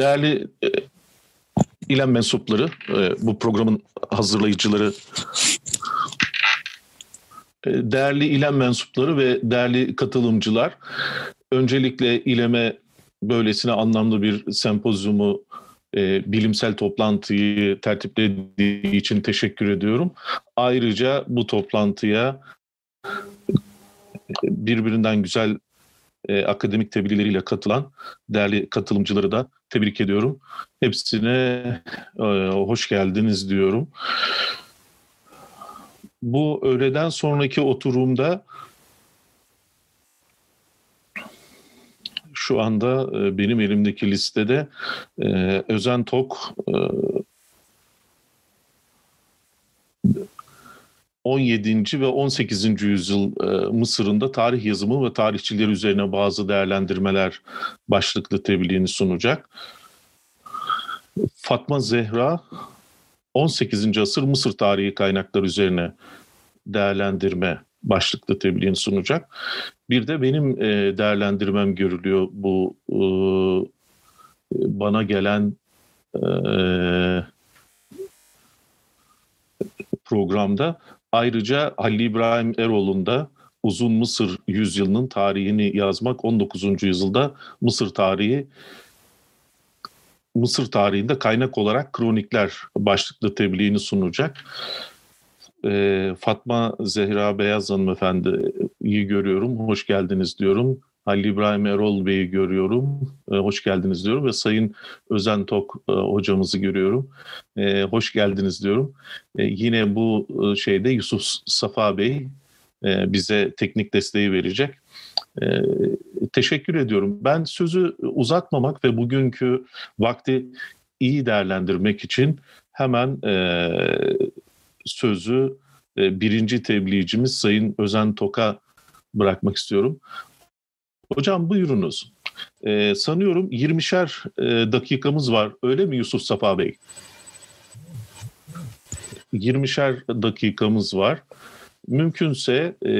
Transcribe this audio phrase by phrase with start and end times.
[0.00, 0.68] Değerli e,
[1.88, 4.92] ilan mensupları, e, bu programın hazırlayıcıları,
[7.66, 10.76] e, değerli ilan mensupları ve değerli katılımcılar,
[11.52, 12.76] öncelikle ileme
[13.22, 15.42] böylesine anlamlı bir sempozyumu,
[16.26, 20.10] bilimsel toplantıyı tertiplediği için teşekkür ediyorum.
[20.56, 22.40] Ayrıca bu toplantıya
[24.42, 25.58] birbirinden güzel
[26.28, 27.92] e, akademik tebliğleriyle katılan
[28.28, 30.40] değerli katılımcıları da tebrik ediyorum.
[30.80, 31.82] Hepsine
[32.18, 33.88] e, hoş geldiniz diyorum.
[36.22, 38.44] Bu öğleden sonraki oturumda
[42.34, 44.68] şu anda e, benim elimdeki listede
[45.22, 46.72] e, Özen Tok e,
[51.24, 52.00] 17.
[52.00, 52.82] ve 18.
[52.82, 57.42] yüzyıl e, Mısır'ın da tarih yazımı ve tarihçileri üzerine bazı değerlendirmeler
[57.88, 59.48] başlıklı tebliğini sunacak.
[61.34, 62.40] Fatma Zehra
[63.34, 63.98] 18.
[63.98, 65.92] asır Mısır tarihi kaynakları üzerine
[66.66, 69.36] değerlendirme başlıklı tebliğini sunacak.
[69.90, 72.98] Bir de benim e, değerlendirmem görülüyor bu e,
[74.52, 75.54] bana gelen
[80.04, 80.78] programda.
[81.12, 83.30] Ayrıca Halil İbrahim Erol'un da
[83.62, 86.82] Uzun Mısır yüzyılının tarihini yazmak 19.
[86.82, 88.46] yüzyılda Mısır tarihi
[90.34, 94.44] Mısır tarihinde kaynak olarak kronikler başlıklı tebliğini sunacak.
[95.64, 99.58] Ee, Fatma Zehra Beyaz hanımefendiyi görüyorum.
[99.58, 100.80] Hoş geldiniz diyorum.
[101.10, 103.12] Halil İbrahim Erol Bey'i görüyorum.
[103.32, 104.74] E, hoş geldiniz diyorum ve Sayın
[105.10, 107.10] Özen Tok e, hocamızı görüyorum.
[107.56, 108.94] E, hoş geldiniz diyorum.
[109.38, 112.28] E, yine bu şeyde Yusuf Safa Bey
[112.84, 114.74] bize teknik desteği verecek.
[116.32, 117.18] Teşekkür ediyorum.
[117.20, 119.64] Ben sözü uzatmamak ve bugünkü
[119.98, 120.46] vakti
[121.00, 122.40] iyi değerlendirmek için
[122.72, 123.18] hemen
[124.84, 125.56] sözü
[125.96, 128.58] birinci tebliğcimiz Sayın Özen Tok'a
[129.14, 130.00] bırakmak istiyorum.
[131.14, 132.12] Hocam buyurunuz.
[132.64, 135.52] Ee, sanıyorum 20'şer e, dakikamız var.
[135.62, 136.76] Öyle mi Yusuf Safa Bey?
[139.34, 141.22] 20'şer dakikamız var.
[141.88, 142.92] Mümkünse e,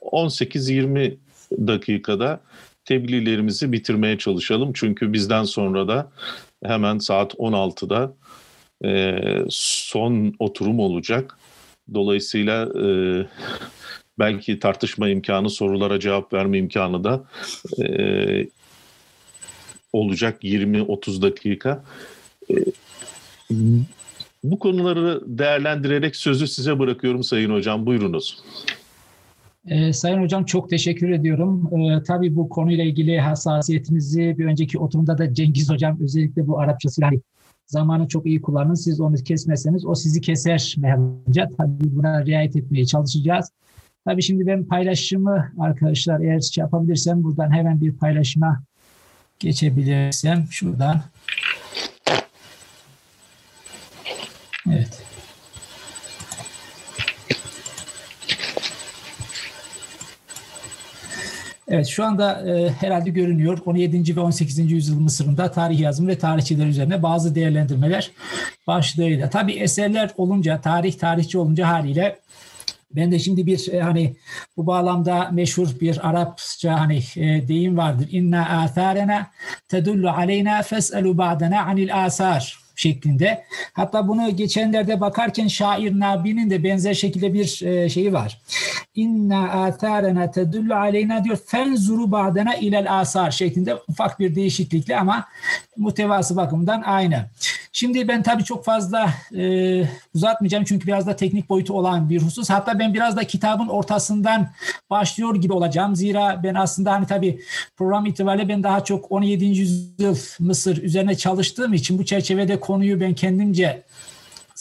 [0.00, 1.16] 18-20
[1.66, 2.40] dakikada
[2.84, 4.72] tebliğlerimizi bitirmeye çalışalım.
[4.74, 6.10] Çünkü bizden sonra da
[6.64, 8.14] hemen saat 16'da
[8.84, 9.18] e,
[9.50, 11.38] son oturum olacak.
[11.94, 12.86] Dolayısıyla e,
[14.18, 17.24] belki tartışma imkanı, sorulara cevap verme imkanı da
[17.82, 18.46] e,
[19.92, 21.84] olacak 20-30 dakika.
[22.50, 22.54] E,
[24.44, 27.86] bu konuları değerlendirerek sözü size bırakıyorum Sayın Hocam.
[27.86, 28.42] Buyurunuz.
[29.66, 31.70] Ee, Sayın Hocam çok teşekkür ediyorum.
[31.72, 37.04] Ee, tabii bu konuyla ilgili hassasiyetinizi bir önceki oturumda da Cengiz Hocam özellikle bu Arapçası
[37.04, 37.20] hani
[37.66, 38.74] zamanı çok iyi kullanın.
[38.74, 41.48] Siz onu kesmezseniz o sizi keser mevzuca.
[41.58, 43.50] Tabii buna riayet etmeye çalışacağız.
[44.04, 48.62] Tabii şimdi ben paylaşımı arkadaşlar eğer şey yapabilirsem buradan hemen bir paylaşıma
[49.38, 51.00] geçebilirsem şuradan.
[54.70, 55.02] Evet.
[61.68, 64.16] Evet şu anda e, herhalde görünüyor 17.
[64.16, 64.72] ve 18.
[64.72, 68.10] yüzyıl Mısır'ında tarih yazımı ve tarihçiler üzerine bazı değerlendirmeler
[68.66, 69.30] başlığıyla.
[69.30, 72.18] Tabii eserler olunca, tarih tarihçi olunca haliyle
[72.96, 74.16] ben de şimdi bir e, hani
[74.56, 78.08] bu bağlamda meşhur bir Arapça hani e, deyim vardır.
[78.10, 79.30] İnna atharena
[79.68, 83.44] tedullu aleyna fes'elu ba'dena anil asar şeklinde.
[83.72, 88.40] Hatta bunu geçenlerde bakarken şair Nabi'nin de benzer şekilde bir e, şeyi var.
[88.94, 95.24] İnna atharena tedullu aleyna diyor fenzuru ba'dena ilel asar şeklinde ufak bir değişiklikle ama
[95.76, 97.26] muhtevası bakımından aynı.
[97.76, 99.82] Şimdi ben tabii çok fazla e,
[100.14, 102.50] uzatmayacağım çünkü biraz da teknik boyutu olan bir husus.
[102.50, 104.50] Hatta ben biraz da kitabın ortasından
[104.90, 105.96] başlıyor gibi olacağım.
[105.96, 107.40] Zira ben aslında hani tabii
[107.76, 109.44] program itibariyle ben daha çok 17.
[109.44, 113.82] yüzyıl Mısır üzerine çalıştığım için bu çerçevede konuyu ben kendimce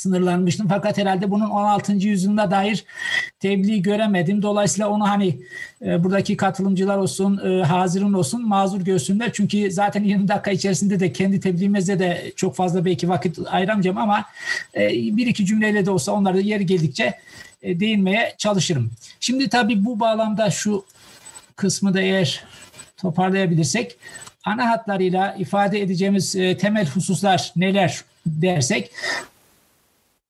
[0.04, 0.68] sınırlanmıştım.
[0.68, 1.94] Fakat herhalde bunun 16.
[1.94, 2.86] yüzyılına dair
[3.40, 4.42] tebliğ göremedim.
[4.42, 5.40] Dolayısıyla onu hani
[5.82, 9.34] e, buradaki katılımcılar olsun, e, hazırın olsun mazur görsünler.
[9.34, 14.26] Çünkü zaten 20 dakika içerisinde de kendi tebliğimizde de çok fazla belki vakit ayıramayacağım ama
[14.76, 17.14] e, bir iki cümleyle de olsa onları yeri geldikçe
[17.64, 18.92] değinmeye çalışırım.
[19.20, 20.86] Şimdi tabii bu bağlamda şu
[21.56, 22.44] kısmı da eğer
[22.98, 23.98] toparlayabilirsek
[24.46, 28.92] ana hatlarıyla ifade edeceğimiz temel hususlar neler dersek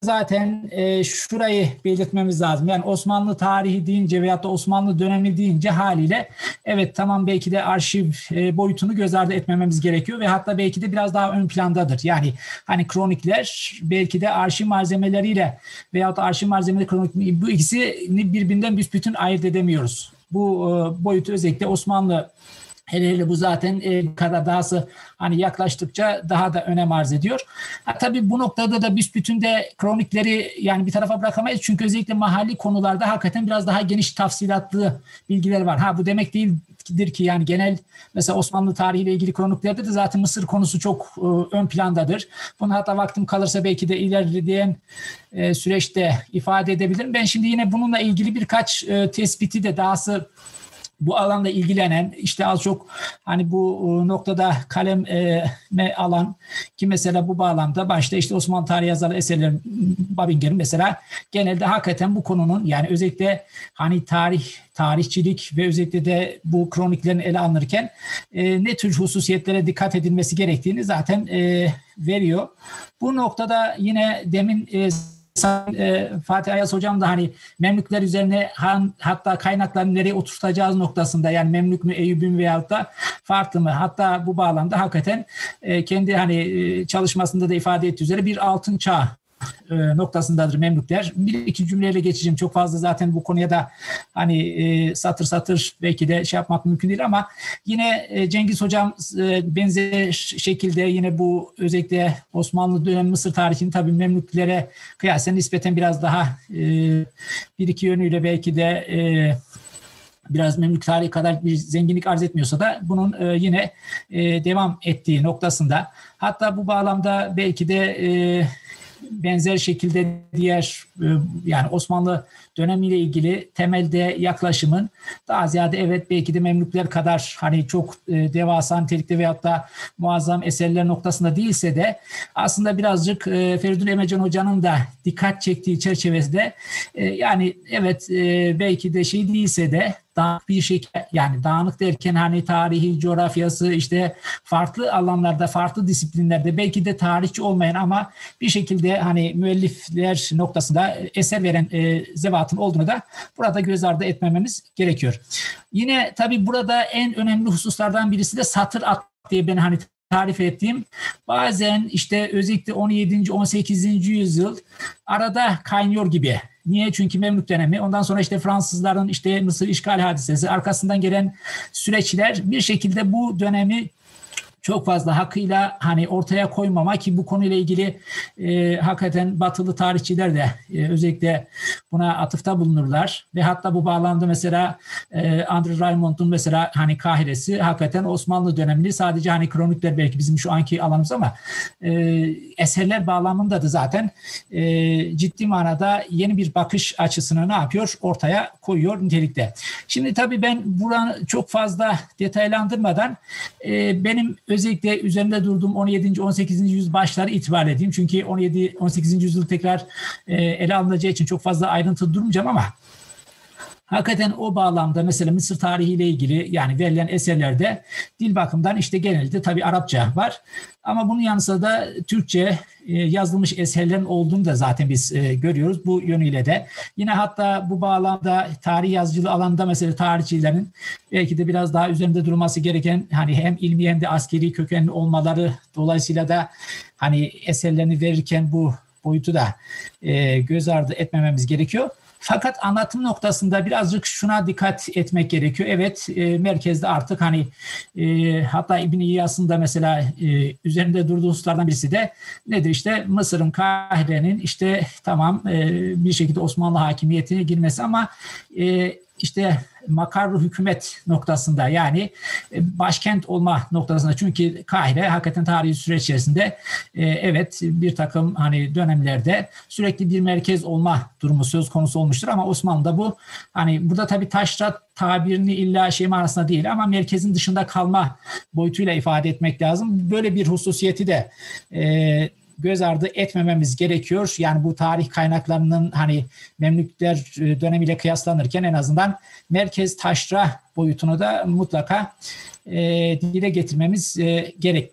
[0.04, 2.68] zaten e, şurayı belirtmemiz lazım.
[2.68, 6.30] Yani Osmanlı tarihi deyince veyahut da Osmanlı dönemi deyince haliyle
[6.66, 10.92] evet tamam belki de arşiv e, boyutunu göz ardı etmememiz gerekiyor ve hatta belki de
[10.92, 12.00] biraz daha ön plandadır.
[12.04, 12.34] Yani
[12.66, 15.58] hani kronikler belki de arşiv malzemeleriyle
[15.94, 20.12] veyahut da arşiv malzemeleri kronik bu ikisini birbirinden büsbütün ayırt edemiyoruz.
[20.32, 22.30] Bu e, boyutu özellikle Osmanlı
[22.86, 27.40] Hele hele bu zaten e, Karadağ'sı hani yaklaştıkça daha da önem arz ediyor.
[27.86, 31.62] Ha, tabii bu noktada da büsbütün de kronikleri yani bir tarafa bırakamayız.
[31.62, 35.80] Çünkü özellikle mahalli konularda hakikaten biraz daha geniş tafsilatlı bilgiler var.
[35.80, 37.78] Ha bu demek değildir ki yani genel
[38.14, 42.28] mesela Osmanlı tarihiyle ilgili kroniklerde de zaten Mısır konusu çok e, ön plandadır.
[42.60, 44.76] Bunu hatta vaktim kalırsa belki de ilerleyen
[45.34, 47.14] e, süreçte ifade edebilirim.
[47.14, 50.30] Ben şimdi yine bununla ilgili birkaç e, tespiti de dahası
[51.02, 52.88] bu alanda ilgilenen işte az çok
[53.24, 56.36] hani bu e, noktada kaleme alan
[56.78, 59.54] ki mesela bu bağlamda başta işte Osmanlı tarihi yazarı eserleri
[60.10, 61.02] Babinger'in mesela
[61.32, 64.44] genelde hakikaten bu konunun yani özellikle hani tarih
[64.74, 67.90] tarihçilik ve özellikle de bu kroniklerin ele alınırken
[68.34, 71.68] e, ne tür hususiyetlere dikkat edilmesi gerektiğini zaten e,
[71.98, 72.48] veriyor.
[73.02, 74.90] Bu noktada yine demin e,
[75.78, 81.50] e, Fatih Ayas hocam da hani Memlükler üzerine han, hatta kaynakları nereye oturtacağız noktasında yani
[81.50, 82.92] Memlük mü Eyüp'ü mü veyahut da
[83.24, 83.70] farklı mı?
[83.70, 85.26] Hatta bu bağlamda hakikaten
[85.62, 89.23] e, kendi hani e, çalışmasında da ifade ettiği üzere bir altın çağ
[89.72, 91.14] e, noktasındadır Memlükler.
[91.16, 92.36] Bir iki cümleyle geçeceğim.
[92.36, 93.72] Çok fazla zaten bu konuya da
[94.14, 97.28] hani e, satır satır belki de şey yapmak mümkün değil ama
[97.66, 98.96] yine e, Cengiz Hocam
[99.44, 106.38] benzer şekilde yine bu özellikle Osmanlı dönem Mısır tarihini tabii Memlüklere kıyasen nispeten biraz daha
[107.60, 108.88] bir iki yönüyle belki de
[110.30, 113.74] biraz Memlük tarihi kadar bir zenginlik arz etmiyorsa da bunun yine
[114.46, 118.48] devam ettiği noktasında hatta bu bağlamda belki de e,
[119.12, 121.08] benzer şekilde diğer e,
[121.46, 122.28] yani Osmanlı
[122.58, 124.90] dönemiyle ilgili temelde yaklaşımın
[125.28, 130.44] daha ziyade evet belki de Memlükler kadar hani çok e, devasa nitelikte veyahut da muazzam
[130.44, 132.00] eserler noktasında değilse de
[132.36, 136.54] aslında birazcık e, Feridun Emecan Hoca'nın da dikkat çektiği çerçevesinde
[136.96, 138.08] yani evet
[138.60, 140.82] belki de şey değilse de dağınık bir şey
[141.12, 147.76] yani dağınık derken hani tarihi, coğrafyası işte farklı alanlarda, farklı disiplinlerde belki de tarihçi olmayan
[147.76, 148.12] ama
[148.42, 153.02] bir şekilde hani müellifler noktasında eser veren e, zevatın olduğunu da
[153.38, 155.22] burada göz ardı etmememiz gerekiyor.
[155.72, 159.78] Yine tabii burada en önemli hususlardan birisi de satır at diye ben hani
[160.10, 160.86] tarif ettiğim
[161.28, 163.32] bazen işte özellikle 17.
[163.32, 164.08] 18.
[164.08, 164.58] yüzyıl
[165.06, 166.42] arada kaynıyor gibi.
[166.66, 166.92] Niye?
[166.92, 167.82] Çünkü Memlük dönemi.
[167.82, 171.36] Ondan sonra işte Fransızların işte Mısır işgal hadisesi, arkasından gelen
[171.72, 173.90] süreçler bir şekilde bu dönemi
[174.64, 178.00] çok fazla hakkıyla hani ortaya koymama ki bu konuyla ilgili
[178.38, 181.48] e, hakikaten batılı tarihçiler de e, özellikle
[181.92, 184.78] buna atıfta bulunurlar ve hatta bu bağlamda mesela
[185.12, 190.52] e, Andrew Raymond'un mesela hani Kahire'si hakikaten Osmanlı dönemini sadece hani kronikler belki bizim şu
[190.52, 191.34] anki alanımız ama
[191.82, 191.92] e,
[192.58, 194.12] eserler bağlamında da zaten
[194.52, 197.94] e, ciddi manada yeni bir bakış açısını ne yapıyor?
[198.02, 199.54] Ortaya koyuyor nitelikte.
[199.88, 203.18] Şimdi tabii ben buranı çok fazla detaylandırmadan
[203.66, 206.22] e, benim özellikle üzerinde durduğum 17.
[206.22, 206.72] 18.
[206.72, 207.92] yüzyıl başları itibar edeyim.
[207.92, 208.76] Çünkü 17.
[208.80, 209.24] 18.
[209.24, 209.86] yüzyıl tekrar
[210.28, 212.64] e, ele alınacağı için çok fazla ayrıntı durmayacağım ama
[213.94, 217.84] Hakikaten o bağlamda mesela Mısır tarihiyle ilgili yani verilen eserlerde
[218.20, 220.42] dil bakımından işte genelde tabi Arapça var.
[220.84, 226.02] Ama bunun yanı da Türkçe e, yazılmış eserlerin olduğunu da zaten biz e, görüyoruz bu
[226.02, 226.68] yönüyle de.
[226.98, 230.70] Yine hatta bu bağlamda tarih yazıcılığı alanında mesela tarihçilerin
[231.12, 235.54] belki de biraz daha üzerinde durulması gereken hani hem ilmi hem de askeri kökenli olmaları
[235.76, 236.50] dolayısıyla da
[236.98, 239.56] hani eserlerini verirken bu boyutu da
[240.02, 241.90] e, göz ardı etmememiz gerekiyor.
[242.26, 245.70] Fakat anlatım noktasında birazcık şuna dikkat etmek gerekiyor.
[245.70, 247.48] Evet e, merkezde artık hani
[247.98, 252.14] e, hatta İbn İyas'ın da mesela e, üzerinde durduğu hususlardan birisi de
[252.48, 255.70] nedir işte Mısır'ın Kahire'nin işte tamam e,
[256.04, 258.10] bir şekilde Osmanlı hakimiyetine girmesi ama
[258.58, 262.10] e, işte makarru hükümet noktasında yani
[262.54, 266.58] e, başkent olma noktasında çünkü Kahire hakikaten tarihi süreç içerisinde
[266.96, 272.46] e, evet bir takım hani dönemlerde sürekli bir merkez olma durumu söz konusu olmuştur ama
[272.46, 273.18] Osmanlı'da bu
[273.54, 278.16] hani burada tabii taşrat tabirini illa şey manasında değil ama merkezin dışında kalma
[278.54, 280.12] boyutuyla ifade etmek lazım.
[280.12, 281.32] Böyle bir hususiyeti de
[281.74, 284.36] e, göz ardı etmememiz gerekiyor.
[284.38, 286.26] Yani bu tarih kaynaklarının hani
[286.60, 289.20] Memlükler e, dönemiyle kıyaslanırken en azından
[289.50, 292.16] merkez taşra boyutunu da mutlaka
[292.66, 292.78] e,
[293.22, 294.92] dile getirmemiz e, gerek.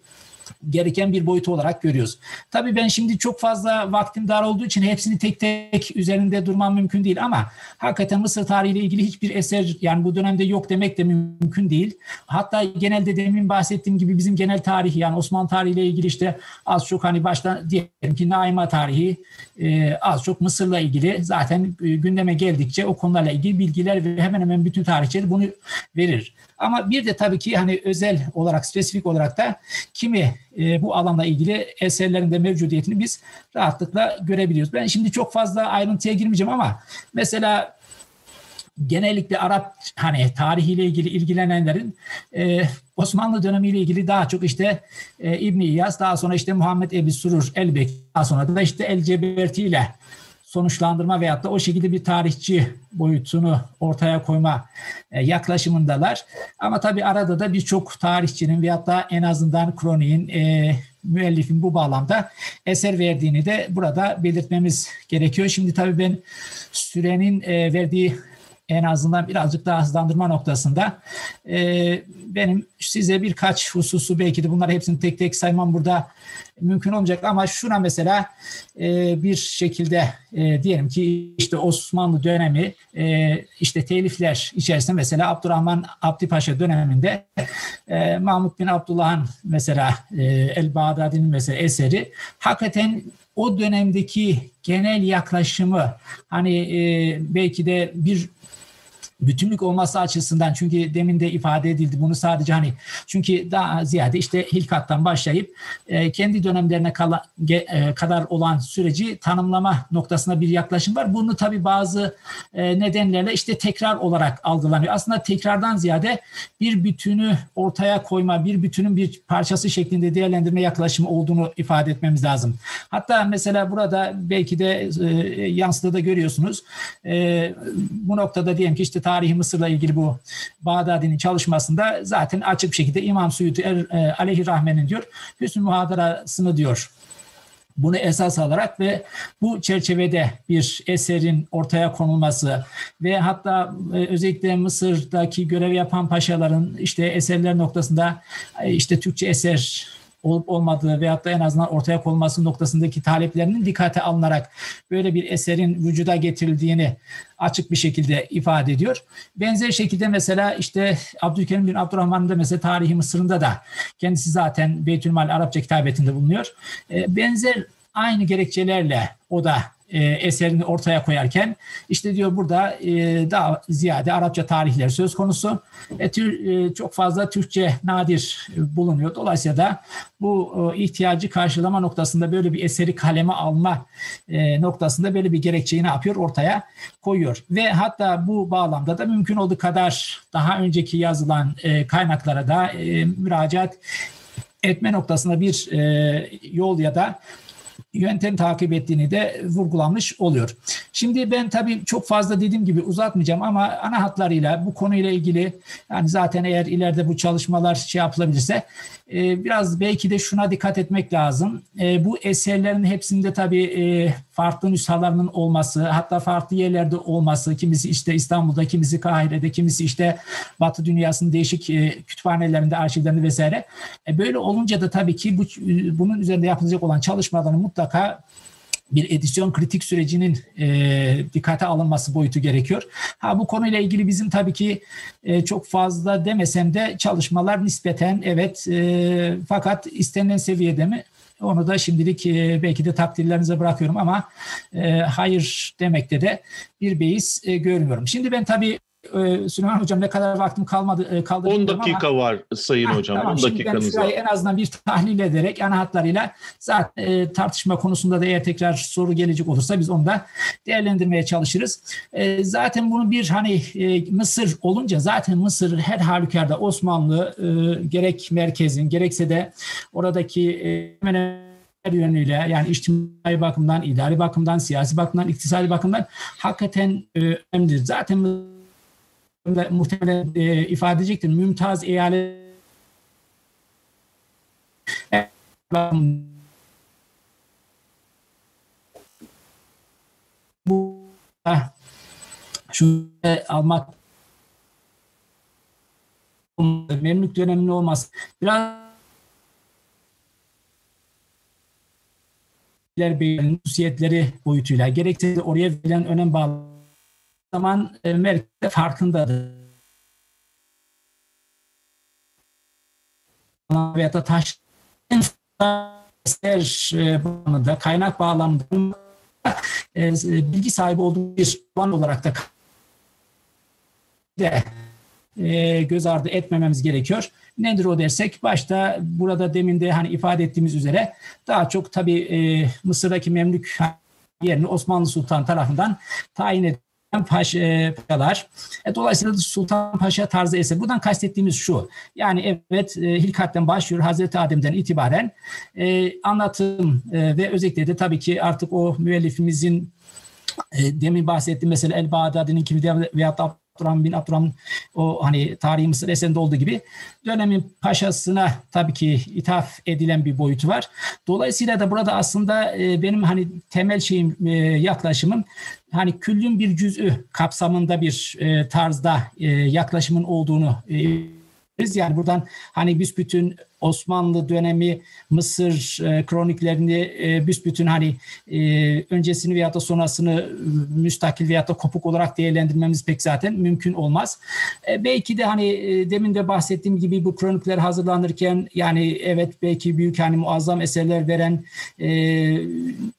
[0.70, 2.18] Gereken bir boyutu olarak görüyoruz.
[2.50, 7.04] Tabii ben şimdi çok fazla vaktim dar olduğu için hepsini tek tek üzerinde durmam mümkün
[7.04, 11.70] değil ama hakikaten Mısır tarihiyle ilgili hiçbir eser yani bu dönemde yok demek de mümkün
[11.70, 11.98] değil.
[12.26, 17.04] Hatta genelde demin bahsettiğim gibi bizim genel tarihi yani Osmanlı tarihiyle ilgili işte az çok
[17.04, 19.16] hani başta diyelim ki Naima tarihi
[19.60, 24.40] e, az çok Mısır'la ilgili zaten e, gündeme geldikçe o konularla ilgili bilgiler ve hemen
[24.40, 25.44] hemen bütün tarihçiler bunu
[25.96, 26.34] verir.
[26.58, 29.60] Ama bir de tabii ki hani özel olarak, spesifik olarak da
[29.94, 33.20] kimi e, bu alanla ilgili eserlerinde mevcudiyetini biz
[33.56, 34.72] rahatlıkla görebiliyoruz.
[34.72, 36.82] Ben şimdi çok fazla ayrıntıya girmeyeceğim ama
[37.14, 37.80] mesela
[38.86, 41.96] genellikle Arap hani tarihiyle ilgili ilgilenenlerin
[42.36, 42.62] e,
[42.96, 44.80] Osmanlı dönemiyle ilgili daha çok işte
[45.18, 49.02] e, İbn İyas, daha sonra işte Muhammed Ebi Surur Elbek, daha sonra da işte El
[49.02, 49.88] Ceberti ile
[50.50, 54.64] sonuçlandırma veyahut da o şekilde bir tarihçi boyutunu ortaya koyma
[55.12, 56.24] e, yaklaşımındalar.
[56.58, 62.30] Ama tabii arada da birçok tarihçinin veyahut da en azından kroniğin e, müellifin bu bağlamda
[62.66, 65.48] eser verdiğini de burada belirtmemiz gerekiyor.
[65.48, 66.18] Şimdi tabii ben
[66.72, 68.16] sürenin e, verdiği
[68.70, 70.98] en azından birazcık daha hızlandırma noktasında.
[71.48, 76.08] E, benim size birkaç hususu belki de bunları hepsini tek tek saymam burada
[76.60, 77.24] mümkün olmayacak.
[77.24, 78.26] Ama şuna mesela
[78.80, 85.84] e, bir şekilde e, diyelim ki işte Osmanlı dönemi e, işte telifler içerisinde mesela Abdurrahman
[86.02, 87.24] Abdi Paşa döneminde
[87.88, 90.24] e, Mahmut bin Abdullah'ın mesela e,
[90.56, 93.02] El Bağdadi'nin mesela eseri hakikaten
[93.36, 95.94] o dönemdeki genel yaklaşımı
[96.28, 98.28] hani e, belki de bir
[99.20, 102.72] bütünlük olması açısından çünkü demin de ifade edildi bunu sadece hani
[103.06, 105.50] çünkü daha ziyade işte Hilkat'tan başlayıp
[105.88, 111.14] e, kendi dönemlerine kala, ge, e, kadar olan süreci tanımlama noktasına bir yaklaşım var.
[111.14, 112.16] Bunu tabi bazı
[112.54, 114.94] e, nedenlerle işte tekrar olarak algılanıyor.
[114.94, 116.20] Aslında tekrardan ziyade
[116.60, 122.58] bir bütünü ortaya koyma, bir bütünün bir parçası şeklinde değerlendirme yaklaşımı olduğunu ifade etmemiz lazım.
[122.88, 125.06] Hatta mesela burada belki de e,
[125.48, 126.62] yansıda da görüyorsunuz.
[127.04, 127.54] E,
[127.90, 130.18] bu noktada diyelim ki işte tarihi Mısır'la ilgili bu
[130.62, 135.02] Bağdadi'nin çalışmasında zaten açık bir şekilde İmam Suyuti er, e, aleyhi rahmenin diyor
[135.40, 136.90] Hüsnü Muhadarasını diyor.
[137.76, 139.02] Bunu esas alarak ve
[139.42, 142.64] bu çerçevede bir eserin ortaya konulması
[143.02, 148.22] ve hatta e, özellikle Mısır'daki görev yapan paşaların işte eserler noktasında
[148.62, 149.88] e, işte Türkçe eser
[150.22, 154.50] olup olmadığı veyahut da en azından ortaya konulması noktasındaki taleplerinin dikkate alınarak
[154.90, 156.96] böyle bir eserin vücuda getirildiğini
[157.38, 159.02] açık bir şekilde ifade ediyor.
[159.36, 163.62] Benzer şekilde mesela işte Abdülkerim bin Abdurrahman'ın da mesela tarihi Mısır'ında da
[163.98, 166.54] kendisi zaten Beytülmal Arapça kitabetinde bulunuyor.
[166.90, 171.56] E, benzer aynı gerekçelerle o da e, eserini ortaya koyarken
[171.88, 175.62] işte diyor burada e, daha ziyade Arapça tarihler söz konusu.
[175.98, 179.14] E, tür, e, çok fazla Türkçe nadir bulunuyor.
[179.14, 179.82] Dolayısıyla da
[180.20, 183.86] bu e, ihtiyacı karşılama noktasında böyle bir eseri kaleme alma
[184.28, 186.16] e, noktasında böyle bir gerekçeyi ne yapıyor?
[186.16, 186.62] Ortaya
[187.02, 187.44] koyuyor.
[187.50, 193.04] Ve hatta bu bağlamda da mümkün olduğu kadar daha önceki yazılan e, kaynaklara da e,
[193.04, 193.74] müracaat
[194.62, 197.18] etme noktasında bir e, yol ya da
[197.92, 200.56] yöntem takip ettiğini de vurgulanmış oluyor.
[200.92, 205.52] Şimdi ben tabii çok fazla dediğim gibi uzatmayacağım ama ana hatlarıyla bu konuyla ilgili
[205.90, 208.62] yani zaten eğer ileride bu çalışmalar şey yapılabilirse
[209.12, 211.62] e, biraz belki de şuna dikkat etmek lazım.
[211.80, 218.14] E, bu eserlerin hepsinde tabii e, farklı nüshalarının olması, hatta farklı yerlerde olması, kimisi işte
[218.14, 220.18] İstanbul'da, kimisi Kahire'de, kimisi işte
[220.60, 221.66] Batı dünyasının değişik
[222.06, 223.64] kütüphanelerinde, arşivlerinde vesaire.
[224.08, 225.42] Böyle olunca da tabii ki bu,
[225.98, 227.79] bunun üzerinde yapılacak olan çalışmaların mutlaka
[228.92, 232.82] bir edisyon kritik sürecinin e, dikkate alınması boyutu gerekiyor.
[233.18, 234.82] Ha bu konuyla ilgili bizim tabii ki
[235.24, 241.04] e, çok fazla demesem de çalışmalar nispeten evet e, fakat istenilen seviyede mi?
[241.40, 244.28] Onu da şimdilik e, belki de takdirlerinize bırakıyorum ama
[244.74, 246.42] e, hayır demekte de
[246.80, 248.08] bir beis e, görmüyorum.
[248.08, 252.18] Şimdi ben tabii ee, Süleyman Hocam ne kadar vaktim kalmadı e, kaldı 10 dakika ama,
[252.18, 253.16] var Sayın ha, Hocam.
[253.16, 254.10] Tamam, 10 dakikanız var.
[254.14, 259.12] En azından bir tahlil ederek ana hatlarıyla zaten e, tartışma konusunda da eğer tekrar soru
[259.12, 260.26] gelecek olursa biz onu da
[260.66, 261.82] değerlendirmeye çalışırız.
[262.12, 268.28] E, zaten bunu bir hani e, Mısır olunca zaten Mısır her halükarda Osmanlı e, gerek
[268.32, 269.52] merkezin gerekse de
[269.92, 270.96] oradaki e,
[271.82, 276.06] her yönüyle yani içtimai bakımdan, idari bakımdan, siyasi bakımdan, iktisadi bakımdan
[276.38, 277.20] hakikaten e,
[277.52, 277.84] önemlidir.
[277.84, 278.24] Zaten
[279.70, 281.28] muhtemelen e, ifade edecektir.
[281.28, 282.40] Mümtaz eyalet
[290.66, 291.00] bu
[292.72, 293.10] şu
[293.48, 293.88] almak
[297.00, 298.10] Memlük döneminde olmaz.
[298.42, 298.80] Biraz
[302.98, 306.69] beylerbeyi'nin hususiyetleri boyutuyla gerekse oraya verilen önem bağlı
[307.54, 309.60] zaman e, Merkel farkındadır.
[313.72, 314.60] veya da taş
[316.94, 318.96] bağlamında, kaynak bağlamında
[319.96, 320.12] e,
[320.52, 322.32] bilgi sahibi olduğu bir alan olarak da
[324.38, 324.64] de
[325.36, 327.30] e, göz ardı etmememiz gerekiyor.
[327.58, 331.14] Nedir o dersek başta burada demin de hani ifade ettiğimiz üzere
[331.46, 333.78] daha çok tabii e, Mısır'daki Memlük
[334.42, 335.98] yerini Osmanlı Sultan tarafından
[336.34, 336.64] tayin
[337.12, 338.46] edilen paşalar.
[338.84, 340.80] E, dolayısıyla Sultan Paşa tarzı eser.
[340.80, 341.88] Buradan kastettiğimiz şu.
[342.16, 345.30] Yani evet e, Hilkat'ten başlıyor Hazreti Adem'den itibaren
[345.76, 349.92] e, anlatım e, ve özellikle de tabii ki artık o müellifimizin
[350.72, 352.82] e, demin bahsettiğim mesela El Bağdadi'nin kimi
[353.14, 354.52] veyahut da Abdurrahman bin Abdurrahman
[354.94, 356.80] o hani tarihi Mısır eserinde olduğu gibi
[357.26, 360.88] dönemin paşasına tabii ki ithaf edilen bir boyutu var.
[361.28, 365.44] Dolayısıyla da burada aslında e, benim hani temel şeyim e, yaklaşımım
[365.92, 369.22] hani küllün bir cüz'ü kapsamında bir e, tarzda
[369.66, 370.96] yaklaşımın olduğunu e,
[371.94, 378.16] yani buradan hani büsbütün Osmanlı dönemi Mısır e, kroniklerini e, büsbütün hani
[378.52, 383.92] e, öncesini veya da sonrasını e, müstakil veya da kopuk olarak değerlendirmemiz pek zaten mümkün
[383.92, 384.38] olmaz.
[384.88, 389.98] E, belki de hani e, demin de bahsettiğim gibi bu kronikler hazırlanırken yani evet belki
[389.98, 391.64] büyük hani muazzam eserler veren
[391.98, 392.10] e,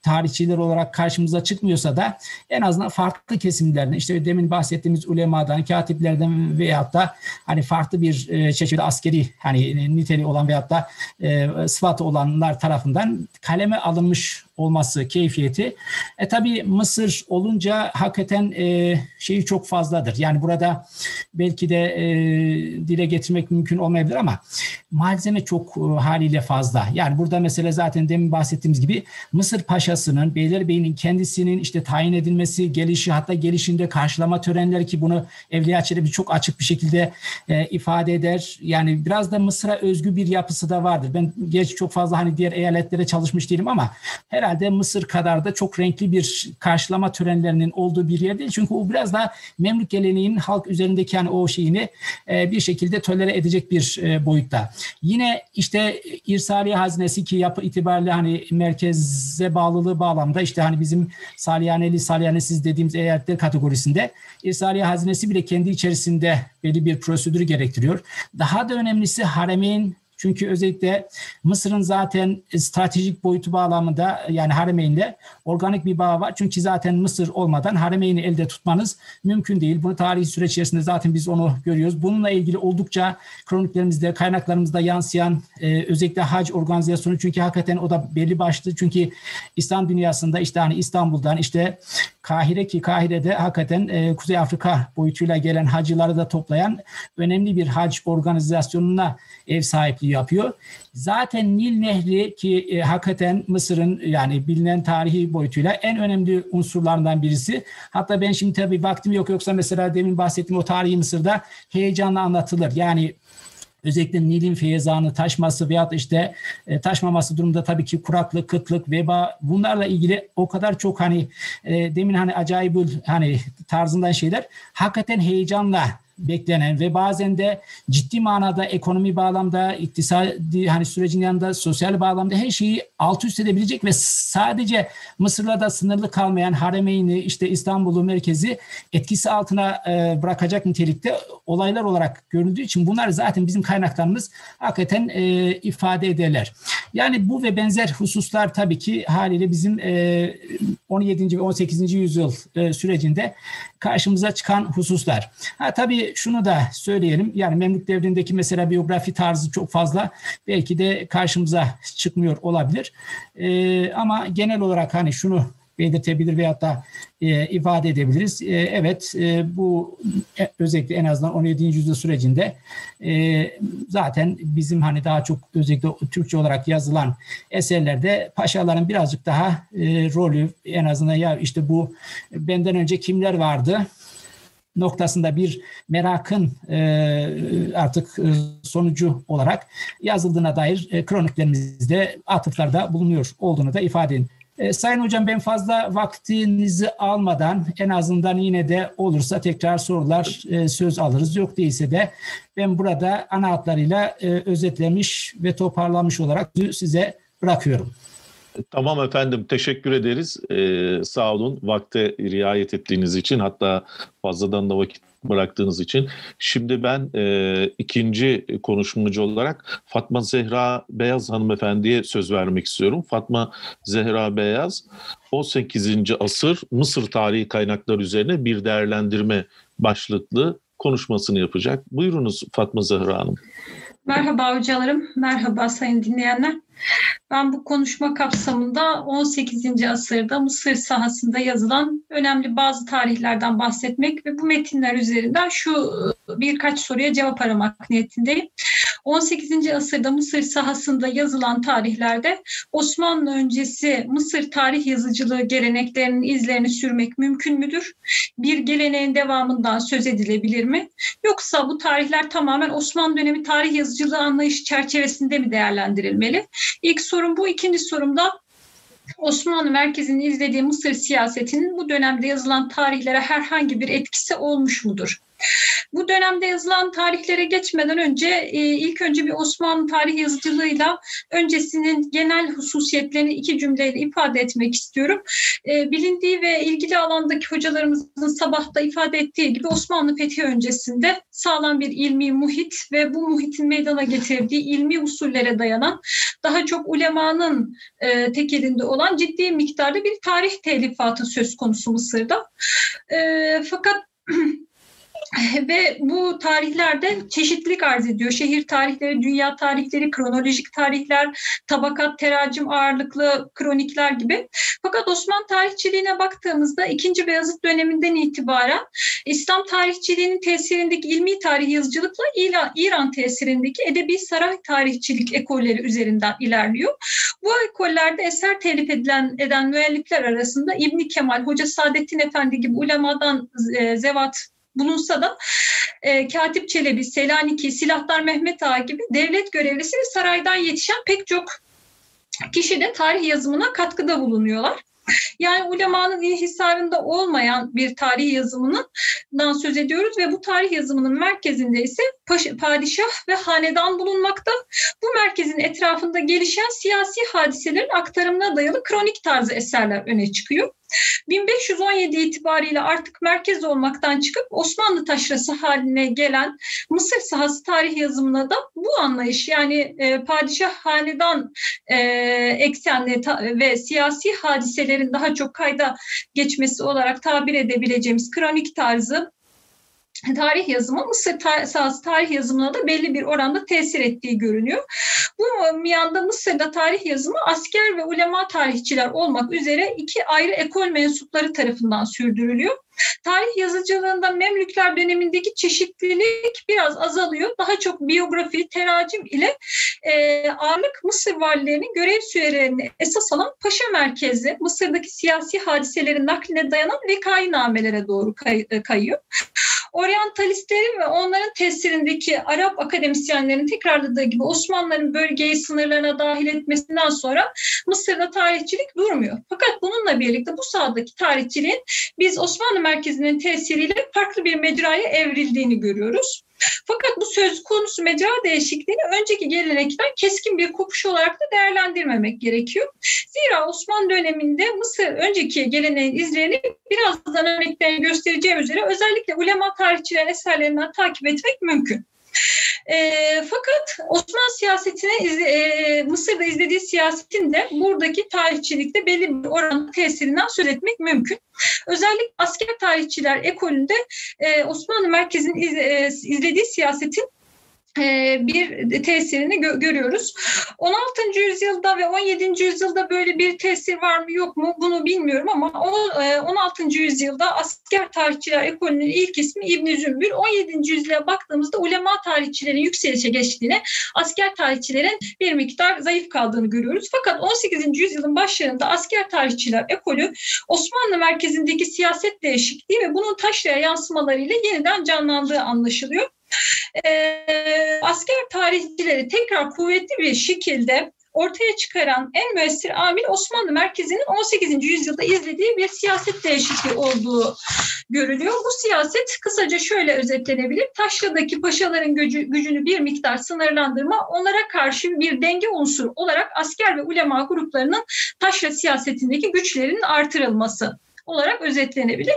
[0.01, 2.18] tarihçiler olarak karşımıza çıkmıyorsa da
[2.50, 7.15] en azından farklı kesimlerden işte demin bahsettiğimiz ulemadan, katiplerden veyahut da
[7.46, 10.88] hani farklı bir e, çeşitli askeri hani niteliği olan veyahut da
[11.22, 15.75] e, sıfatı olanlar tarafından kaleme alınmış olması keyfiyeti.
[16.18, 20.18] E tabi Mısır olunca hakikaten e, şeyi çok fazladır.
[20.18, 20.88] Yani burada
[21.34, 22.03] belki de e,
[22.88, 24.39] dile getirmek mümkün olmayabilir ama
[24.91, 26.88] malzeme çok e, haliyle fazla.
[26.94, 29.03] Yani burada mesela zaten demin bahsettiğimiz gibi
[29.34, 35.84] Mısır Paşası'nın, Beylerbeyi'nin kendisinin işte tayin edilmesi, gelişi hatta gelişinde karşılama törenleri ki bunu Evliya
[35.84, 37.12] Çelebi çok açık bir şekilde
[37.50, 38.60] e, ifade eder.
[38.62, 41.10] Yani biraz da Mısır'a özgü bir yapısı da vardır.
[41.13, 43.91] Ben geç çok fazla hani diğer eyaletlere çalışmış değilim ama
[44.30, 48.50] herhalde Mısır kadar da çok renkli bir karşılama törenlerinin olduğu bir yer değil.
[48.50, 51.90] Çünkü o biraz daha Memlük geleneğinin halk üzerindeki yani o şeyini
[52.30, 54.74] e, bir şekilde tolere edecek bir e, boyutta.
[55.02, 62.00] Yine işte İrsaliye Hazinesi ki yapı itibariyle hani merkeze bağlılığı bağlamda işte hani bizim Salyaneli,
[62.00, 64.12] Salyanesiz dediğimiz eyaletler kategorisinde
[64.44, 68.00] İrsaliye Hazinesi bile kendi içerisinde belli bir prosedürü gerektiriyor.
[68.40, 71.07] Daha da önemlisi haremeyn çünkü özellikle
[71.43, 76.34] Mısır'ın zaten stratejik boyutu bağlamında yani Haremeyn'de organik bir bağ var.
[76.36, 79.84] Çünkü zaten Mısır olmadan Haremeyn'i elde tutmanız mümkün değil.
[79.84, 82.01] Bunu tarihi süreç içerisinde zaten biz onu görüyoruz.
[82.01, 88.39] Bununla ilgili oldukça kroniklerimizde, kaynaklarımızda yansıyan e, özellikle hac organizasyonu çünkü hakikaten o da belli
[88.39, 88.75] başlı.
[88.75, 89.10] Çünkü
[89.55, 91.79] İslam dünyasında işte hani İstanbul'dan işte
[92.21, 96.79] Kahire ki Kahire'de hakikaten e, Kuzey Afrika boyutuyla gelen hacıları da toplayan
[97.17, 100.53] önemli bir hac organizasyonuna ev sahipliği yapıyor.
[100.93, 107.63] Zaten Nil Nehri ki e, hakikaten Mısır'ın yani bilinen tarihi boyutuyla en önemli unsurlarından birisi.
[107.89, 112.71] Hatta ben şimdi tabii vaktim yok yoksa mesela demin bahsettiğim o tarihi Mısır'da heyecanla anlatılır.
[112.75, 113.13] Yani
[113.84, 116.36] özellikle Nil'in feyzanı taşması veyahut işte
[116.67, 121.28] e, taşmaması durumunda tabii ki kuraklık, kıtlık, veba bunlarla ilgili o kadar çok hani
[121.63, 124.48] e, demin hani acayip hani tarzından şeyler.
[124.74, 131.99] Hakikaten heyecanla beklenen ve bazen de ciddi manada ekonomi bağlamda, iktisadi hani sürecin yanında sosyal
[131.99, 138.03] bağlamda her şeyi alt üst edebilecek ve sadece Mısır'la da sınırlı kalmayan Haremeyn'i işte İstanbul'u
[138.03, 138.60] merkezi
[138.93, 145.51] etkisi altına e, bırakacak nitelikte olaylar olarak görüldüğü için bunlar zaten bizim kaynaklarımız hakikaten e,
[145.55, 146.53] ifade ederler.
[146.93, 150.36] Yani bu ve benzer hususlar tabii ki haliyle bizim e,
[150.89, 151.38] 17.
[151.38, 151.93] ve 18.
[151.93, 153.36] yüzyıl e, sürecinde
[153.79, 155.31] karşımıza çıkan hususlar.
[155.57, 157.32] Ha tabii şunu da söyleyelim.
[157.36, 160.10] Yani Memlük devrindeki mesela biyografi tarzı çok fazla
[160.47, 162.93] belki de karşımıza çıkmıyor olabilir.
[163.36, 165.45] E, ama genel olarak hani şunu
[165.82, 166.84] belirtebilir veyahut da
[167.21, 168.41] e, ifade edebiliriz.
[168.41, 170.00] E, evet e, bu
[170.39, 171.63] e, özellikle en azından 17.
[171.63, 172.56] yüzyıl sürecinde
[173.06, 173.43] e,
[173.89, 177.15] zaten bizim hani daha çok özellikle Türkçe olarak yazılan
[177.52, 181.95] eserlerde paşaların birazcık daha e, rolü en azından ya işte bu
[182.32, 183.88] benden önce kimler vardı
[184.75, 188.31] noktasında bir merakın e, artık e,
[188.63, 189.67] sonucu olarak
[190.01, 194.27] yazıldığına dair e, kroniklerimizde atıflarda bulunuyor olduğunu da ifade edin.
[194.71, 201.36] Sayın Hocam ben fazla vaktinizi almadan en azından yine de olursa tekrar sorular söz alırız.
[201.36, 202.12] Yok değilse de
[202.57, 207.93] ben burada ana hatlarıyla özetlemiş ve toparlamış olarak size bırakıyorum.
[208.72, 210.38] Tamam efendim teşekkür ederiz.
[210.52, 213.86] Ee, sağ olun vakte riayet ettiğiniz için hatta
[214.22, 216.10] fazladan da vakit bıraktığınız için.
[216.40, 223.02] Şimdi ben e, ikinci konuşmacı olarak Fatma Zehra Beyaz hanımefendiye söz vermek istiyorum.
[223.10, 223.52] Fatma
[223.84, 224.84] Zehra Beyaz
[225.32, 225.88] 18.
[226.20, 229.46] asır Mısır tarihi kaynaklar üzerine bir değerlendirme
[229.80, 231.84] başlıklı konuşmasını yapacak.
[231.92, 233.36] Buyurunuz Fatma Zehra Hanım.
[234.06, 236.56] Merhaba hocalarım, merhaba sayın dinleyenler.
[237.32, 239.84] Ben bu konuşma kapsamında 18.
[239.84, 245.91] asırda Mısır sahasında yazılan önemli bazı tarihlerden bahsetmek ve bu metinler üzerinden şu
[246.30, 248.48] birkaç soruya cevap aramak niyetindeyim.
[249.06, 249.67] 18.
[249.67, 257.93] asırda Mısır sahasında yazılan tarihlerde Osmanlı öncesi Mısır tarih yazıcılığı geleneklerinin izlerini sürmek mümkün müdür?
[258.38, 260.89] Bir geleneğin devamından söz edilebilir mi?
[261.25, 266.47] Yoksa bu tarihler tamamen Osmanlı dönemi tarih yazıcılığı anlayışı çerçevesinde mi değerlendirilmeli?
[266.82, 267.47] İlk sorum bu.
[267.47, 268.32] İkinci sorum da
[269.17, 275.21] Osmanlı merkezinin izlediği Mısır siyasetinin bu dönemde yazılan tarihlere herhangi bir etkisi olmuş mudur?
[275.93, 280.99] Bu dönemde yazılan tarihlere geçmeden önce e, ilk önce bir Osmanlı tarih yazıcılığıyla
[281.32, 285.21] öncesinin genel hususiyetlerini iki cümleyle ifade etmek istiyorum.
[285.69, 291.91] E, bilindiği ve ilgili alandaki hocalarımızın sabahta ifade ettiği gibi Osmanlı fethi öncesinde sağlam bir
[291.91, 296.01] ilmi muhit ve bu muhitin meydana getirdiği ilmi usullere dayanan
[296.43, 302.45] daha çok ulemanın e, tek elinde olan ciddi miktarda bir tarih telifatı söz konusu Mısır'da.
[303.69, 303.95] fakat
[305.67, 308.32] ve bu tarihlerde çeşitlilik arz ediyor.
[308.32, 311.30] Şehir tarihleri, dünya tarihleri, kronolojik tarihler,
[311.67, 314.48] tabakat, teracim ağırlıklı kronikler gibi.
[314.82, 317.28] Fakat Osmanlı tarihçiliğine baktığımızda 2.
[317.28, 318.80] Beyazıt döneminden itibaren
[319.26, 322.24] İslam tarihçiliğinin tesirindeki ilmi tarih yazıcılıkla
[322.76, 326.94] İran tesirindeki edebi saray tarihçilik ekolleri üzerinden ilerliyor.
[327.44, 333.50] Bu ekollerde eser telif edilen eden müellifler arasında İbni Kemal, Hoca Saadettin Efendi gibi ulemadan
[333.80, 335.38] e, zevat bulunsa da
[336.02, 341.46] e, Katip Çelebi, Selanik'i, Silahtar Mehmet Ağa gibi devlet görevlisi ve saraydan yetişen pek çok
[342.54, 344.84] kişi de tarih yazımına katkıda bulunuyorlar.
[345.39, 352.04] Yani ulemanın inhisarında olmayan bir tarih yazımından söz ediyoruz ve bu tarih yazımının merkezinde ise
[352.60, 354.52] padişah ve hanedan bulunmakta.
[355.04, 360.74] Bu merkezin etrafında gelişen siyasi hadiselerin aktarımına dayalı kronik tarzı eserler öne çıkıyor.
[361.30, 366.58] 1517 itibariyle artık merkez olmaktan çıkıp Osmanlı taşrası haline gelen
[366.89, 371.54] Mısır sahası tarih yazımına da bu anlayış yani e, padişah hanedan
[371.88, 371.97] e,
[372.60, 373.21] eksenli
[373.60, 375.95] ve siyasi hadiselerin daha çok kayda
[376.34, 379.32] geçmesi olarak tabir edebileceğimiz kronik tarzı
[380.36, 384.84] tarih yazımı Mısır sahası tarih yazımına da belli bir oranda tesir ettiği görünüyor.
[385.39, 391.53] Bu miyanda Mısır'da tarih yazımı asker ve ulema tarihçiler olmak üzere iki ayrı ekol mensupları
[391.53, 392.77] tarafından sürdürülüyor.
[393.23, 397.49] Tarih yazıcılığında Memlükler dönemindeki çeşitlilik biraz azalıyor.
[397.57, 399.57] Daha çok biyografi, teracim ile
[400.03, 406.99] e, ağırlık Mısır valilerinin görev sürelerini esas alan paşa merkezli Mısır'daki siyasi hadiselerin nakline dayanan
[407.10, 409.19] vekai namelere doğru kay, e, kayıyor.
[409.91, 417.54] Oryantalistlerin ve onların tesirindeki Arap akademisyenlerin tekrarladığı gibi Osmanlıların bölgeyi sınırlarına dahil etmesinden sonra
[417.88, 419.38] Mısır'da tarihçilik durmuyor.
[419.49, 421.84] Fakat bununla birlikte bu sahadaki tarihçiliğin
[422.19, 426.41] biz Osmanlı merkezinin tesiriyle farklı bir mecraya evrildiğini görüyoruz.
[426.86, 432.88] Fakat bu söz konusu mecra değişikliğini önceki gelenekten keskin bir kopuş olarak da değerlendirmemek gerekiyor.
[433.28, 440.91] Zira Osmanlı döneminde Mısır önceki geleneğin izlerini birazdan örneklerini göstereceğim üzere özellikle ulema tarihçilerin eserlerinden
[440.91, 442.06] takip etmek mümkün.
[442.86, 442.98] E,
[443.50, 450.67] fakat Osmanlı siyasetine e, Mısır'da izlediği siyasetin de buradaki tarihçilikte belli bir oran tesirinden söz
[450.67, 451.39] etmek mümkün.
[451.88, 453.94] Özellikle asker tarihçiler ekolünde
[454.39, 457.30] e, Osmanlı merkezinin iz, e, izlediği siyasetin
[458.47, 460.34] bir tesirini gö- görüyoruz.
[460.77, 461.39] 16.
[461.39, 462.63] yüzyılda ve 17.
[462.63, 465.91] yüzyılda böyle bir tesir var mı yok mu bunu bilmiyorum ama o
[466.45, 466.84] 16.
[466.84, 470.32] E, yüzyılda asker tarihçiler ekolünün ilk ismi İbn Zümbül.
[470.32, 470.91] 17.
[470.91, 473.82] yüzyıla baktığımızda ulema tarihçilerin yükselişe geçtiğini,
[474.15, 477.10] asker tarihçilerin bir miktar zayıf kaldığını görüyoruz.
[477.12, 477.99] Fakat 18.
[477.99, 480.34] yüzyılın başlarında asker tarihçiler ekolü
[480.67, 486.30] Osmanlı merkezindeki siyaset değişikliği ve bunun taşraya yansımalarıyla yeniden canlandığı anlaşılıyor
[487.06, 494.84] e, asker tarihçileri tekrar kuvvetli bir şekilde ortaya çıkaran en müessir amil Osmanlı merkezinin 18.
[494.84, 497.56] yüzyılda izlediği bir siyaset değişikliği olduğu
[498.10, 498.54] görülüyor.
[498.54, 500.88] Bu siyaset kısaca şöyle özetlenebilir.
[500.98, 507.04] Taşra'daki paşaların gücü, gücünü bir miktar sınırlandırma, onlara karşı bir denge unsuru olarak asker ve
[507.04, 508.06] ulema gruplarının
[508.40, 510.98] taşra siyasetindeki güçlerinin artırılması
[511.32, 512.36] olarak özetlenebilir.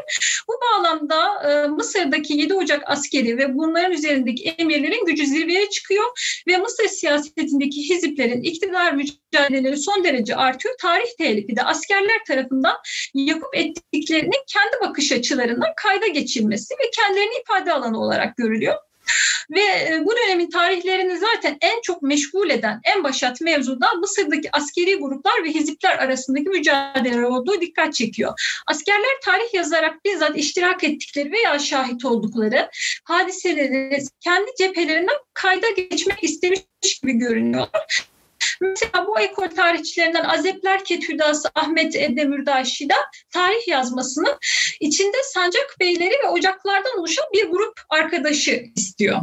[0.49, 6.05] Bu bağlamda e, Mısır'daki 7 Ocak askeri ve bunların üzerindeki emirlerin gücü zirveye çıkıyor
[6.49, 10.75] ve Mısır siyasetindeki hiziplerin iktidar mücadeleleri son derece artıyor.
[10.81, 12.77] Tarih telifi de askerler tarafından
[13.15, 18.75] yapıp ettiklerini kendi bakış açılarından kayda geçirmesi ve kendilerini ifade alanı olarak görülüyor.
[19.51, 24.95] Ve e, bu dönemin tarihlerini zaten en çok meşgul eden, en başat mevzuda Mısır'daki askeri
[24.95, 28.61] gruplar ve hizipler arasındaki mücadele olduğu dikkat çekiyor.
[28.67, 32.71] Askerler tarih yazarak bizzat iştirak ettikleri veya şahit oldukları
[33.05, 38.14] hadiseleri kendi cephelerinden kayda geçmek istemiş gibi görünüyorlar.
[38.61, 42.95] Mesela bu ekol tarihçilerinden Azepler Ketüdası Ahmet Eddemirdaşi da
[43.31, 44.39] tarih yazmasını
[44.81, 49.21] içinde sancak beyleri ve ocaklardan oluşan bir grup arkadaşı istiyor.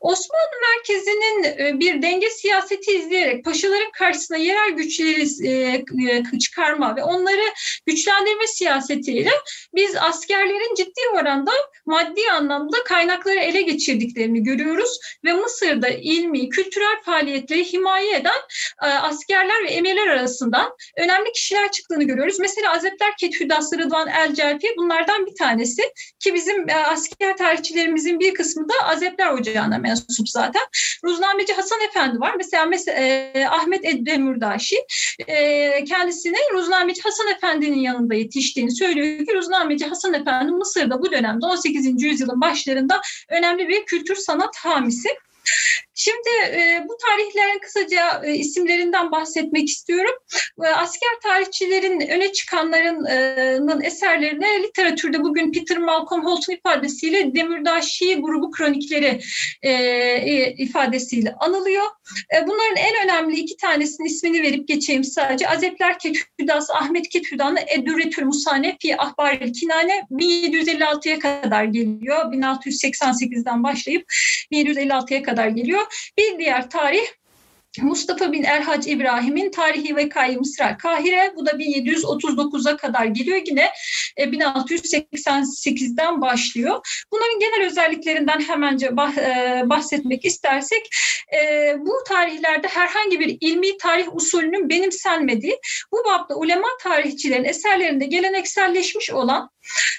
[0.00, 5.84] Osmanlı merkezinin e, bir denge siyaseti izleyerek paşaların karşısına yerel güçleri e,
[6.34, 7.52] e, çıkarma ve onları
[7.86, 9.30] güçlendirme siyasetiyle
[9.74, 11.52] biz askerlerin ciddi oranda
[11.86, 18.40] maddi anlamda kaynakları ele geçirdiklerini görüyoruz ve Mısır'da ilmi, kültürel faaliyetleri himaye eden
[18.78, 22.38] askerler ve emirler arasından önemli kişiler çıktığını görüyoruz.
[22.40, 25.82] Mesela Azepler Kethüdası Rıdvan El Celfi bunlardan bir tanesi
[26.20, 30.62] ki bizim asker tarihçilerimizin bir kısmı da Azepler Ocağı'na mensup zaten.
[31.04, 32.34] Ruznameci Hasan Efendi var.
[32.36, 34.76] Mesela, mesela e, Ahmet Eddemürdaşi
[35.28, 41.46] e, kendisini Ruznameci Hasan Efendi'nin yanında yetiştiğini söylüyor ki Ruznameci Hasan Efendi Mısır'da bu dönemde
[41.46, 42.02] 18.
[42.02, 45.08] yüzyılın başlarında önemli bir kültür sanat hamisi.
[45.94, 50.14] Şimdi e, bu tarihlerin kısaca e, isimlerinden bahsetmek istiyorum.
[50.64, 58.50] E, asker tarihçilerin öne çıkanlarının e, eserlerine literatürde bugün Peter Malcolm Holt'un ifadesiyle Demirdaşi grubu
[58.50, 59.20] kronikleri
[59.62, 61.84] e, e, ifadesiyle anılıyor.
[62.34, 65.48] E, bunların en önemli iki tanesinin ismini verip geçeyim sadece.
[65.48, 72.32] Azepler Kethüdas, Ahmet Kethüdan'la Edürretül Musane fi Ahbaril Kinane 1756'ya kadar geliyor.
[72.32, 74.06] 1688'den başlayıp
[74.52, 76.12] 1756'ya kadar geliyor.
[76.18, 77.06] Bir diğer tarih
[77.80, 83.70] Mustafa bin Erhac İbrahim'in Tarihi ve Kayyı Mısra Kahire bu da 1739'a kadar geliyor yine
[84.18, 87.04] 1688'den e, başlıyor.
[87.12, 90.90] Bunların genel özelliklerinden hemence e, bahsetmek istersek
[91.34, 95.58] e, bu tarihlerde herhangi bir ilmi tarih usulünün benimsenmediği
[95.92, 99.50] bu babda ulema tarihçilerin eserlerinde gelenekselleşmiş olan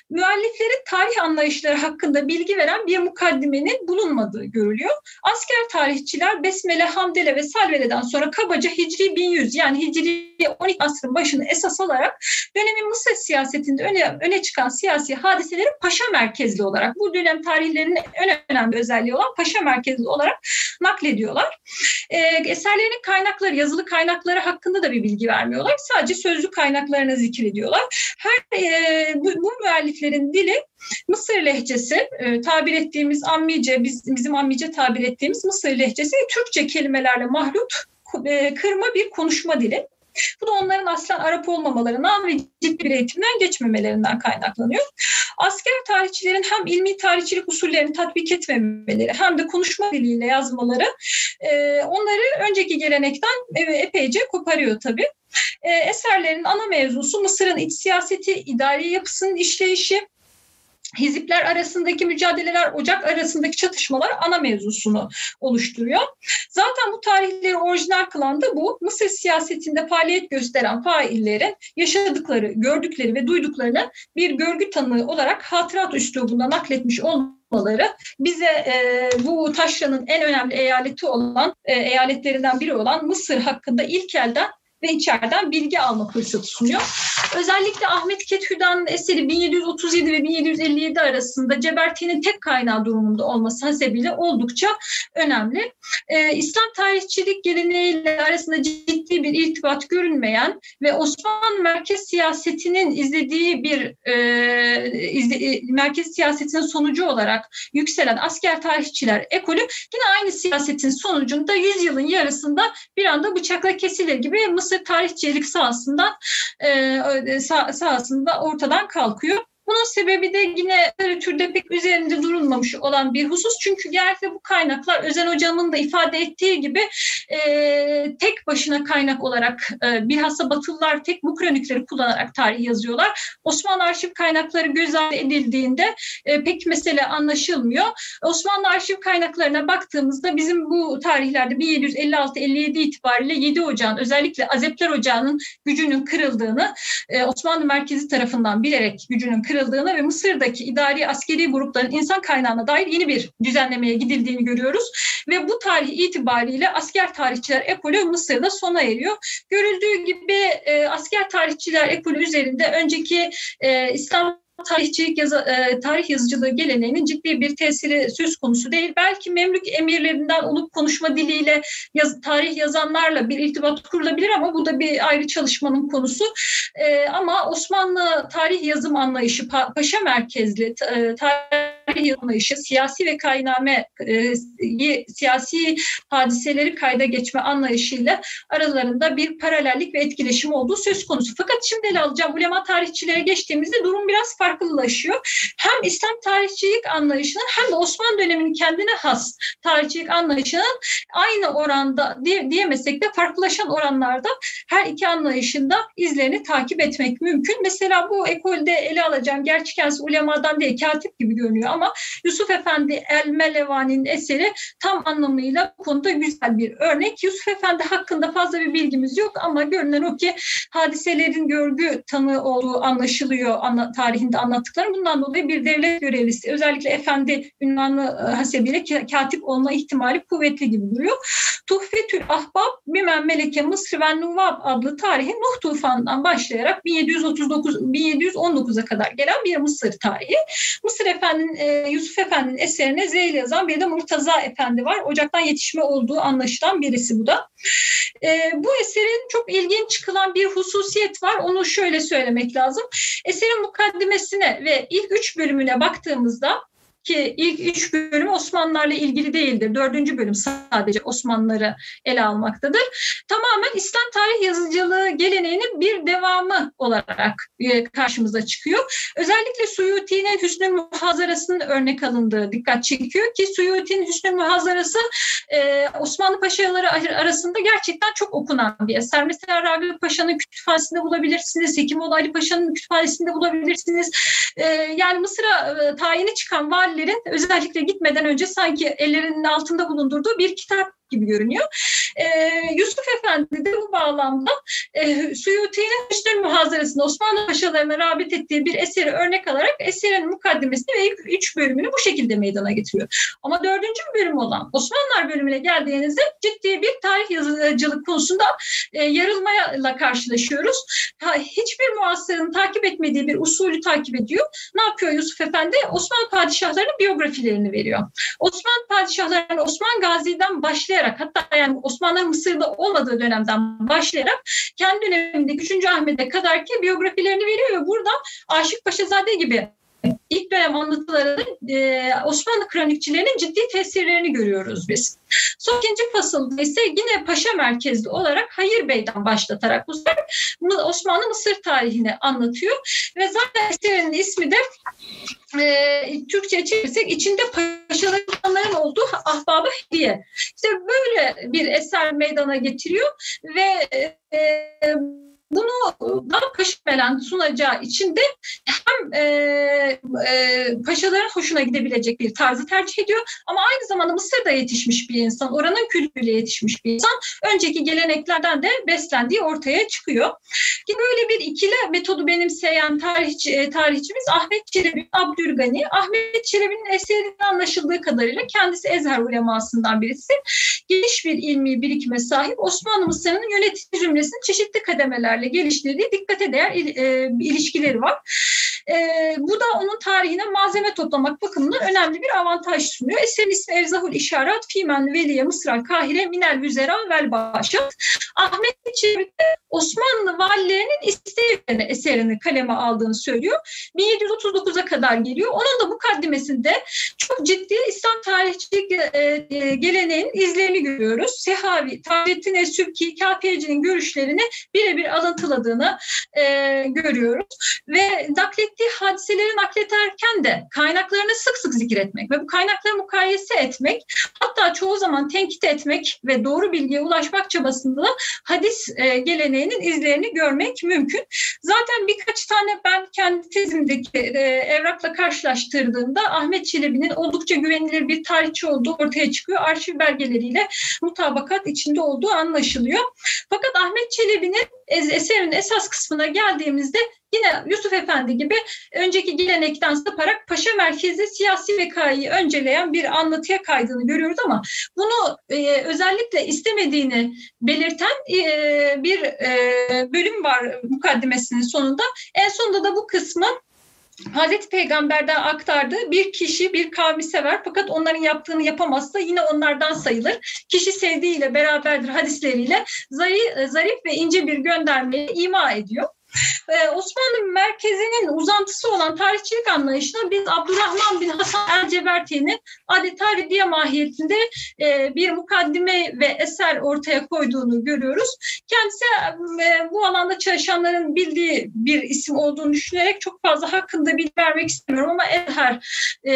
[0.10, 4.92] müelliflerin tarih anlayışları hakkında bilgi veren bir mukaddimenin bulunmadığı görülüyor.
[5.24, 11.46] Asker tarihçiler Besmele, Hamdele ve Salvele'den sonra kabaca Hicri 1100 yani Hicri 12 asrın başını
[11.46, 12.20] esas alarak
[12.56, 18.40] dönemin Mısır siyasetinde öne, öne çıkan siyasi hadiseleri paşa merkezli olarak bu dönem tarihlerinin en
[18.50, 20.40] önemli özelliği olan paşa merkezli olarak
[20.82, 21.60] naklediyorlar.
[22.10, 25.76] E, eserlerinin kaynakları, yazılı kaynakları hakkında da bir bilgi vermiyorlar.
[25.78, 28.16] Sadece sözlü kaynaklarını zikrediyorlar.
[28.18, 30.64] Her e, bu, bu müelliflerin dili
[31.08, 37.26] Mısır lehçesi, e, tabir ettiğimiz ammice, biz, bizim ammice tabir ettiğimiz Mısır lehçesi Türkçe kelimelerle
[37.26, 37.74] mahlut
[38.26, 39.88] e, kırma bir konuşma dili.
[40.42, 44.84] Bu da onların aslen Arap olmamalarından ve ciddi bir eğitimden geçmemelerinden kaynaklanıyor.
[45.38, 50.86] Asker tarihçilerin hem ilmi tarihçilik usullerini tatbik etmemeleri hem de konuşma diliyle yazmaları
[51.40, 55.06] e, onları önceki gelenekten epeyce koparıyor tabii.
[55.62, 60.08] E, eserlerin ana mevzusu Mısır'ın iç siyaseti, idari yapısının işleyişi,
[61.00, 66.02] Hizipler arasındaki mücadeleler, Ocak arasındaki çatışmalar ana mevzusunu oluşturuyor.
[66.50, 68.78] Zaten bu tarihleri orijinal kılan da bu.
[68.82, 76.50] Mısır siyasetinde faaliyet gösteren faillerin yaşadıkları, gördükleri ve duyduklarını bir görgü tanığı olarak hatırat üslubunda
[76.50, 77.88] nakletmiş olmaları
[78.20, 84.16] bize e, bu taşranın en önemli eyaleti olan e, eyaletlerinden biri olan Mısır hakkında ilk
[84.16, 84.48] elden
[84.84, 86.82] ve içeriden bilgi alma fırsatı sunuyor.
[87.38, 94.68] Özellikle Ahmet Kethüdan'ın eseri 1737 ve 1757 arasında Ceberti'nin tek kaynağı durumunda olması hasebiyle oldukça
[95.16, 95.72] önemli.
[96.08, 103.96] Ee, İslam tarihçilik geleneğiyle arasında ciddi bir irtibat görünmeyen ve Osmanlı merkez siyasetinin izlediği bir
[104.06, 111.54] e, izle, e, merkez siyasetinin sonucu olarak yükselen asker tarihçiler ekolü yine aynı siyasetin sonucunda
[111.54, 116.14] 100 yılın yarısında bir anda bıçakla kesilir gibi Mısır tarihçilik sahasından
[116.60, 117.40] e,
[117.74, 119.38] sahasında ortadan kalkıyor.
[119.68, 123.54] Bunun sebebi de yine literatürde pek üzerinde durulmamış olan bir husus.
[123.62, 126.82] Çünkü genellikle bu kaynaklar Özen Hocam'ın da ifade ettiği gibi
[127.30, 127.38] e,
[128.20, 133.38] tek başına kaynak olarak e, bilhassa Batılılar tek bu kronikleri kullanarak tarih yazıyorlar.
[133.44, 135.96] Osmanlı arşiv kaynakları göz ardı edildiğinde
[136.26, 137.86] e, pek mesele anlaşılmıyor.
[138.24, 146.06] Osmanlı arşiv kaynaklarına baktığımızda bizim bu tarihlerde 1756-57 itibariyle 7 Ocağın özellikle Azepler Ocağı'nın gücünün
[146.06, 146.74] kırıldığını
[147.10, 152.88] e, Osmanlı merkezi tarafından bilerek gücünün kırıldığını ve Mısır'daki idari askeri grupların insan kaynağına dair
[152.88, 154.84] yeni bir düzenlemeye gidildiğini görüyoruz.
[155.30, 159.46] Ve bu tarih itibariyle asker tarihçiler ekolü Mısır'da sona eriyor.
[159.50, 166.50] Görüldüğü gibi e, asker tarihçiler ekolü üzerinde önceki e, İslam tarihçilik yazı, e, tarih yazıcılığı
[166.50, 168.94] geleneğinin ciddi bir tesiri söz konusu değil.
[168.98, 171.62] Belki Memlük emirlerinden olup konuşma diliyle
[171.94, 176.26] yaz, tarih yazanlarla bir irtibat kurulabilir ama bu da bir ayrı çalışmanın konusu.
[176.76, 181.73] E, ama Osmanlı tarih yazım anlayışı pa, paşa merkezli e, tarih
[182.22, 184.36] anlayışı siyasi ve kayname e,
[185.08, 185.76] siyasi
[186.10, 191.34] hadiseleri kayda geçme anlayışıyla aralarında bir paralellik ve etkileşim olduğu söz konusu.
[191.38, 195.20] Fakat şimdi ele alacağım ulema tarihçilere geçtiğimizde durum biraz farklılaşıyor.
[195.58, 200.80] Hem İslam tarihçilik anlayışının hem de Osmanlı döneminin kendine has tarihçilik anlayışının
[201.14, 204.30] aynı oranda diye, diyemesek de farklılaşan oranlarda
[204.70, 207.56] her iki anlayışında izlerini takip etmek mümkün.
[207.64, 211.83] Mesela bu ekolde ele alacağım gerçi kendisi ulemadan değil katip gibi görünüyor ama
[212.26, 217.24] Yusuf Efendi El Melevani'nin eseri tam anlamıyla bu konuda güzel bir örnek.
[217.24, 220.36] Yusuf Efendi hakkında fazla bir bilgimiz yok ama görünen o ki
[220.72, 226.90] hadiselerin görgü tanığı olduğu anlaşılıyor anla, tarihin şeklinde anlattıkları bundan dolayı bir devlet görevlisi özellikle
[226.90, 231.18] efendi ünvanı e, hasebiyle katip olma ihtimali kuvvetli gibi duruyor.
[231.68, 239.12] Tuhfetül Ahbab Bimen Meleke Mısır ve Nuvab adlı tarihi Nuh tufanından başlayarak 1739 1719'a kadar
[239.12, 240.36] gelen bir Mısır tarihi.
[240.84, 244.98] Mısır Efendi'nin e, Yusuf Efendi'nin eserine Zeyl yazan bir de Murtaza Efendi var.
[245.06, 247.48] Ocaktan yetişme olduğu anlaşılan birisi bu da.
[248.24, 251.36] E, bu eserin çok ilginç çıkılan bir hususiyet var.
[251.36, 252.84] Onu şöyle söylemek lazım.
[253.26, 256.62] Eserin mukaddimesi incelemesine ve ilk üç bölümüne baktığımızda
[257.04, 259.76] ki ilk üç bölüm Osmanlılarla ilgili değildir.
[259.76, 262.82] Dördüncü bölüm sadece Osmanlıları ele almaktadır.
[263.28, 269.12] Tamamen İslam tarih yazıcılığı geleneğinin bir devamı olarak e, karşımıza çıkıyor.
[269.18, 275.00] Özellikle Suyuti'nin Hüsnü Muhazarası'nın örnek alındığı dikkat çekiyor ki Suyuti'nin Hüsnü Muhazarası
[275.50, 279.26] e, Osmanlı Paşaları arasında gerçekten çok okunan bir eser.
[279.26, 281.78] Mesela Ragıp Paşa'nın kütüphanesinde bulabilirsiniz.
[281.78, 284.12] Hekimoğlu Ali Paşa'nın kütüphanesinde bulabilirsiniz.
[284.58, 284.66] E,
[284.98, 290.88] yani Mısır'a tayini çıkan vali Kemalilerin özellikle gitmeden önce sanki ellerinin altında bulundurduğu bir kitap
[291.14, 291.66] gibi görünüyor.
[292.16, 292.26] E,
[292.76, 294.52] Yusuf Efendi de bu bağlamda
[294.94, 301.06] e, Suyuti'nin Hüsnü Muhazarası'nda Osmanlı Paşalarına rağbet ettiği bir eseri örnek alarak eserin mukaddimesini ve
[301.06, 303.36] ilk üç bölümünü bu şekilde meydana getiriyor.
[303.44, 308.44] Ama dördüncü bölüm olan Osmanlılar bölümüne geldiğinizde ciddi bir tarih yazıcılık konusunda
[308.94, 310.78] e, yarılmayla karşılaşıyoruz.
[311.22, 314.46] Ha, hiçbir muasırın takip etmediği bir usulü takip ediyor.
[314.76, 315.78] Ne yapıyor Yusuf Efendi?
[315.92, 318.00] Osmanlı padişahlarının biyografilerini veriyor.
[318.40, 324.44] Osmanlı padişahlarının Osman Gazi'den başlayarak başlayarak hatta yani Osmanlı Mısır'da olmadığı dönemden başlayarak
[324.76, 325.86] kendi dönemindeki 3.
[325.86, 328.10] Ahmet'e kadar ki biyografilerini veriyor ve burada
[328.48, 329.70] Aşık Paşazade gibi
[330.30, 335.18] ilk dönem anlatılarının e, Osmanlı kronikçilerinin ciddi tesirlerini görüyoruz biz.
[335.60, 340.18] Son ikinci fasılda ise yine paşa merkezli olarak Hayır Bey'den başlatarak bu sefer
[340.86, 342.78] Osmanlı Mısır tarihini anlatıyor
[343.18, 344.58] ve zaten eserinin ismi de
[345.62, 347.42] e, Türkçe çevirsek içinde
[347.90, 350.26] paşaların olduğu ahbabı hediye.
[350.36, 353.12] İşte böyle bir eser meydana getiriyor
[353.44, 353.98] ve
[354.38, 354.96] e,
[355.56, 355.96] bunu
[356.30, 358.22] daha kaşıkmelen sunacağı için de
[358.66, 359.24] hem e,
[360.28, 365.54] e, paşaların hoşuna gidebilecek bir tarzı tercih ediyor ama aynı zamanda Mısır'da yetişmiş bir insan,
[365.54, 367.12] oranın kültürüyle yetişmiş bir insan
[367.54, 370.32] önceki geleneklerden de beslendiği ortaya çıkıyor.
[370.90, 375.88] Böyle bir ikili metodu benimseyen tarihçi, e, tarihçimiz Ahmet Çelebi Abdülgani.
[375.88, 380.34] Ahmet Çelebi'nin eserinden anlaşıldığı kadarıyla kendisi Ezher ulemasından birisi.
[380.88, 387.32] Geniş bir ilmi birikime sahip Osmanlı Mısır'ın yönetim cümlesinin çeşitli kademelerle geliştirdiği dikkate değer e,
[387.40, 388.14] ilişkileri var.
[388.90, 393.20] E, bu da onun tarihine malzeme toplamak bakımından önemli bir avantaj sunuyor.
[393.24, 397.94] Eserin ismi Evzahul İşaret, Fimen Veliye Mısra Kahire Minel Vüzera Vel Başat.
[398.36, 403.60] Ahmet Çevik'te Osmanlı valilerinin isteği eserini kaleme aldığını söylüyor.
[403.98, 405.52] 1739'a kadar geliyor.
[405.52, 406.84] Onun da mukaddimesinde
[407.18, 411.32] çok ciddi İslam tarihçilik e, e, geleneğin izlerini görüyoruz.
[411.38, 414.42] Sehavi, Taceddin Esübki, Kafiyeci'nin görüşlerini
[414.76, 415.98] birebir alıntıladığını
[416.34, 416.44] e,
[416.88, 417.82] görüyoruz.
[417.88, 418.28] Ve
[418.74, 424.02] naklettiği hadiseleri naklederken de kaynaklarını sık sık zikretmek ve bu kaynakları mukayese etmek
[424.40, 428.06] hatta çoğu zaman tenkit etmek ve doğru bilgiye ulaşmak çabasında
[428.44, 431.24] hadis e, geleneğinin izlerini görmek mümkün.
[431.62, 438.68] Zaten birkaç tane ben kendi tezimdeki e, evrakla karşılaştırdığımda Ahmet Çelebi'nin oldukça güvenilir bir tarihçi
[438.68, 439.62] olduğu ortaya çıkıyor.
[439.62, 440.68] Arşiv belgeleriyle
[441.02, 443.04] mutabakat içinde olduğu anlaşılıyor.
[443.50, 447.00] Fakat Ahmet Çelebi'nin eserin esas kısmına geldiğimizde
[447.34, 448.56] yine Yusuf Efendi gibi
[448.94, 454.62] önceki gelenekten saparak paşa merkezli siyasi vekayı önceleyen bir anlatıya kaydığını görüyoruz ama
[454.98, 462.04] bunu e, özellikle istemediğini belirten e, bir e, bölüm var mukaddimesinin sonunda.
[462.36, 463.62] En sonunda da bu kısmın
[464.34, 470.66] Hazreti Peygamber'den aktardığı bir kişi bir kavmi sever fakat onların yaptığını yapamazsa yine onlardan sayılır.
[470.70, 476.08] Kişi sevdiğiyle beraberdir hadisleriyle zarif, zarif ve ince bir göndermeyi ima ediyor.
[476.96, 484.36] Osmanlı merkezinin uzantısı olan tarihçilik anlayışına biz Abdurrahman bin Hasan el-Ceberti'nin adeta diye mahiyetinde
[484.82, 488.30] e, bir mukaddime ve eser ortaya koyduğunu görüyoruz.
[488.68, 489.06] Kendisi
[489.64, 495.12] e, bu alanda çalışanların bildiği bir isim olduğunu düşünerek çok fazla hakkında bilgi vermek istemiyorum
[495.12, 495.88] ama Ezher
[496.24, 496.34] e,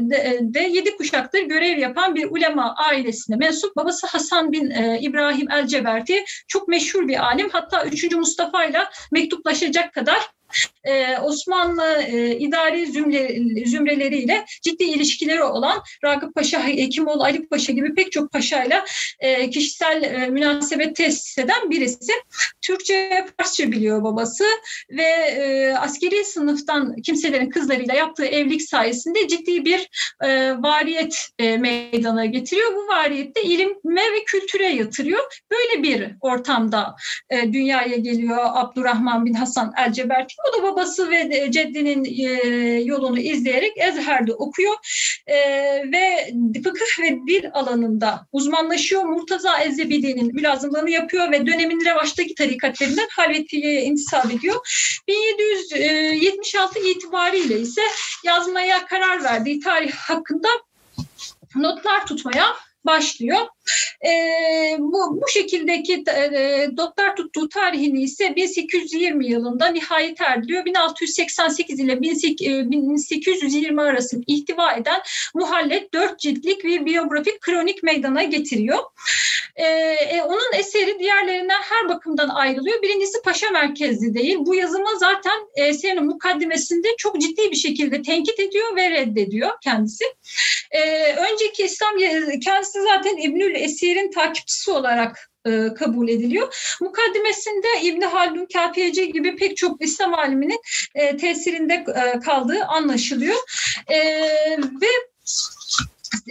[0.00, 3.76] de, de yedi kuşaktır görev yapan bir ulema ailesine mensup.
[3.76, 4.70] Babası Hasan bin
[5.00, 7.48] İbrahim el-Ceberti çok meşhur bir alim.
[7.52, 8.12] Hatta 3.
[8.12, 8.78] Mustafa ile
[9.12, 10.30] mektup kutuplaşacak kadar
[10.84, 17.94] e, Osmanlı e, idari zümre, zümreleriyle ciddi ilişkileri olan Ragıp Paşa, Hekimoğlu Ali Paşa gibi
[17.94, 18.84] pek çok paşayla
[19.20, 22.12] e, kişisel e, münasebet tesis eden birisi.
[22.62, 24.44] Türkçe, Farsça biliyor babası
[24.90, 29.88] ve e, askeri sınıftan kimselerin kızlarıyla yaptığı evlilik sayesinde ciddi bir
[30.22, 32.74] e, variyet e, meydana getiriyor.
[32.74, 35.42] Bu variyette ilime ve kültüre yatırıyor.
[35.50, 36.96] Böyle bir ortamda
[37.30, 42.30] e, dünyaya geliyor Abdurrahman bin Hasan el-Ceberti o da babası ve ceddinin e,
[42.80, 44.74] yolunu izleyerek Ezher'de okuyor
[45.26, 45.36] e,
[45.92, 46.34] ve
[46.64, 49.04] fıkıh ve dil alanında uzmanlaşıyor.
[49.04, 54.56] Murtaza Ezzebidi'nin mülazımlığını yapıyor ve dönemin revaçtaki tarikatlerinden Halvetiye'ye intisap ediyor.
[55.08, 57.82] 1776 itibariyle ise
[58.24, 60.48] yazmaya karar verdiği tarih hakkında
[61.56, 62.46] notlar tutmaya
[62.84, 63.38] başlıyor.
[64.06, 64.10] E,
[64.78, 70.64] bu, bu şekildeki e, doktor tuttuğu tarihini ise 1820 yılında nihayet erdiriyor.
[70.64, 75.00] 1688 ile 1820 e, arasında ihtiva eden
[75.34, 78.78] muhallet dört ciltlik bir biyografik kronik meydana getiriyor.
[79.56, 82.82] E, e, onun eseri diğerlerinden her bakımdan ayrılıyor.
[82.82, 84.36] Birincisi paşa merkezli değil.
[84.40, 90.04] Bu yazımı zaten eserin mukaddimesinde çok ciddi bir şekilde tenkit ediyor ve reddediyor kendisi.
[90.70, 91.96] E, önceki İslam
[92.44, 96.76] kendisi zaten İbnül Esir'in takipçisi olarak e, kabul ediliyor.
[96.80, 100.60] Mukaddimesinde İbni Haldun, Kafiyeci gibi pek çok İslam aliminin
[100.94, 103.36] e, tesirinde e, kaldığı anlaşılıyor.
[103.88, 103.98] E,
[104.58, 104.86] ve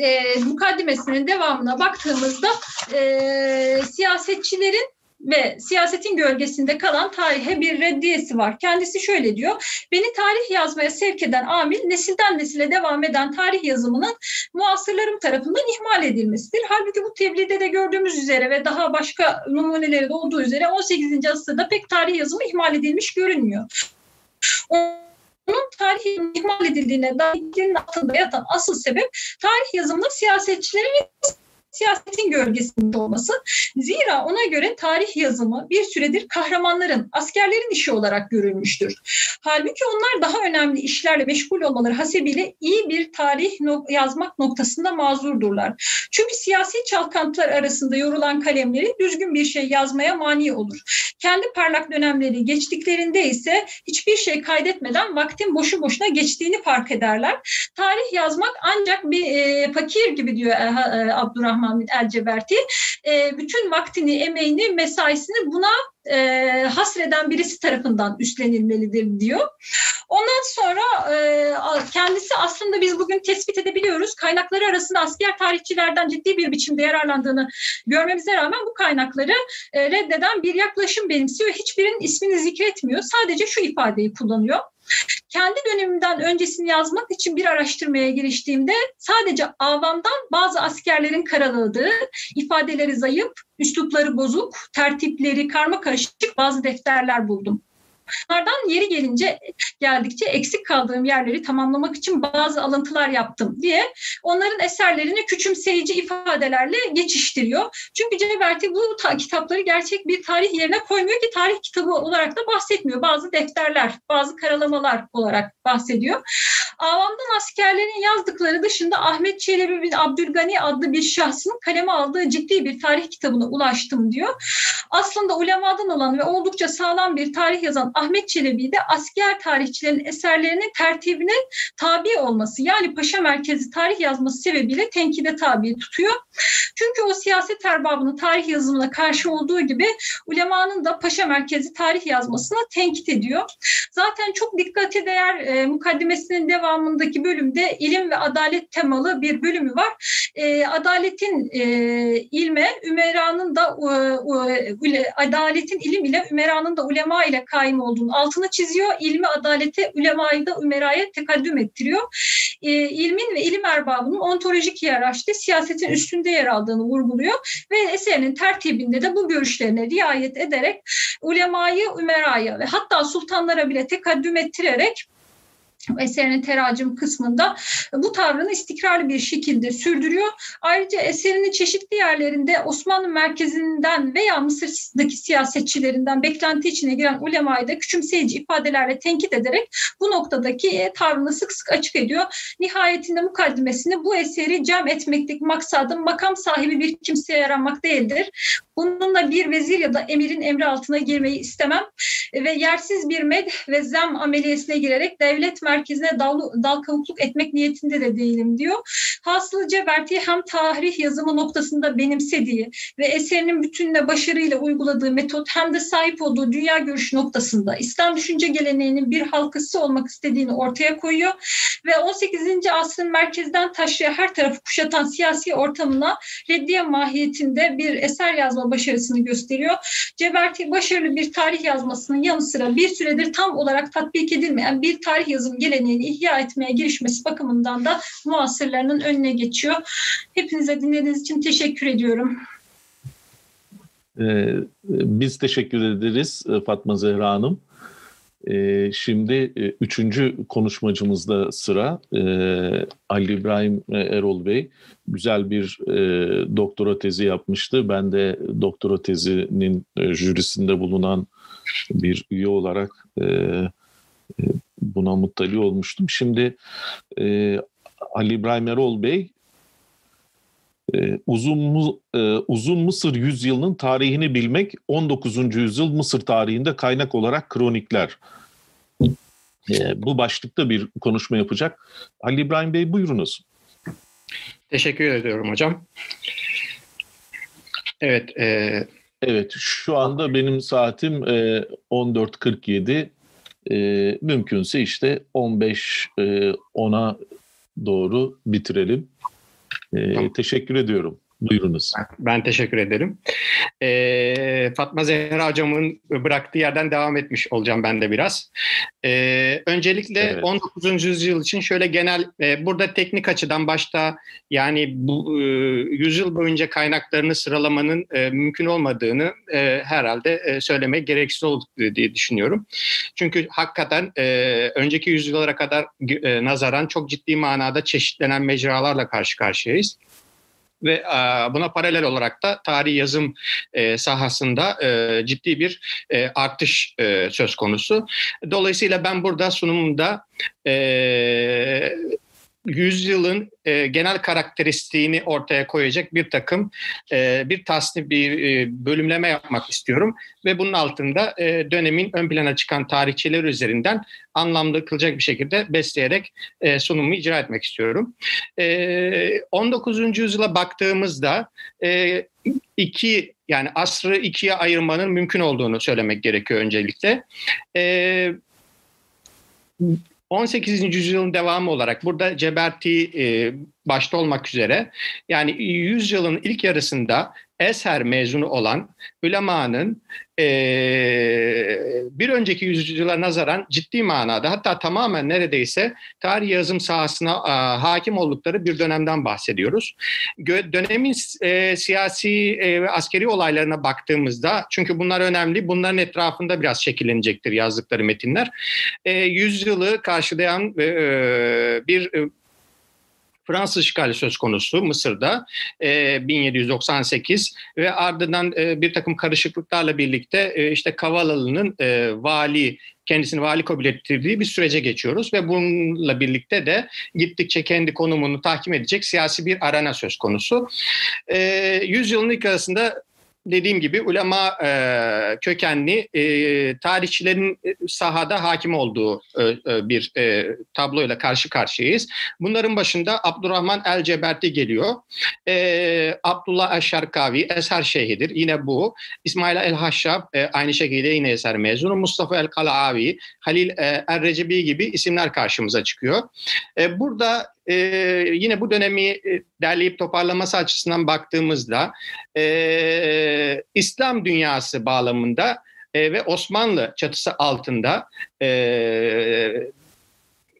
[0.03, 2.47] e, mukaddimesinin devamına baktığımızda
[2.93, 8.59] e, siyasetçilerin ve siyasetin gölgesinde kalan tarihe bir reddiyesi var.
[8.59, 14.15] Kendisi şöyle diyor, beni tarih yazmaya sevk eden amil nesilden nesile devam eden tarih yazımının
[14.53, 16.61] muasırlarım tarafından ihmal edilmesidir.
[16.69, 21.25] Halbuki bu tebliğde de gördüğümüz üzere ve daha başka numuneleri de olduğu üzere 18.
[21.25, 23.63] asırda pek tarih yazımı ihmal edilmiş görünmüyor.
[24.69, 29.09] Onun tarihin ihmal edildiğine dair altında yatan asıl sebep
[29.41, 31.09] tarih yazımının siyasetçilerin
[31.79, 33.33] siyasetin gölgesinde olması.
[33.75, 38.95] Zira ona göre tarih yazımı bir süredir kahramanların, askerlerin işi olarak görülmüştür.
[39.41, 43.51] Halbuki onlar daha önemli işlerle meşgul olmaları hasebiyle iyi bir tarih
[43.89, 45.73] yazmak noktasında mazurdurlar.
[46.11, 50.77] Çünkü siyasi çalkantılar arasında yorulan kalemleri düzgün bir şey yazmaya mani olur.
[51.19, 57.35] Kendi parlak dönemleri geçtiklerinde ise hiçbir şey kaydetmeden vaktin boşu boşuna geçtiğini fark ederler.
[57.75, 60.63] Tarih yazmak ancak bir e, fakir gibi diyor e,
[60.99, 62.55] e, Abdurrahman Hamid El-Ceberti
[63.07, 65.71] e, bütün vaktini, emeğini, mesaisini buna
[66.11, 69.47] e, hasreden birisi tarafından üstlenilmelidir diyor.
[70.09, 71.53] Ondan sonra e,
[71.93, 74.15] kendisi aslında biz bugün tespit edebiliyoruz.
[74.15, 77.47] Kaynakları arasında asker tarihçilerden ciddi bir biçimde yararlandığını
[77.87, 79.33] görmemize rağmen bu kaynakları
[79.73, 81.49] e, reddeden bir yaklaşım benimsiyor.
[81.49, 83.01] Hiçbirinin ismini zikretmiyor.
[83.01, 84.59] Sadece şu ifadeyi kullanıyor.
[85.29, 91.89] Kendi dönemimden öncesini yazmak için bir araştırmaya giriştiğimde sadece avamdan bazı askerlerin karaladığı,
[92.35, 97.61] ifadeleri zayıf, üslupları bozuk, tertipleri karma karışık bazı defterler buldum.
[98.29, 99.39] Bunlardan yeri gelince
[99.79, 103.93] geldikçe eksik kaldığım yerleri tamamlamak için bazı alıntılar yaptım diye
[104.23, 107.89] onların eserlerini küçümseyici ifadelerle geçiştiriyor.
[107.93, 112.41] Çünkü Ceberti bu ta- kitapları gerçek bir tarih yerine koymuyor ki tarih kitabı olarak da
[112.47, 113.01] bahsetmiyor.
[113.01, 116.21] Bazı defterler, bazı karalamalar olarak bahsediyor.
[116.79, 122.81] Avamdan askerlerin yazdıkları dışında Ahmet Çelebi bin Abdülgani adlı bir şahsın kaleme aldığı ciddi bir
[122.81, 124.33] tarih kitabına ulaştım diyor.
[124.89, 130.71] Aslında ulemadan olan ve oldukça sağlam bir tarih yazan Ahmet Çelebi de asker tarihçilerin eserlerinin
[130.77, 131.31] tertibine
[131.77, 136.13] tabi olması yani paşa merkezi tarih yazması sebebiyle tenkide tabi tutuyor.
[136.75, 139.85] Çünkü o siyaset erbabının tarih yazımına karşı olduğu gibi
[140.25, 143.43] ulemanın da paşa merkezi tarih yazmasına tenkit ediyor.
[143.91, 150.29] Zaten çok dikkate değer e, mukaddimesinin devamındaki bölümde ilim ve adalet temalı bir bölümü var.
[150.35, 151.63] E, adaletin e,
[152.31, 153.77] ilme, Ümera'nın da
[154.87, 158.89] e, e, adaletin ilim ile Ümera'nın da ulema ile kaim olduğunu altını çiziyor.
[158.99, 162.01] İlmi adalete, ulemayı da Ümera'ya tekaddüm ettiriyor.
[162.61, 169.01] E, ilmin ve ilim erbabının ontolojik hiyerarşide siyasetin üstünde yer aldığını vurguluyor ve eserinin tertibinde
[169.01, 170.81] de bu görüşlerine riayet ederek
[171.21, 175.09] ulemayı, Ümera'ya ve hatta sultanlara bile tekaddüm ettirerek
[175.99, 177.55] eserinin teracüm kısmında
[177.93, 180.27] bu tavrını istikrarlı bir şekilde sürdürüyor.
[180.61, 188.37] Ayrıca eserinin çeşitli yerlerinde Osmanlı merkezinden veya Mısır'daki siyasetçilerinden beklenti içine giren ulemayı da küçümseyici
[188.37, 189.69] ifadelerle tenkit ederek
[189.99, 192.55] bu noktadaki tavrını sık sık açık ediyor.
[192.59, 198.31] Nihayetinde mukaddimesini bu eseri cem etmekteki maksadım makam sahibi bir kimseye yaramak değildir.
[198.77, 201.83] Bununla bir vezir ya da emirin emri altına girmeyi istemem
[202.33, 208.01] ve yersiz bir med ve zem ameliyesine girerek devlet merkezine dal, dal kavukluk etmek niyetinde
[208.01, 208.77] de değilim diyor.
[209.21, 215.79] Hasılı Ceberti hem tarih yazımı noktasında benimsediği ve eserinin bütününe başarıyla uyguladığı metot hem de
[215.79, 221.31] sahip olduğu dünya görüşü noktasında İslam düşünce geleneğinin bir halkası olmak istediğini ortaya koyuyor
[221.85, 222.41] ve 18.
[222.73, 226.17] asrın merkezden taşıya her tarafı kuşatan siyasi ortamına
[226.49, 229.75] reddiye mahiyetinde bir eser yazma başarısını gösteriyor.
[230.17, 235.27] Ceberti başarılı bir tarih yazmasının yanı sıra bir süredir tam olarak tatbik edilmeyen bir tarih
[235.59, 239.75] yazım geleneğini ihya etmeye girişmesi bakımından da muasırlarının önüne geçiyor.
[240.33, 242.37] Hepinize dinlediğiniz için teşekkür ediyorum.
[244.19, 247.59] Ee, biz teşekkür ederiz e, Fatma Zehra Hanım.
[248.47, 252.21] Ee, şimdi e, üçüncü konuşmacımızda sıra e,
[253.09, 254.69] Ali İbrahim Erol Bey.
[255.07, 255.77] Güzel bir
[256.57, 257.89] doktora tezi yapmıştı.
[257.89, 261.27] Ben de doktora tezinin jürisinde bulunan
[261.91, 262.91] bir üye olarak
[264.81, 266.09] buna muttali olmuştum.
[266.09, 266.57] Şimdi
[267.19, 267.57] e,
[268.15, 269.29] Ali İbrahim Erol Bey
[270.95, 275.55] e, uzun, e, uzun Mısır yüzyılının tarihini bilmek 19.
[275.55, 278.17] yüzyıl Mısır tarihinde kaynak olarak kronikler.
[279.71, 281.79] E, bu başlıkta bir konuşma yapacak.
[282.21, 283.41] Ali İbrahim Bey buyurunuz.
[284.69, 285.83] Teşekkür ediyorum hocam.
[288.01, 288.37] Evet.
[288.37, 288.87] E...
[289.21, 293.09] Evet şu anda benim saatim e, 14.47
[293.71, 296.21] e, mümkünse işte 15 e,
[296.75, 297.17] 10'a
[297.85, 299.07] doğru bitirelim.
[299.93, 300.33] E, tamam.
[300.33, 301.17] Teşekkür ediyorum.
[301.41, 301.93] Buyurunuz.
[302.19, 303.17] Ben teşekkür ederim.
[303.81, 308.51] Ee, Fatma Zehra hocamın bıraktığı yerden devam etmiş olacağım ben de biraz.
[309.05, 310.43] Ee, öncelikle evet.
[310.43, 311.03] 19.
[311.03, 314.17] yüzyıl için şöyle genel, e, burada teknik açıdan başta
[314.49, 315.43] yani bu e,
[315.95, 321.65] yüzyıl boyunca kaynaklarını sıralamanın e, mümkün olmadığını e, herhalde e, söylemek gereksiz oldu
[321.95, 322.65] diye düşünüyorum.
[323.15, 324.23] Çünkü hakikaten e,
[324.75, 325.85] önceki yüzyıllara kadar
[326.23, 329.97] e, nazaran çok ciddi manada çeşitlenen mecralarla karşı karşıyayız
[330.83, 331.03] ve
[331.53, 333.33] buna paralel olarak da tarih yazım
[333.73, 336.95] e, sahasında e, ciddi bir e, artış
[337.31, 338.07] söz konusu.
[338.51, 340.25] Dolayısıyla ben burada sunumumda
[342.69, 346.71] yüzyılın e, genel karakteristiğini ortaya koyacak bir takım
[347.11, 350.15] e, bir tasnif bir e, bölümleme yapmak istiyorum
[350.45, 354.03] ve bunun altında e, dönemin ön plana çıkan tarihçiler üzerinden
[354.33, 358.15] anlamlı kılacak bir şekilde besleyerek e, sunumu icra etmek istiyorum.
[358.59, 360.17] E, 19.
[360.17, 361.49] yüzyıla baktığımızda
[361.83, 362.23] e,
[362.77, 367.23] iki yani asrı ikiye ayırmanın mümkün olduğunu söylemek gerekiyor öncelikle.
[367.75, 368.33] E,
[370.29, 370.95] 18.
[370.95, 373.53] yüzyılın devamı olarak burada Ceberti e,
[373.85, 374.91] başta olmak üzere
[375.29, 378.89] yani yüzyılın ilk yarısında Eser mezunu olan
[379.23, 380.01] ulemanın
[380.39, 380.45] e,
[382.11, 388.65] bir önceki yüzyıla nazaran ciddi manada hatta tamamen neredeyse tarih yazım sahasına a, hakim oldukları
[388.65, 389.95] bir dönemden bahsediyoruz.
[390.37, 396.83] Gö, dönemin e, siyasi e, ve askeri olaylarına baktığımızda çünkü bunlar önemli bunların etrafında biraz
[396.83, 398.49] şekillenecektir yazdıkları metinler.
[399.05, 400.87] E, yüzyılı karşılayan e,
[401.87, 402.29] bir e,
[403.49, 405.45] Fransız işgali söz konusu Mısır'da
[405.83, 413.41] e, 1798 ve ardından e, bir takım karışıklıklarla birlikte e, işte Kavalalı'nın e, vali kendisini
[413.41, 419.05] vali kabul ettirdiği bir sürece geçiyoruz ve bununla birlikte de gittikçe kendi konumunu tahkim edecek
[419.05, 420.67] siyasi bir arena söz konusu.
[421.27, 421.39] E,
[421.85, 423.03] yüzyılın ilk arasında
[423.51, 431.17] dediğim gibi ulema e, kökenli e, tarihçilerin sahada hakim olduğu e, e, bir e, tabloyla
[431.17, 432.07] karşı karşıyayız.
[432.39, 434.95] Bunların başında Abdurrahman El Ceberti geliyor.
[435.47, 438.29] E, Abdullah El Şarkavi Eser Şeyhidir.
[438.29, 438.95] Yine bu.
[439.25, 441.95] İsmail El Haşşab e, aynı şekilde yine Eser mezunu.
[441.95, 446.21] Mustafa El Kalaavi, Halil e, El Recebi gibi isimler karşımıza çıkıyor.
[446.79, 447.75] E, burada e,
[448.33, 451.91] yine bu dönemi e, derleyip toparlaması açısından baktığımızda
[452.37, 455.57] e, İslam dünyası bağlamında
[455.93, 458.09] e, ve Osmanlı çatısı altında
[458.41, 459.69] e,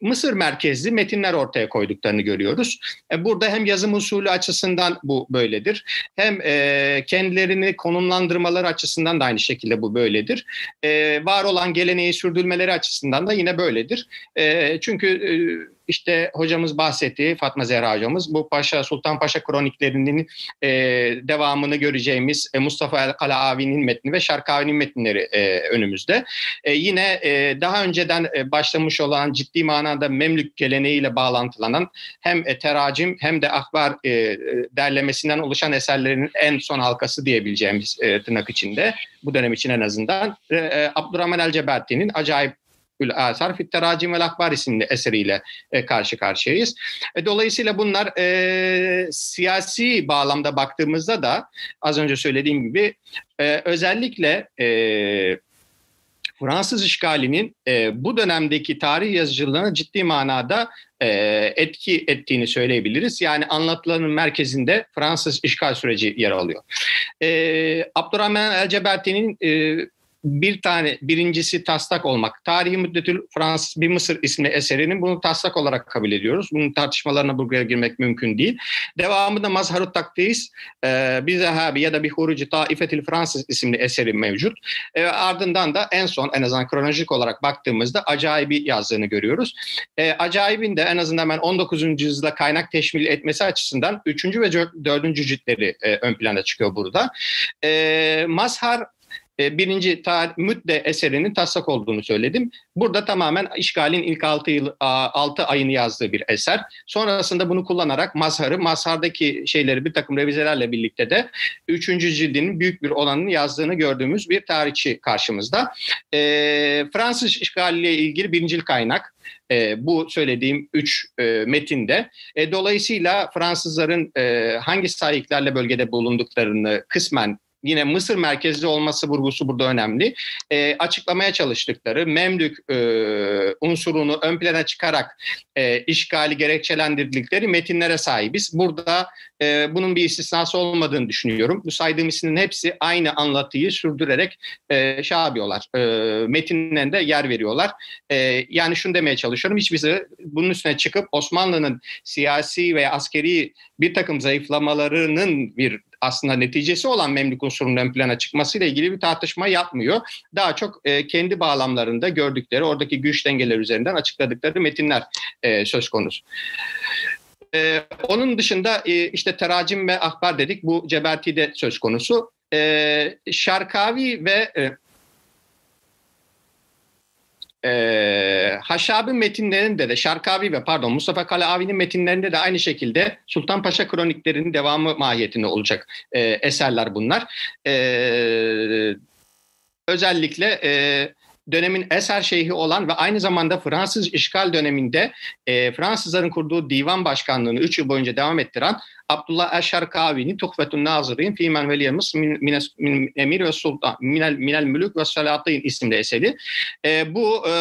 [0.00, 2.80] Mısır merkezli metinler ortaya koyduklarını görüyoruz.
[3.12, 5.84] E, burada hem yazım usulü açısından bu böyledir.
[6.16, 10.46] Hem e, kendilerini konumlandırmaları açısından da aynı şekilde bu böyledir.
[11.26, 14.08] Var olan geleneği sürdürmeleri açısından da yine böyledir.
[14.80, 20.28] çünkü işte hocamız bahsetti, Fatma Zehra hocamız, bu Paşa Sultan Paşa kroniklerinin
[20.62, 20.68] e,
[21.22, 26.24] devamını göreceğimiz e, Mustafa El Kalaavi'nin metni ve Şarkavi'nin metinleri e, önümüzde.
[26.64, 31.88] E, yine e, daha önceden e, başlamış olan ciddi manada Memlük geleneğiyle bağlantılanan
[32.20, 34.38] hem e, teracim hem de akbar e,
[34.72, 40.36] derlemesinden oluşan eserlerin en son halkası diyebileceğimiz e, tırnak içinde bu dönem için en azından
[40.50, 42.59] e, e, Abdurrahman El Ceberti'nin acayip
[43.00, 45.42] Ül Asar Fit Teracim vel Akbar isimli eseriyle
[45.72, 46.74] e, karşı karşıyayız.
[47.16, 51.48] E, dolayısıyla bunlar e, siyasi bağlamda baktığımızda da
[51.82, 52.94] az önce söylediğim gibi
[53.40, 54.66] e, özellikle e,
[56.40, 60.70] Fransız işgalinin e, bu dönemdeki tarih yazıcılığına ciddi manada
[61.00, 61.08] e,
[61.56, 63.20] etki ettiğini söyleyebiliriz.
[63.20, 66.62] Yani anlatılanın merkezinde Fransız işgal süreci yer alıyor.
[67.22, 69.80] E, Abdurrahman El Ceberti'nin e,
[70.24, 72.44] bir tane birincisi taslak olmak.
[72.44, 76.48] Tarihi Müddetül Fransız bir Mısır isimli eserinin bunu taslak olarak kabul ediyoruz.
[76.52, 78.58] Bunun tartışmalarına buraya girmek mümkün değil.
[78.98, 80.50] Devamında Mazharut Takdis,
[80.84, 84.58] e, bir Zehabi ya da bir Huruci Taifetil Fransız isimli eseri mevcut.
[84.94, 89.54] E, ardından da en son en azından kronolojik olarak baktığımızda Acayibi yazdığını görüyoruz.
[89.96, 91.82] E, Acayib'in de en azından ben 19.
[91.82, 94.24] yüzyılda kaynak teşmil etmesi açısından 3.
[94.24, 95.16] ve 4.
[95.16, 97.10] ciltleri e, ön plana çıkıyor burada.
[97.64, 98.86] E, Mazhar
[99.58, 102.50] birinci tarih, müdde eserinin taslak olduğunu söyledim.
[102.76, 106.60] Burada tamamen işgalin ilk 6 yıl 6 ayını yazdığı bir eser.
[106.86, 111.30] Sonrasında bunu kullanarak mazharı, mazhardaki şeyleri bir takım revizelerle birlikte de
[111.68, 111.86] 3.
[111.86, 115.72] cildinin büyük bir olanını yazdığını gördüğümüz bir tarihçi karşımızda.
[116.14, 116.18] E,
[116.92, 119.14] Fransız işgaliyle ilgili birincil kaynak
[119.50, 122.10] e, bu söylediğim üç e, metinde.
[122.36, 129.64] E, dolayısıyla Fransızların e, hangi sahiplerle bölgede bulunduklarını kısmen yine Mısır merkezli olması vurgusu burada
[129.64, 130.14] önemli.
[130.50, 132.76] E, açıklamaya çalıştıkları Memlük e,
[133.60, 135.16] unsurunu ön plana çıkarak
[135.56, 138.50] e, işgali gerekçelendirdikleri metinlere sahibiz.
[138.58, 139.08] Burada
[139.42, 141.62] e, bunun bir istisnası olmadığını düşünüyorum.
[141.64, 144.38] Bu saydığım isimlerin hepsi aynı anlatıyı sürdürerek
[144.70, 145.66] e, şey yapıyorlar.
[145.76, 145.80] E,
[146.26, 147.70] metinlerinde yer veriyorlar.
[148.10, 149.58] E, yani şunu demeye çalışıyorum.
[149.58, 157.10] Hiçbirisi bunun üstüne çıkıp Osmanlı'nın siyasi ve askeri bir takım zayıflamalarının bir aslında neticesi olan
[157.10, 160.00] Memlük unsurunun ön plana çıkmasıyla ilgili bir tartışma yapmıyor.
[160.36, 165.02] Daha çok e, kendi bağlamlarında gördükleri, oradaki güç dengeler üzerinden açıkladıkları metinler
[165.42, 166.24] e, söz konusu.
[167.54, 170.62] Ee, onun dışında e, işte teracim ve ahbar dedik.
[170.62, 172.30] Bu Ceberti'de söz konusu.
[172.52, 174.76] Ee, Şarkavi ve e,
[177.64, 183.88] e, Haşabi metinlerinde de Şarkavi ve pardon Mustafa Kaleavi'nin metinlerinde de aynı şekilde Sultan Paşa
[183.88, 187.24] kroniklerinin devamı mahiyetinde olacak e, eserler bunlar.
[187.66, 187.72] E,
[189.88, 190.72] özellikle e,
[191.52, 195.12] dönemin eser şeyhi olan ve aynı zamanda Fransız işgal döneminde
[195.46, 198.76] e, Fransızların kurduğu divan başkanlığını 3 yıl boyunca devam ettiren
[199.08, 205.04] Abdullah Eşşarkavi'nin Tuhfetun Nazirin fi men veliyemiz min, emir ve sultan minel, minel mülük ve
[205.04, 206.36] salatin isimli eseri.
[206.84, 207.52] E, bu e,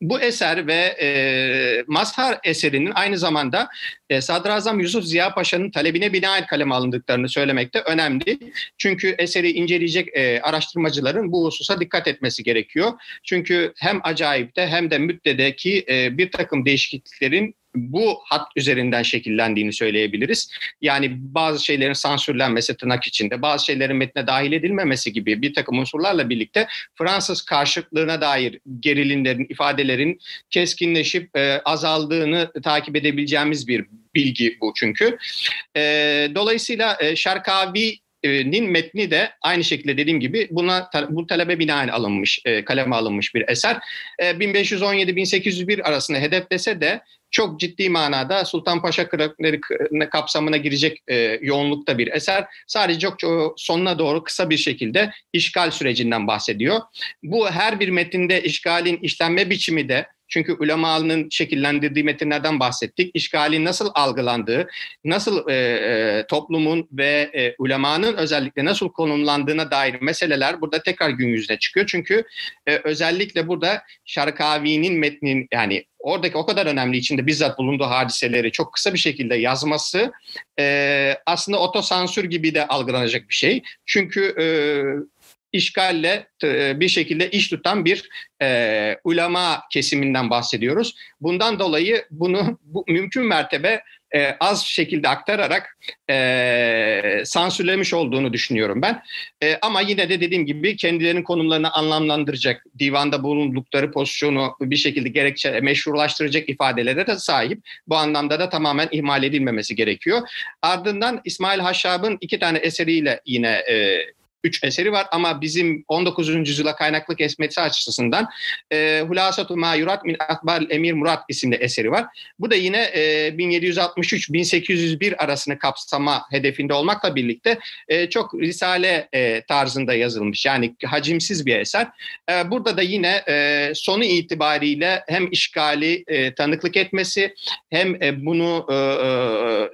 [0.00, 3.68] bu eser ve e, Mazhar eserinin aynı zamanda
[4.10, 8.38] e, Sadrazam Yusuf Ziya Paşa'nın talebine binaen kaleme alındıklarını söylemekte önemli.
[8.78, 12.92] Çünkü eseri inceleyecek e, araştırmacıların bu hususa dikkat etmesi gerekiyor.
[13.24, 20.50] Çünkü hem acayipte hem de müddedeki e, bir takım değişikliklerin bu hat üzerinden şekillendiğini söyleyebiliriz.
[20.80, 26.28] Yani bazı şeylerin sansürlenmesi tırnak içinde, bazı şeylerin metne dahil edilmemesi gibi bir takım unsurlarla
[26.28, 35.18] birlikte Fransız karşıtlığına dair gerilimlerin, ifadelerin keskinleşip e, azaldığını takip edebileceğimiz bir bilgi bu çünkü.
[35.76, 35.82] E,
[36.34, 42.40] dolayısıyla e, Şarkavi nin metni de aynı şekilde dediğim gibi buna bu talebe binaen alınmış,
[42.44, 43.76] e, kaleme alınmış bir eser.
[44.18, 47.00] E, 1517-1801 arasında hedeflese de
[47.30, 49.60] çok ciddi manada Sultan Paşa Kırakları
[50.10, 52.46] kapsamına girecek e, yoğunlukta bir eser.
[52.66, 56.80] Sadece çok, çok sonuna doğru kısa bir şekilde işgal sürecinden bahsediyor.
[57.22, 63.10] Bu her bir metinde işgalin işlenme biçimi de çünkü ulemanın şekillendirdiği metinlerden bahsettik.
[63.14, 64.68] İşgalin nasıl algılandığı,
[65.04, 71.28] nasıl e, e, toplumun ve e, ulemanın özellikle nasıl konumlandığına dair meseleler burada tekrar gün
[71.28, 71.86] yüzüne çıkıyor.
[71.86, 72.24] Çünkü
[72.66, 78.72] e, özellikle burada Şarkavi'nin metnin yani oradaki o kadar önemli içinde bizzat bulunduğu hadiseleri çok
[78.72, 80.12] kısa bir şekilde yazması
[80.58, 83.62] e, aslında otosansür gibi de algılanacak bir şey.
[83.86, 84.46] Çünkü e,
[85.52, 88.08] işgalle e, bir şekilde iş tutan bir
[88.42, 90.94] e, ulema kesiminden bahsediyoruz.
[91.20, 93.82] Bundan dolayı bunu bu, mümkün mertebe
[94.14, 95.78] e, az şekilde aktararak
[96.10, 99.02] e, sansürlemiş olduğunu düşünüyorum ben.
[99.42, 105.60] E, ama yine de dediğim gibi kendilerinin konumlarını anlamlandıracak, divanda bulundukları pozisyonu bir şekilde gerekçe
[105.60, 107.60] meşrulaştıracak ifadelere de sahip.
[107.86, 110.28] Bu anlamda da tamamen ihmal edilmemesi gerekiyor.
[110.62, 114.06] Ardından İsmail Haşşab'ın iki tane eseriyle yine e,
[114.44, 116.28] üç eseri var ama bizim 19.
[116.28, 118.28] yüzyıla kaynaklı kesmesi açısından
[118.72, 122.06] e, Hulasatu Mayurat min Akbar Emir Murat isimli eseri var.
[122.38, 129.94] Bu da yine e, 1763-1801 arasını kapsama hedefinde olmakla birlikte e, çok risale e, tarzında
[129.94, 130.46] yazılmış.
[130.46, 131.86] Yani hacimsiz bir eser.
[132.30, 137.34] E, burada da yine e, sonu itibariyle hem işgali e, tanıklık etmesi
[137.70, 139.10] hem e, bunu e, e,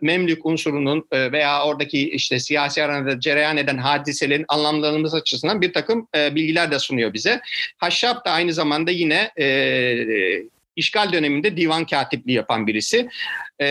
[0.03, 6.09] Memlük unsurunun e, veya oradaki işte siyasi aranada cereyan eden hadiselerin anlamlarımız açısından bir takım
[6.17, 7.41] e, bilgiler de sunuyor bize.
[7.77, 10.47] Haşşap da aynı zamanda yine e,
[10.77, 13.09] işgal döneminde divan katipliği yapan birisi.
[13.59, 13.67] E,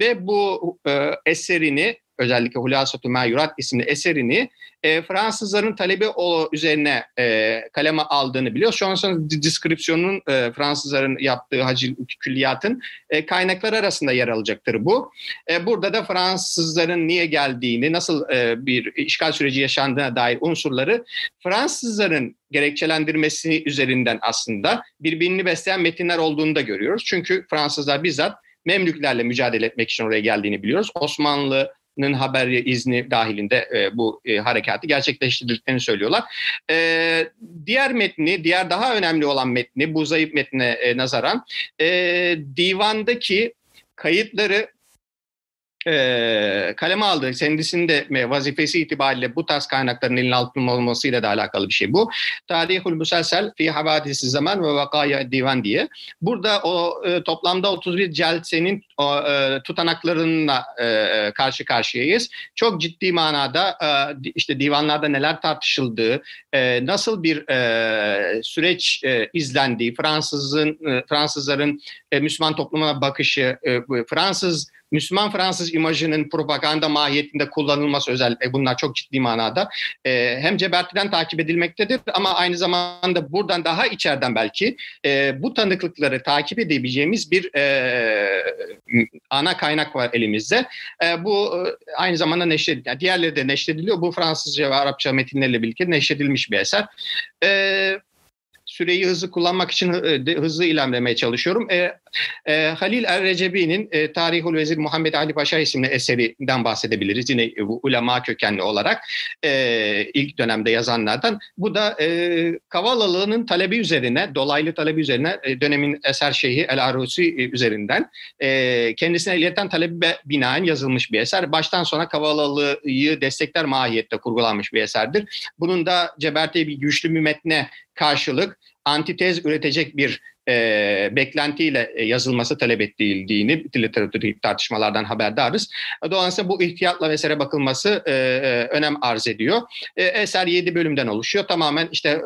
[0.00, 4.50] ve bu e, eserini özellikle Hulasatu Mayurat isimli eserini
[4.82, 8.78] e, Fransızların talebi o üzerine e, kaleme aldığını biliyoruz.
[8.78, 15.12] Şu an sonra deskripsiyonun e, Fransızların yaptığı hacil külliyatın e, kaynaklar arasında yer alacaktır bu.
[15.50, 21.04] E, burada da Fransızların niye geldiğini, nasıl e, bir işgal süreci yaşandığına dair unsurları
[21.42, 27.04] Fransızların gerekçelendirmesi üzerinden aslında birbirini besleyen metinler olduğunu da görüyoruz.
[27.06, 30.90] Çünkü Fransızlar bizzat Memlüklerle mücadele etmek için oraya geldiğini biliyoruz.
[30.94, 36.24] Osmanlı Nın haber izni dahilinde e, bu e, harekatı gerçekleştirdiklerini söylüyorlar.
[36.70, 37.28] E,
[37.66, 41.44] diğer metni, diğer daha önemli olan metni, bu zayıf metne e, nazaran
[41.80, 41.86] e,
[42.56, 43.54] divandaki
[43.96, 44.71] kayıtları
[45.86, 51.72] e, kaleme aldığı kendisinde vazifesi itibariyle bu tarz kaynakların elin altında olmasıyla da alakalı bir
[51.74, 52.10] şey bu.
[52.46, 55.88] Tarihul Müselsel fi havadisi zaman ve vakaya divan diye.
[56.20, 62.30] Burada o e, toplamda 31 celsenin o, e, tutanaklarına e, karşı karşıyayız.
[62.54, 63.88] Çok ciddi manada e,
[64.34, 66.22] işte divanlarda neler tartışıldığı,
[66.52, 71.80] e, nasıl bir e, süreç e, izlendiği, Fransızın e, Fransızların
[72.12, 78.96] e, Müslüman toplumuna bakışı, e, Fransız Müslüman Fransız imajının propaganda mahiyetinde kullanılması özellikle bunlar çok
[78.96, 79.68] ciddi manada
[80.04, 86.22] e, hem Ceberti'den takip edilmektedir ama aynı zamanda buradan daha içeriden belki e, bu tanıklıkları
[86.22, 87.62] takip edebileceğimiz bir e,
[89.30, 90.66] ana kaynak var elimizde.
[91.04, 92.86] E, bu e, aynı zamanda neşrediliyor.
[92.86, 94.00] Yani diğerleri de neşrediliyor.
[94.00, 96.86] Bu Fransızca ve Arapça metinlerle birlikte neşredilmiş bir eser.
[97.44, 97.98] E,
[98.72, 101.70] süreyi hızlı kullanmak için e, hızlı ilerlemeye çalışıyorum.
[101.70, 101.92] E,
[102.46, 107.30] e, Halil Er-Recebi'nin e, Tarihul Vezir Muhammed Ali Paşa isimli eserinden bahsedebiliriz.
[107.30, 109.04] Yine e, bu ulema kökenli olarak
[109.44, 109.50] e,
[110.14, 111.38] ilk dönemde yazanlardan.
[111.58, 117.22] Bu da e, Kavalılı'nın talebi üzerine, dolaylı talebi üzerine e, dönemin eser şeyhi El Arusi
[117.22, 118.10] e, üzerinden
[118.40, 121.52] e, kendisine ileten talebe binaen yazılmış bir eser.
[121.52, 125.52] Baştan sona Kavalılı'yı destekler mahiyette kurgulanmış bir eserdir.
[125.58, 132.80] Bunun da Ceberte'ye bir güçlü bir metne karşılık antitez üretecek bir e, beklentiyle yazılması talep
[132.80, 135.70] edildiğini literatürdeki tartışmalardan haberdarız.
[136.10, 138.12] Dolayısıyla bu ihtiyatla vesaire bakılması e,
[138.70, 139.60] önem arz ediyor.
[139.96, 141.44] E, eser 7 bölümden oluşuyor.
[141.44, 142.22] Tamamen işte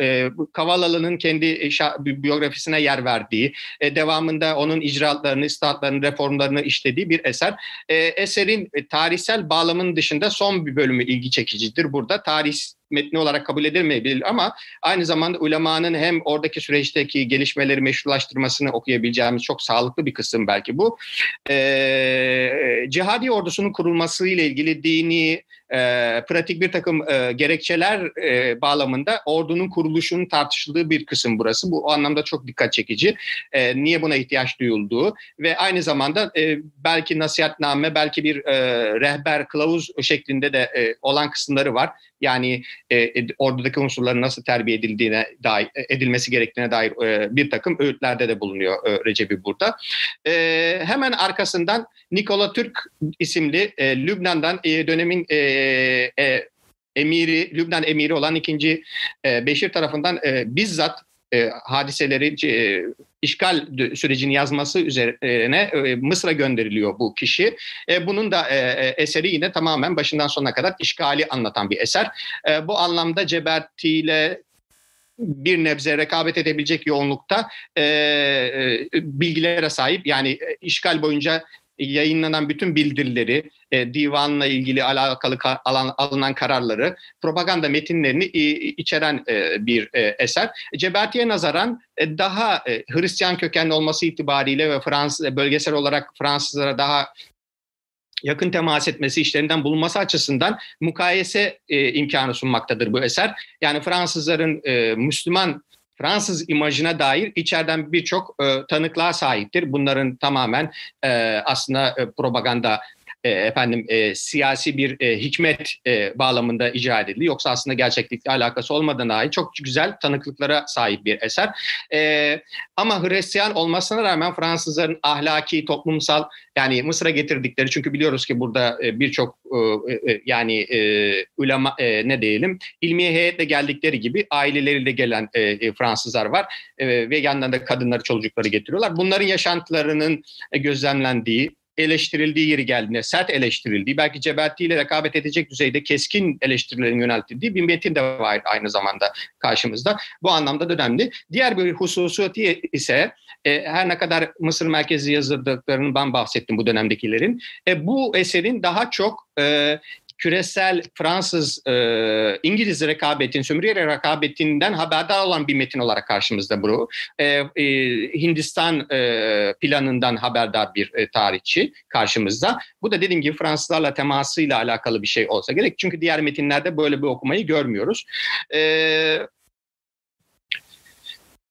[0.00, 7.54] e, Kavalalı'nın kendi biyografisine yer verdiği, e, devamında onun icraatlarını, istatlarını, reformlarını işlediği bir eser.
[7.88, 11.92] E, eserin tarihsel bağlamının dışında son bir bölümü ilgi çekicidir.
[11.92, 12.54] Burada tarih
[12.90, 19.62] metni olarak kabul edilmeyebilir ama aynı zamanda ulemanın hem oradaki süreçteki gelişmeleri meşrulaştırmasını okuyabileceğimiz çok
[19.62, 20.98] sağlıklı bir kısım belki bu.
[21.50, 22.50] Ee,
[22.88, 25.78] cihadi ordusunun kurulması ile ilgili dini, e,
[26.28, 31.70] pratik bir takım e, gerekçeler e, bağlamında ordunun kuruluşunun tartışıldığı bir kısım burası.
[31.70, 33.16] Bu o anlamda çok dikkat çekici.
[33.52, 38.54] E, niye buna ihtiyaç duyulduğu ve aynı zamanda e, belki nasihatname, belki bir e,
[39.00, 41.90] rehber, kılavuz şeklinde de e, olan kısımları var.
[42.20, 42.62] Yani
[42.92, 48.40] e, ordudaki unsurların nasıl terbiye edildiğine dair, edilmesi gerektiğine dair e, bir takım öğütlerde de
[48.40, 49.76] bulunuyor e, Recep'i burada.
[50.26, 50.32] E,
[50.84, 52.78] hemen arkasından Nikola Türk
[53.18, 55.36] isimli e, Lübnan'dan e, dönemin e,
[56.18, 56.48] e,
[56.96, 58.82] emiri, Lübnan emiri olan ikinci
[59.26, 61.00] e, Beşir tarafından e, bizzat
[61.32, 62.84] e, hadiseleri e,
[63.22, 67.56] işgal sürecini yazması üzerine e, Mısır'a gönderiliyor bu kişi.
[67.88, 72.10] E, bunun da e, e, eseri yine tamamen başından sonuna kadar işgali anlatan bir eser.
[72.48, 74.40] E, bu anlamda Ceberti ile
[75.18, 80.06] bir nebze rekabet edebilecek yoğunlukta e, e, bilgilere sahip.
[80.06, 81.44] Yani e, işgal boyunca
[81.78, 89.24] yayınlanan bütün bildirileri, e, divanla ilgili alakalı ka, alan, alınan kararları, propaganda metinlerini i, içeren
[89.28, 90.50] e, bir e, eser.
[90.76, 97.08] Ceberti'ye nazaran e, daha e, Hristiyan kökenli olması itibariyle ve Fransız bölgesel olarak Fransızlara daha
[98.22, 103.34] yakın temas etmesi, işlerinden bulunması açısından mukayese e, imkanı sunmaktadır bu eser.
[103.60, 105.62] Yani Fransızların e, Müslüman
[105.98, 109.72] Fransız imajına dair içeriden birçok e, tanıklığa sahiptir.
[109.72, 110.72] Bunların tamamen
[111.04, 111.08] e,
[111.44, 112.80] aslında e, propaganda
[113.26, 117.24] e, efendim e, siyasi bir e, hikmet e, bağlamında icra edildi.
[117.24, 121.50] Yoksa aslında gerçeklikle alakası olmadan dahi çok güzel tanıklıklara sahip bir eser.
[121.92, 122.40] E,
[122.76, 126.24] ama Hristiyan olmasına rağmen Fransızların ahlaki, toplumsal
[126.56, 129.38] yani Mısır'a getirdikleri çünkü biliyoruz ki burada e, birçok
[129.86, 130.80] e, e, yani e,
[131.36, 136.46] ulema e, ne diyelim ilmiye heyetle geldikleri gibi aileleriyle gelen e, e, Fransızlar var
[136.78, 138.96] e, ve yanlarında da kadınları çocukları getiriyorlar.
[138.96, 140.22] Bunların yaşantılarının
[140.52, 147.00] e, gözlemlendiği eleştirildiği yeri geldiğinde sert eleştirildiği, belki Cebelti ile rekabet edecek düzeyde keskin eleştirilerin
[147.00, 149.96] yöneltildiği bir metin de var aynı zamanda karşımızda.
[150.22, 151.10] Bu anlamda da önemli.
[151.32, 153.12] Diğer bir hususiyeti ise
[153.44, 157.40] e, her ne kadar Mısır merkezi yazıldıklarını ben bahsettim bu dönemdekilerin.
[157.68, 159.78] E, bu eserin daha çok e,
[160.18, 166.88] küresel Fransız, e, İngiliz rekabetin, sömürü rekabetinden haberdar olan bir metin olarak karşımızda bu.
[167.18, 167.64] E, e,
[168.14, 172.58] Hindistan e, planından haberdar bir e, tarihçi karşımızda.
[172.82, 175.78] Bu da dediğim gibi Fransızlarla temasıyla alakalı bir şey olsa gerek.
[175.78, 178.04] Çünkü diğer metinlerde böyle bir okumayı görmüyoruz.
[178.54, 179.18] E,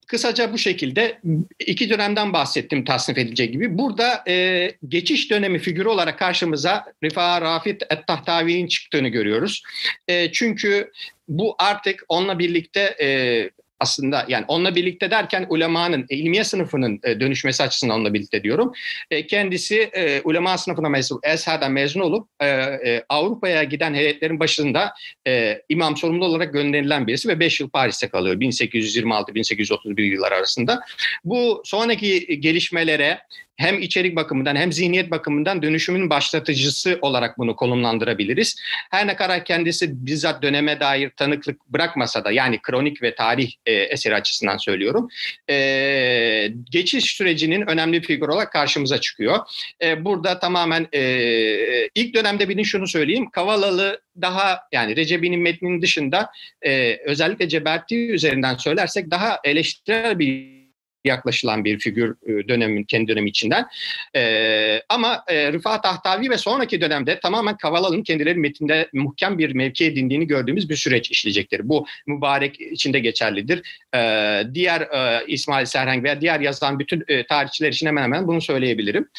[0.08, 1.20] Kısaca bu şekilde
[1.60, 3.78] iki dönemden bahsettim tasnif edilecek gibi.
[3.78, 9.64] Burada e, geçiş dönemi figürü olarak karşımıza Rifa Rafit Et-Tahtavi'nin çıktığını görüyoruz.
[10.08, 10.92] E, çünkü
[11.28, 13.50] bu artık onunla birlikte e,
[13.80, 18.72] aslında yani onunla birlikte derken ulemanın, ilmiye sınıfının e, dönüşmesi açısından onunla birlikte diyorum.
[19.12, 22.30] E, kendisi e, ulema sınıfına mezun, Ezher'den mezun olup
[23.10, 24.94] Avrupa'ya giden heyetlerin başında
[25.70, 30.82] imam sorumlu olarak gönderilen birisi ve 5 yıl Paris'te kalıyor 1826-1831 yıllar arasında.
[31.24, 33.20] Bu sonraki gelişmelere
[33.58, 38.56] hem içerik bakımından hem zihniyet bakımından dönüşümün başlatıcısı olarak bunu konumlandırabiliriz.
[38.92, 43.74] Her ne kadar kendisi bizzat döneme dair tanıklık bırakmasa da yani kronik ve tarih e,
[43.74, 45.08] eseri açısından söylüyorum.
[45.50, 49.40] E, geçiş sürecinin önemli figür olarak karşımıza çıkıyor.
[49.84, 51.02] E, burada tamamen e,
[51.96, 53.30] ilk dönemde bilin şunu söyleyeyim.
[53.30, 56.30] Kavalalı daha yani Recebi'nin metninin dışında
[56.62, 60.65] e, özellikle Ceberti üzerinden söylersek daha eleştirel bir
[61.06, 63.68] yaklaşılan bir figür e, dönemin kendi dönemi içinden.
[64.16, 69.86] E, ama e, Rıfat Tahtavi ve sonraki dönemde tamamen Kavala'nın kendileri metinde muhkem bir mevki
[69.86, 71.70] edindiğini gördüğümüz bir süreç işleyecektir.
[71.70, 73.62] Bu mübarek içinde geçerlidir.
[73.96, 74.00] E,
[74.54, 74.88] diğer
[75.28, 79.10] İsmail Serheng veya diğer yazılan bütün tarihçiler için hemen hemen bunu söyleyebilirim.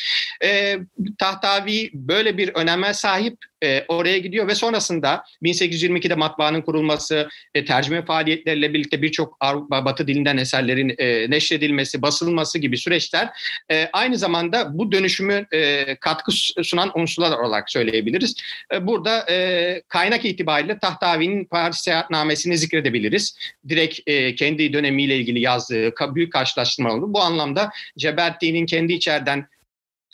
[0.45, 0.79] E,
[1.19, 8.05] Tahtavi böyle bir öneme sahip e, oraya gidiyor ve sonrasında 1822'de matbaanın kurulması, e, tercüme
[8.05, 9.41] faaliyetleriyle birlikte birçok
[9.71, 13.29] Batı dilinden eserlerin e, neşredilmesi, basılması gibi süreçler
[13.71, 18.35] e, aynı zamanda bu dönüşümü e, katkı sunan unsurlar olarak söyleyebiliriz.
[18.75, 23.39] E, burada e, kaynak itibariyle Tahtavi'nin Paris Seyahatnamesini zikredebiliriz.
[23.69, 27.07] Direkt e, kendi dönemiyle ilgili yazdığı büyük karşılaştırma oldu.
[27.09, 29.47] Bu anlamda Ceberti'nin kendi içeriden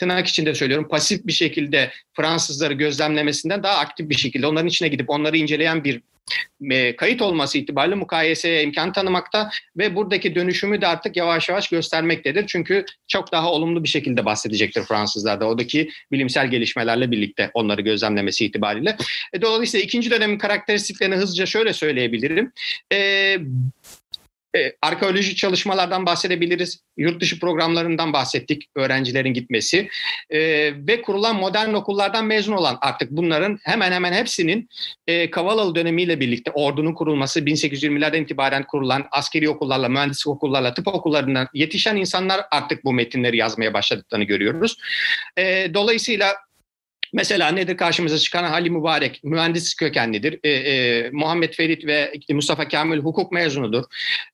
[0.02, 5.10] tırnak içinde söylüyorum pasif bir şekilde Fransızları gözlemlemesinden daha aktif bir şekilde onların içine gidip
[5.10, 6.00] onları inceleyen bir
[6.70, 12.44] e, kayıt olması itibariyle mukayeseye imkan tanımakta ve buradaki dönüşümü de artık yavaş yavaş göstermektedir.
[12.46, 18.44] Çünkü çok daha olumlu bir şekilde bahsedecektir Fransızlar da oradaki bilimsel gelişmelerle birlikte onları gözlemlemesi
[18.44, 18.96] itibariyle.
[19.32, 22.52] E, dolayısıyla ikinci dönemin karakteristiklerini hızlıca şöyle söyleyebilirim.
[22.92, 23.38] E,
[24.56, 26.80] e, arkeolojik çalışmalardan bahsedebiliriz.
[26.96, 28.68] Yurt dışı programlarından bahsettik.
[28.74, 29.88] Öğrencilerin gitmesi.
[30.30, 30.40] E,
[30.86, 34.68] ve kurulan modern okullardan mezun olan artık bunların hemen hemen hepsinin
[35.06, 41.48] e, Kavalalı dönemiyle birlikte ordunun kurulması 1820'lerden itibaren kurulan askeri okullarla, mühendislik okullarla, tıp okullarından
[41.54, 44.76] yetişen insanlar artık bu metinleri yazmaya başladıklarını görüyoruz.
[45.36, 46.36] E, dolayısıyla
[47.12, 50.40] Mesela nedir karşımıza çıkan Ali Mübarek, mühendis kökenlidir.
[50.44, 53.84] E, e, Muhammed Ferit ve Mustafa Kamil hukuk mezunudur.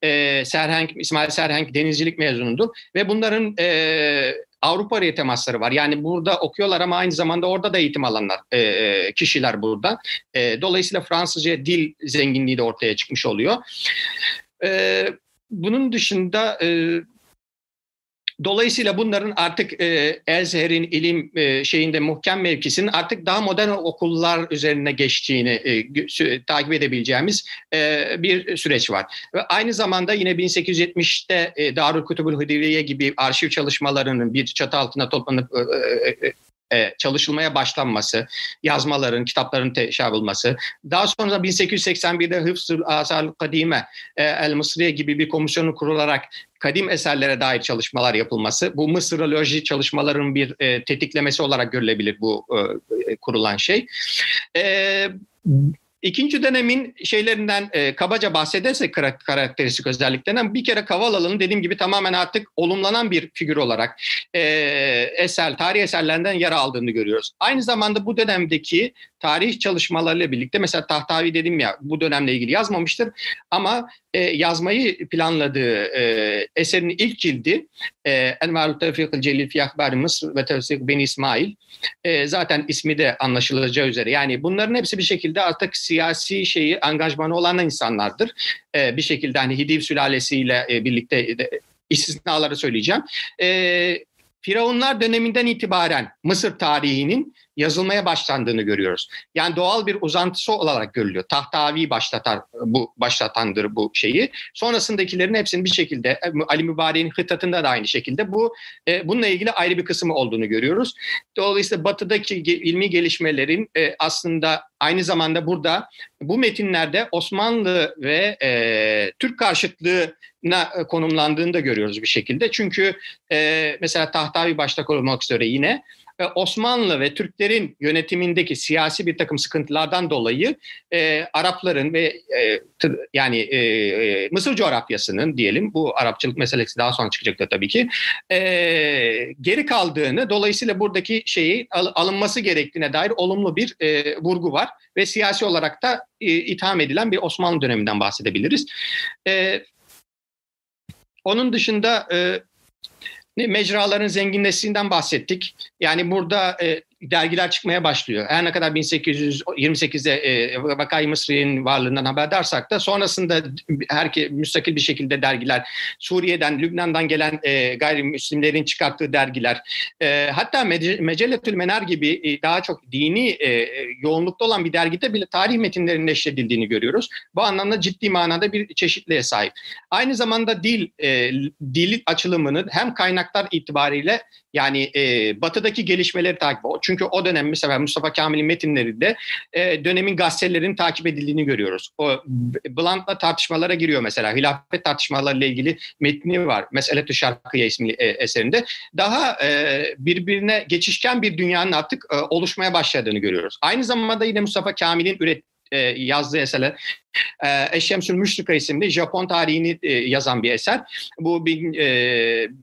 [0.03, 2.69] E, Serhenk, İsmail Serhenk denizcilik mezunudur.
[2.95, 5.73] Ve bunların e, Avrupa araya temasları var.
[5.73, 9.99] Yani burada okuyorlar ama aynı zamanda orada da eğitim alanlar e, e, kişiler burada.
[10.35, 13.57] E, dolayısıyla Fransızca dil zenginliği de ortaya çıkmış oluyor.
[14.65, 15.07] E,
[15.51, 17.01] bunun dışında e,
[18.45, 24.93] Dolayısıyla bunların artık e, Elzehir'in ilim e, şeyinde muhkem mevkisinin artık daha modern okullar üzerine
[24.93, 29.07] geçtiğini e, takip edebileceğimiz e, bir süreç var.
[29.35, 35.09] Ve aynı zamanda yine 1870'te e, Darül Kutubul Hıdiriye gibi arşiv çalışmalarının bir çatı altına
[35.09, 36.33] toplanıp e, e,
[36.71, 38.27] e e, çalışılmaya başlanması,
[38.63, 40.57] yazmaların, kitapların teşhir.
[40.91, 46.25] Daha sonra 1881'de Hıfzül Asal Kadime e, El Mısriye gibi bir komisyonu kurularak
[46.59, 48.77] kadim eserlere dair çalışmalar yapılması.
[48.77, 52.47] Bu Mısıroloji çalışmalarının bir e, tetiklemesi olarak görülebilir bu
[53.09, 53.87] e, kurulan şey.
[54.57, 55.09] E,
[56.09, 58.95] İkinci dönemin şeylerinden e, kabaca bahsedersek
[59.27, 64.01] karakteristik özelliklerinden bir kere Kavalalı'nın dediğim gibi tamamen artık olumlanan bir figür olarak
[64.35, 64.41] e,
[65.17, 67.31] eser, tarih eserlerinden yer aldığını görüyoruz.
[67.41, 73.09] Aynı zamanda bu dönemdeki tarih çalışmalarıyla birlikte mesela Tahtavi dedim ya bu dönemle ilgili yazmamıştır
[73.51, 77.67] ama e, yazmayı planladığı e, eserin ilk cildi
[78.05, 81.55] e, Envarul Tevfikil Celil fi Akbari Mısır ve Tevsik Ben İsmail
[82.05, 87.37] e, zaten ismi de anlaşılacağı üzere yani bunların hepsi bir şekilde artık siyasi şeyi angajmanı
[87.37, 88.31] olan insanlardır.
[88.75, 91.37] E, bir şekilde hani Hidiv sülalesiyle e, birlikte e,
[91.91, 93.03] istisnaları söyleyeceğim.
[93.43, 93.99] E,
[94.41, 99.09] Firavunlar döneminden itibaren Mısır tarihinin yazılmaya başlandığını görüyoruz.
[99.35, 101.25] Yani doğal bir uzantısı olarak görülüyor.
[101.29, 104.31] Tahtavi başlatar bu başlatandır bu şeyi.
[104.55, 108.55] Sonrasındakilerin hepsinin bir şekilde e, Ali Mübarek'in hıtatında da aynı şekilde bu
[108.89, 110.95] e, bununla ilgili ayrı bir kısmı olduğunu görüyoruz.
[111.37, 115.89] Dolayısıyla batıdaki ilmi gelişmelerin e, aslında aynı zamanda burada
[116.23, 122.51] bu metinlerde Osmanlı ve e, Türk karşıtlığına konumlandığını da görüyoruz bir şekilde.
[122.51, 122.95] Çünkü
[123.33, 125.83] e, mesela Tahtavi başta olmak üzere yine
[126.35, 130.57] Osmanlı ve Türklerin yönetimindeki siyasi bir takım sıkıntılardan dolayı
[130.93, 132.05] e, Arapların ve
[132.39, 137.69] e, tır, yani e, e, Mısır coğrafyasının diyelim bu Arapçılık meselesi daha sonra çıkacak tabii
[137.69, 137.89] ki
[138.31, 138.39] e,
[139.41, 145.07] geri kaldığını dolayısıyla buradaki şeyi al, alınması gerektiğine dair olumlu bir e, vurgu var ve
[145.07, 148.67] siyasi olarak da e, itham edilen bir Osmanlı döneminden bahsedebiliriz.
[149.29, 149.63] E,
[151.25, 152.43] onun dışında e,
[153.47, 155.55] mecraların zenginleştiğinden bahsettik.
[155.81, 158.27] Yani burada e, dergiler çıkmaya başlıyor.
[158.29, 163.43] Her ne kadar 1828'de e, Vakayı Mısri'nin varlığından haberdarsak da sonrasında
[163.89, 165.69] herke müstakil bir şekilde dergiler,
[165.99, 169.61] Suriye'den, Lübnan'dan gelen e, gayrimüslimlerin çıkarttığı dergiler,
[170.01, 170.65] e, hatta
[171.01, 173.69] Mecelletül Mener gibi e, daha çok dini e,
[174.03, 177.09] yoğunlukta olan bir dergide bile tarih metinlerinin neşredildiğini görüyoruz.
[177.35, 179.53] Bu anlamda ciddi manada bir çeşitliğe sahip.
[179.91, 181.31] Aynı zamanda dil, e,
[181.75, 184.23] dil açılımının hem kaynaklar itibariyle
[184.53, 186.88] yani e, batıdaki gelişmeleri takip ediyor.
[186.89, 189.17] Çünkü o dönem mesela Mustafa Kamil'in metinlerinde
[189.53, 191.91] e, dönemin gazetelerinin takip edildiğini görüyoruz.
[191.99, 192.11] O
[192.69, 194.37] Blunt'la tartışmalara giriyor mesela.
[194.37, 196.65] Hilafet tartışmalarıyla ilgili metni var.
[196.73, 198.65] Mesele Şarkıya ismli e, eserinde.
[198.97, 203.59] Daha e, birbirine geçişken bir dünyanın artık e, oluşmaya başladığını görüyoruz.
[203.63, 206.81] Aynı zamanda yine Mustafa Kamil'in üret e, yazdığı eserler
[207.45, 210.81] E, Eşşemsül Müşrika isimli Japon tarihini e, yazan bir eser.
[211.21, 211.85] Bu bin, e,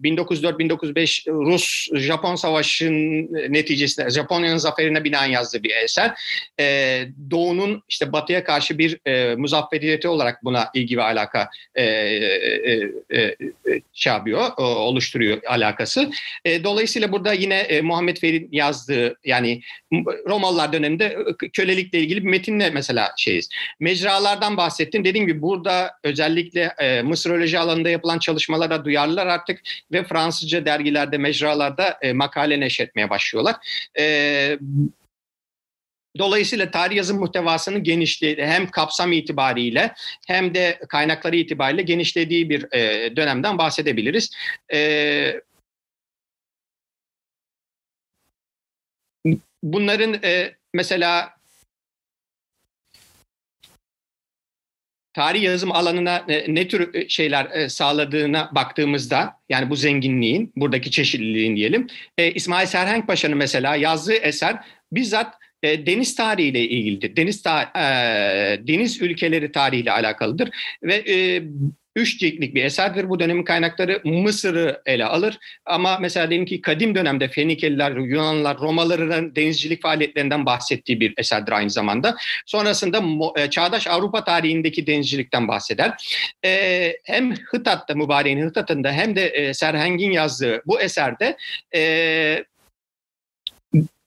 [0.04, 6.12] 1904-1905 Rus-Japon Savaşı'nın neticesinde Japonya'nın zaferine binaen yazdığı bir eser.
[6.60, 12.92] E, Doğu'nun işte Batı'ya karşı bir e, muzafferiyeti olarak buna ilgi ve alaka e, e,
[13.10, 13.36] e, e
[13.94, 16.12] şey yapıyor, oluşturuyor alakası.
[16.46, 19.62] E, dolayısıyla burada yine e, Muhammed Ferit yazdığı yani
[20.28, 21.18] Romalılar döneminde
[21.54, 23.50] kölelikle ilgili bir metinle mesela şeyiz.
[23.80, 25.06] Mecralardan bahsettim.
[25.06, 31.98] Dediğim gibi burada özellikle e, Mısıroloji alanında yapılan çalışmalara duyarlılar artık ve Fransızca dergilerde, mecralarda
[32.02, 33.56] e, makale neşretmeye başlıyorlar.
[34.00, 34.58] E,
[36.18, 39.94] Dolayısıyla tarih yazım muhtevasının genişliği hem kapsam itibariyle
[40.28, 44.32] hem de kaynakları itibariyle genişlediği bir e, dönemden bahsedebiliriz.
[44.74, 45.42] E,
[49.64, 51.35] bunların e, mesela
[55.16, 60.92] tarih yazım alanına e, ne tür e, şeyler e, sağladığına baktığımızda yani bu zenginliğin, buradaki
[60.92, 61.88] çeşitliliğin diyelim.
[62.18, 64.56] İsmail Serhenk Paşa'nın mesela yazdığı eser
[64.92, 67.16] bizzat deniz tarihiyle ilgilidir.
[67.16, 67.72] Deniz ta,
[68.68, 70.50] deniz ülkeleri tarihiyle alakalıdır
[70.84, 71.04] ve
[71.96, 73.10] üç ciltlik bir eserdir.
[73.10, 75.38] Bu dönemin kaynakları Mısır'ı ele alır.
[75.66, 81.70] Ama mesela diyelim ki kadim dönemde Fenikeliler, Yunanlılar, Romalıların denizcilik faaliyetlerinden bahsettiği bir eserdir aynı
[81.70, 82.16] zamanda.
[82.46, 83.04] Sonrasında
[83.38, 85.94] e, çağdaş Avrupa tarihindeki denizcilikten bahseder.
[86.46, 91.38] E, hem Hıtat'ta, mübareğin Hıtat'ında hem de e, Serheng'in yazdığı bu eserde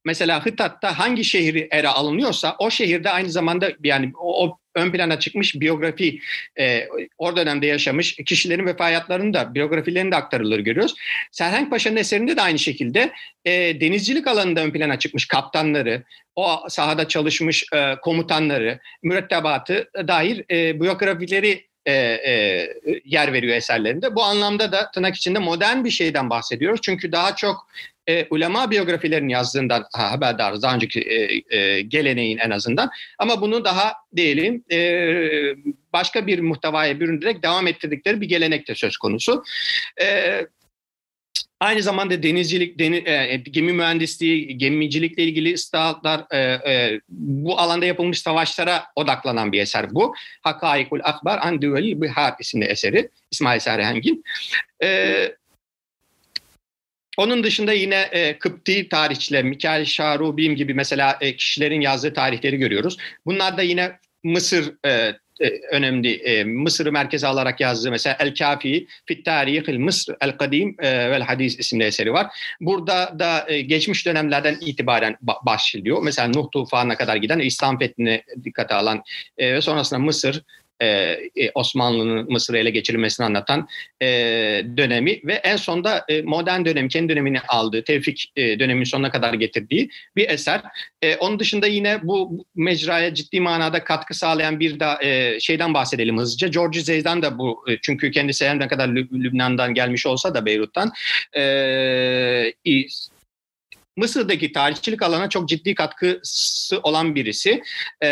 [0.09, 5.19] mesela Hıtat'ta hangi şehri ele alınıyorsa o şehirde aynı zamanda yani o, o ön plana
[5.21, 6.21] çıkmış biyografi
[6.59, 6.89] e,
[7.19, 10.95] o dönemde yaşamış kişilerin vefayatlarını da biyografilerini de aktarılır görüyoruz.
[11.33, 13.13] Serhenk Paşa'nın eserinde de aynı şekilde
[13.45, 16.03] e, denizcilik alanında ön plana çıkmış kaptanları,
[16.37, 22.69] o sahada çalışmış e, komutanları, mürettebatı dair e, biyografileri e, e,
[23.05, 24.15] yer veriyor eserlerinde.
[24.15, 26.81] Bu anlamda da tırnak içinde modern bir şeyden bahsediyoruz.
[26.83, 27.69] Çünkü daha çok
[28.09, 32.91] e, ulema biyografilerini yazdığından ha, haberdarız daha önceki e, e, geleneğin en azından.
[33.19, 34.79] Ama bunu daha diyelim e,
[35.93, 39.45] başka bir muhtevaya bürünerek devam ettirdikleri bir gelenek de söz konusu.
[40.03, 40.47] E,
[41.61, 48.19] Aynı zamanda denizcilik, deniz, e, gemi mühendisliği, gemicilikle ilgili ıslahatlar, e, e, bu alanda yapılmış
[48.19, 50.15] savaşlara odaklanan bir eser bu.
[50.43, 54.25] Hakaikul Akbar an Düveli Bihar isimli eseri İsmail Sarıhengin.
[54.83, 54.89] E,
[57.19, 62.97] onun dışında yine e, Kıpti tarihçiler, Mikail Şarubim gibi mesela e, kişilerin yazdığı tarihleri görüyoruz.
[63.27, 63.93] Bunlar da yine
[64.25, 70.16] Mısır e, e, önemli e, Mısır'ı merkeze alarak yazdığı mesela El Kafi Fit Tarihil Mısır
[70.21, 72.27] El Kadim e, vel Hadis isimli eseri var.
[72.61, 75.99] Burada da e, geçmiş dönemlerden itibaren ba- başlıyor.
[76.03, 79.03] Mesela Nuh tufanına kadar giden İslam fethine dikkate alan
[79.39, 80.43] e, ve sonrasında Mısır,
[80.81, 83.68] e, e, Osmanlı'nın Mısır'ı ele geçirilmesini anlatan
[84.03, 84.07] e,
[84.76, 89.35] dönemi ve en sonda e, modern dönem, kendi dönemini aldığı, Tevfik e, döneminin sonuna kadar
[89.35, 90.61] getirdiği bir eser.
[91.03, 96.18] E, onun dışında yine bu mecraya ciddi manada katkı sağlayan bir da e, şeyden bahsedelim
[96.18, 96.49] hızlıca.
[96.49, 100.93] George Zeydan da bu, e, çünkü kendisi her ne kadar Lübnan'dan gelmiş olsa da Beyrut'tan
[101.37, 102.53] e,
[103.99, 107.62] Mısır'daki tarihçilik alana çok ciddi katkısı olan birisi.
[108.03, 108.09] E,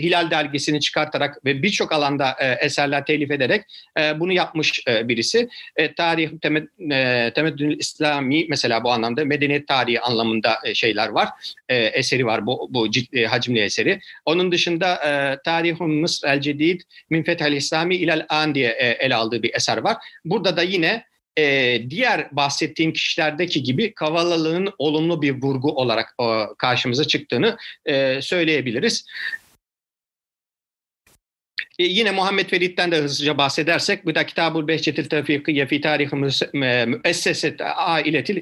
[0.00, 3.64] Hilal dergisini çıkartarak ve birçok alanda e, eserler telif ederek
[3.98, 5.48] e, bunu yapmış e, birisi.
[5.76, 11.28] E, tarih temed, e, İslami mesela bu anlamda medeniyet tarihi anlamında e, şeyler var.
[11.68, 14.00] E, eseri var bu, bu ciddi, hacimli eseri.
[14.24, 19.14] Onun dışında e, Tarihun Mısr el Cedid min Fethel İslami ilal an diye e, ele
[19.14, 19.96] aldığı bir eser var.
[20.24, 21.04] Burada da yine
[21.38, 26.24] e, diğer bahsettiğim kişilerdeki gibi Kavala'lığın olumlu bir vurgu olarak e,
[26.58, 29.06] karşımıza çıktığını e, söyleyebiliriz.
[31.78, 36.16] E, yine Muhammed Ferit'ten de hızlıca bahsedersek bu da Kitabul Behçetil Tevfikiye fi Tarihi
[36.86, 38.36] Müesseset Ailetil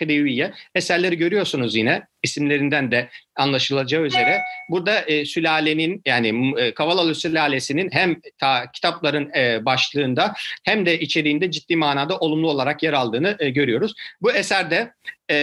[0.00, 4.40] Hideviye eserleri görüyorsunuz yine isimlerinden de anlaşılacağı üzere.
[4.70, 11.50] Burada e, sülalenin yani e, Kavalalı sülalesinin hem ta, kitapların e, başlığında hem de içeriğinde
[11.50, 13.92] ciddi manada olumlu olarak yer aldığını e, görüyoruz.
[14.22, 14.92] Bu eserde
[15.30, 15.36] e,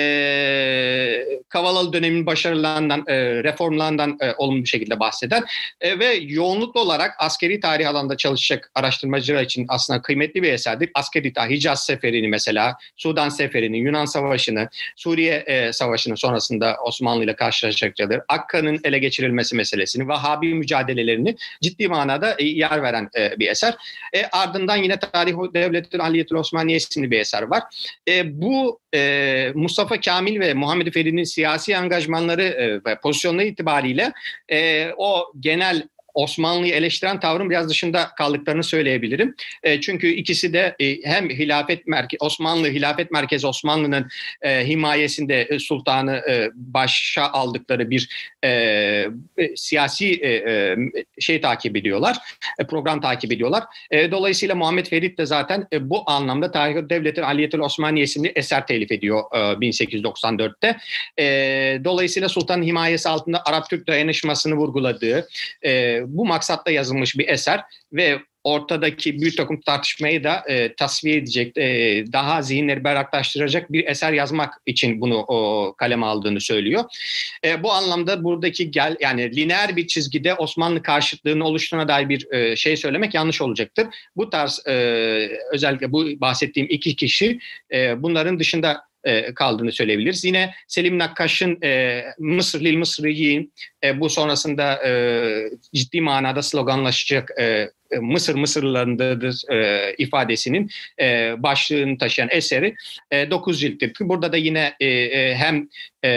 [1.49, 5.43] Kavalalı dönemin başarılarından, e, reformlarından e, olumlu bir şekilde bahseder.
[5.81, 10.89] E, ve yoğunluklu olarak askeri tarih alanında çalışacak araştırmacılar için aslında kıymetli bir eserdir.
[10.93, 17.35] Askeri tarih, Hicaz Seferi'ni mesela, Sudan Seferi'ni, Yunan Savaşı'nı, Suriye e, Savaşı'nın sonrasında Osmanlı ile
[17.35, 18.21] karşılaşacaklardır.
[18.27, 23.75] Akka'nın ele geçirilmesi meselesini, Vahabi mücadelelerini ciddi manada e, yer veren e, bir eser.
[24.13, 27.63] E, ardından yine Tarih Devletül Aliyetül Osmaniye isimli bir eser var.
[28.07, 29.72] E, bu e, Mustafa
[30.05, 34.11] Kamil ve Muhammed Feri'nin siyasi angajmanları e, ve pozisyonları itibariyle
[34.51, 39.35] e, o genel Osmanlı'yı eleştiren tavrın biraz dışında kaldıklarını söyleyebilirim.
[39.63, 44.07] E, çünkü ikisi de e, hem hilafet merkezi Osmanlı hilafet merkezi Osmanlı'nın
[44.41, 48.09] e, himayesinde e, sultanı e, başa aldıkları bir
[48.43, 50.75] e, e, siyasi e, e,
[51.19, 52.17] şey takip ediyorlar.
[52.59, 53.63] E, program takip ediyorlar.
[53.91, 58.67] E, dolayısıyla Muhammed Ferit de zaten e, bu anlamda Tarih Devletin Aliyetül Osmaniye isimli eser
[58.67, 60.77] telif ediyor e, 1894'te.
[61.19, 61.25] E,
[61.83, 65.27] dolayısıyla sultanın himayesi altında Arap-Türk dayanışmasını vurguladığı
[65.65, 67.61] e, bu maksatla yazılmış bir eser
[67.93, 74.13] ve ortadaki bir takım tartışmayı da e, tasfiye edecek, e, daha zihinleri berraklaştıracak bir eser
[74.13, 76.83] yazmak için bunu o, kaleme aldığını söylüyor.
[77.45, 82.55] E, bu anlamda buradaki gel yani lineer bir çizgide Osmanlı karşıtlığını oluşturana dair bir e,
[82.55, 83.87] şey söylemek yanlış olacaktır.
[84.15, 84.73] Bu tarz e,
[85.51, 87.39] özellikle bu bahsettiğim iki kişi
[87.73, 90.25] e, bunların dışında e, kaldığını söyleyebiliriz.
[90.25, 93.53] Yine Selim Nakkaş'ın e, Mısır Lil Mısriyin
[93.83, 94.91] e, bu sonrasında e,
[95.73, 100.69] ciddi manada sloganlaşacak e, e Mısır Mısırlılarındadır e, ifadesinin
[101.01, 102.75] e, başlığını taşıyan eseri
[103.11, 103.93] e, 9 cilttir.
[103.99, 105.69] Burada da yine e, e, hem
[106.05, 106.09] e,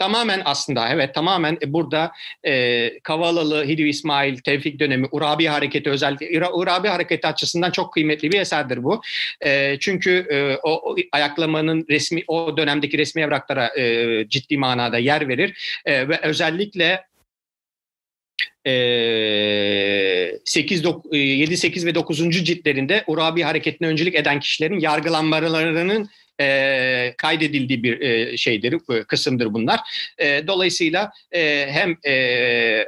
[0.00, 2.12] Tamamen aslında evet tamamen e, burada
[2.46, 8.40] e, Kavalalı, Hidri İsmail, Tevfik dönemi, Urabi hareketi özellikle Urabi hareketi açısından çok kıymetli bir
[8.40, 9.00] eserdir bu.
[9.44, 15.28] E, çünkü e, o, o ayaklamanın resmi o dönemdeki resmi evraklara e, ciddi manada yer
[15.28, 17.04] verir e, ve özellikle
[20.44, 22.30] 8, 7, 8 ve 9.
[22.30, 26.08] ciltlerinde Urabi hareketine öncülük eden kişilerin yargılanmalarının
[26.40, 29.80] e, kaydedildiği bir e, şeydir, e, kısımdır bunlar.
[30.18, 32.86] E, dolayısıyla e, hem e,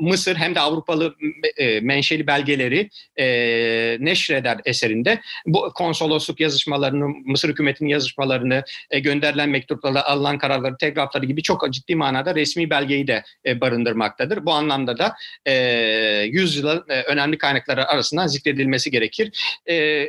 [0.00, 1.14] Mısır hem de Avrupalı
[1.56, 3.26] e, menşeli belgeleri e,
[4.00, 5.20] neşreder eserinde.
[5.46, 11.96] Bu konsolosluk yazışmalarını, Mısır hükümetinin yazışmalarını, e, gönderilen mektuplarla alınan kararları, telgrafları gibi çok ciddi
[11.96, 14.46] manada resmi belgeyi de e, barındırmaktadır.
[14.46, 15.14] Bu anlamda da
[15.46, 15.54] e,
[16.30, 19.30] yüzyılın e, önemli kaynakları arasından zikredilmesi gerekir.
[19.68, 20.08] E,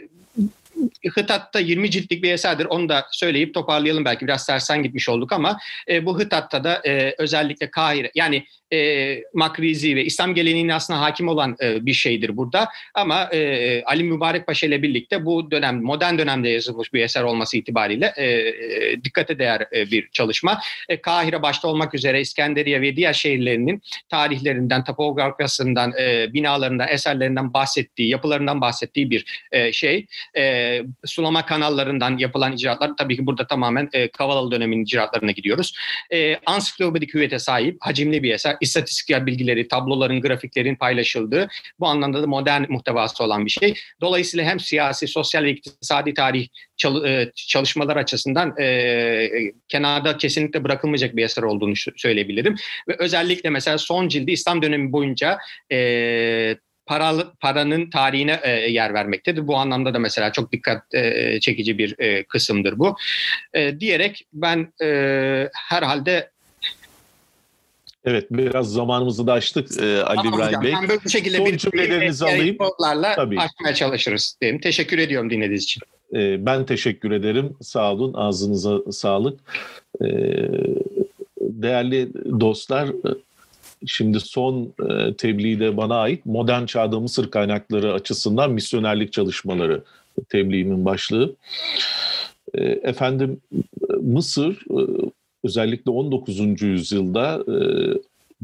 [1.13, 2.65] Hıtat'ta 20 ciltlik bir eserdir.
[2.65, 5.57] Onu da söyleyip toparlayalım belki biraz tersen gitmiş olduk ama
[5.89, 8.43] e, bu Hıtat'ta da e, özellikle Kahire yani
[8.73, 12.67] e, Makrizi ve İslam geleneğine aslında hakim olan e, bir şeydir burada.
[12.93, 17.57] Ama e, Ali Mübarek Paşa ile birlikte bu dönem, modern dönemde yazılmış bir eser olması
[17.57, 20.59] itibariyle e, e, dikkate değer e, bir çalışma.
[20.89, 28.09] E, Kahire başta olmak üzere İskenderiye ve diğer şehirlerinin tarihlerinden, topografyasından, e, binalarından, eserlerinden bahsettiği,
[28.09, 30.05] yapılarından bahsettiği bir e, şey.
[30.33, 30.64] E,
[31.05, 35.73] sulama kanallarından yapılan icraatlar tabii ki burada tamamen e, Kavalalı döneminin icraatlarına gidiyoruz.
[36.13, 41.47] E, ansiklopedik hüviyete sahip, hacimli bir eser istatistiksel bilgileri, tabloların, grafiklerin paylaşıldığı
[41.79, 43.73] bu anlamda da modern muhtevası olan bir şey.
[44.01, 46.47] Dolayısıyla hem siyasi, sosyal ve iktisadi tarih
[47.05, 49.29] e, çalışmalar açısından e,
[49.67, 52.55] kenarda kesinlikle bırakılmayacak bir eser olduğunu söyleyebilirim.
[52.87, 55.37] Ve özellikle mesela son cildi İslam dönemi boyunca
[55.71, 55.77] e,
[56.85, 59.47] paralı, paranın tarihine e, yer vermektedir.
[59.47, 62.95] Bu anlamda da mesela çok dikkat e, çekici bir e, kısımdır bu.
[63.53, 66.29] E, diyerek ben e, herhalde
[68.05, 70.73] Evet biraz zamanımızı da açtık e, Ali tamam İbrahim Bey.
[70.73, 72.57] Ben böyle bir şekilde Son bir cümlelerinizi alayım.
[73.15, 73.39] Tabii.
[73.39, 74.61] açmaya çalışırız diyeyim.
[74.61, 75.81] Teşekkür ediyorum dinlediğiniz için.
[76.13, 77.57] E, ben teşekkür ederim.
[77.61, 78.13] Sağ olun.
[78.13, 79.39] Ağzınıza sağlık.
[80.01, 80.07] E,
[81.41, 82.09] değerli
[82.39, 82.89] dostlar
[83.85, 89.83] şimdi son e, tebliğ de bana ait modern çağda Mısır kaynakları açısından misyonerlik çalışmaları
[90.29, 91.35] tebliğimin başlığı.
[92.53, 93.41] E, efendim
[94.01, 95.11] Mısır e,
[95.43, 96.61] özellikle 19.
[96.61, 97.57] yüzyılda e,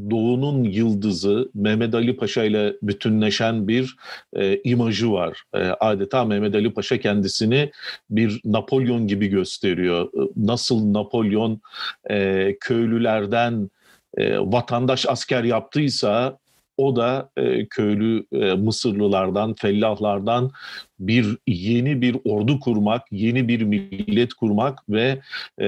[0.09, 3.95] Doğu'nun yıldızı Mehmet Ali Paşa ile bütünleşen bir
[4.33, 5.43] e, imajı var.
[5.53, 7.71] E, adeta Mehmet Ali Paşa kendisini
[8.09, 10.09] bir Napolyon gibi gösteriyor.
[10.35, 11.61] Nasıl Napolyon
[12.09, 13.69] e, köylülerden
[14.17, 16.37] e, vatandaş asker yaptıysa
[16.77, 20.51] o da e, köylü e, Mısırlılardan, fellahlardan
[20.99, 25.19] bir yeni bir ordu kurmak, yeni bir millet kurmak ve
[25.61, 25.65] e,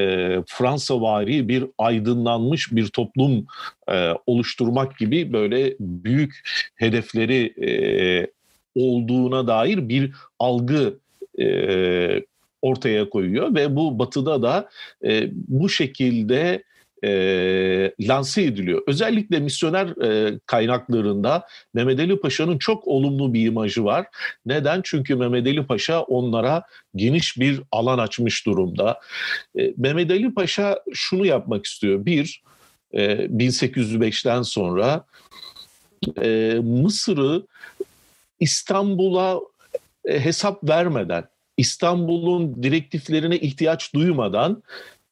[0.47, 3.45] Fransa-vari bir aydınlanmış bir toplum
[3.91, 6.41] e, oluşturmak gibi böyle büyük
[6.75, 7.71] hedefleri e,
[8.75, 10.99] olduğuna dair bir algı
[11.39, 12.25] e,
[12.61, 14.69] ortaya koyuyor ve bu batıda da
[15.05, 16.63] e, bu şekilde
[17.03, 17.09] e,
[17.99, 18.81] lanse ediliyor.
[18.87, 24.07] Özellikle misyoner e, kaynaklarında Mehmet Ali Paşa'nın çok olumlu bir imajı var.
[24.45, 24.81] Neden?
[24.83, 26.63] Çünkü Mehmet Ali Paşa onlara
[26.95, 28.99] geniş bir alan açmış durumda.
[29.59, 32.05] E, Mehmet Ali Paşa şunu yapmak istiyor.
[32.05, 32.43] Bir,
[32.93, 35.05] e, 1805'ten sonra
[36.21, 37.47] e, Mısır'ı
[38.39, 39.39] İstanbul'a
[40.05, 41.23] e, hesap vermeden,
[41.57, 44.63] İstanbul'un direktiflerine ihtiyaç duymadan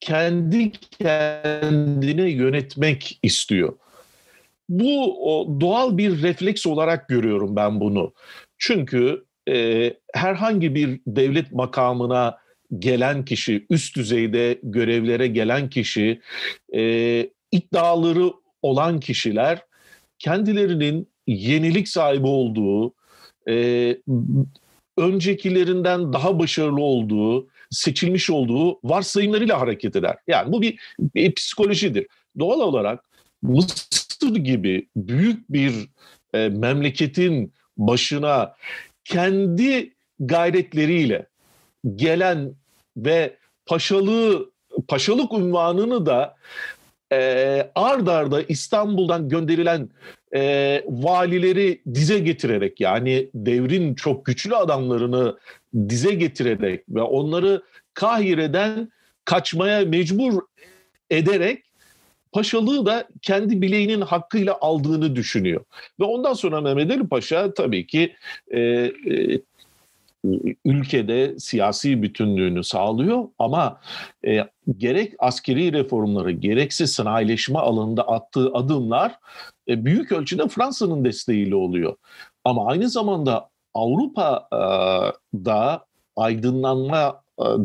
[0.01, 3.73] kendi kendine yönetmek istiyor.
[4.69, 8.13] bu doğal bir refleks olarak görüyorum ben bunu.
[8.57, 12.37] Çünkü e, herhangi bir devlet makamına
[12.79, 16.21] gelen kişi, üst düzeyde görevlere gelen kişi,
[16.73, 19.59] e, iddiaları olan kişiler
[20.19, 22.93] kendilerinin yenilik sahibi olduğu,
[23.49, 23.97] e,
[24.97, 30.15] öncekilerinden daha başarılı olduğu, seçilmiş olduğu varsayımlarıyla hareket eder.
[30.27, 32.07] Yani bu bir, bir psikolojidir.
[32.39, 33.03] Doğal olarak
[33.41, 35.73] Mısır gibi büyük bir
[36.33, 38.55] e, memleketin başına
[39.05, 41.25] kendi gayretleriyle
[41.95, 42.53] gelen
[42.97, 44.51] ve paşalığı
[44.87, 46.35] paşalık unvanını da
[47.11, 49.89] e, ard arda İstanbul'dan gönderilen
[50.35, 55.37] e, valileri dize getirerek yani devrin çok güçlü adamlarını
[55.89, 57.61] dize getirerek ve onları
[57.93, 58.91] Kahire'den
[59.25, 60.41] kaçmaya mecbur
[61.09, 61.63] ederek
[62.31, 65.63] paşalığı da kendi bileğinin hakkıyla aldığını düşünüyor.
[65.99, 68.15] Ve ondan sonra Mehmet Ali Paşa tabii ki
[68.51, 68.91] e, e,
[70.65, 73.81] ülkede siyasi bütünlüğünü sağlıyor ama
[74.27, 74.39] e,
[74.77, 79.19] gerek askeri reformları gerekse sanayileşme alanında attığı adımlar
[79.67, 81.95] e, büyük ölçüde Fransa'nın desteğiyle oluyor.
[82.43, 85.15] Ama aynı zamanda Avrupa'da
[86.15, 87.21] aydınlanma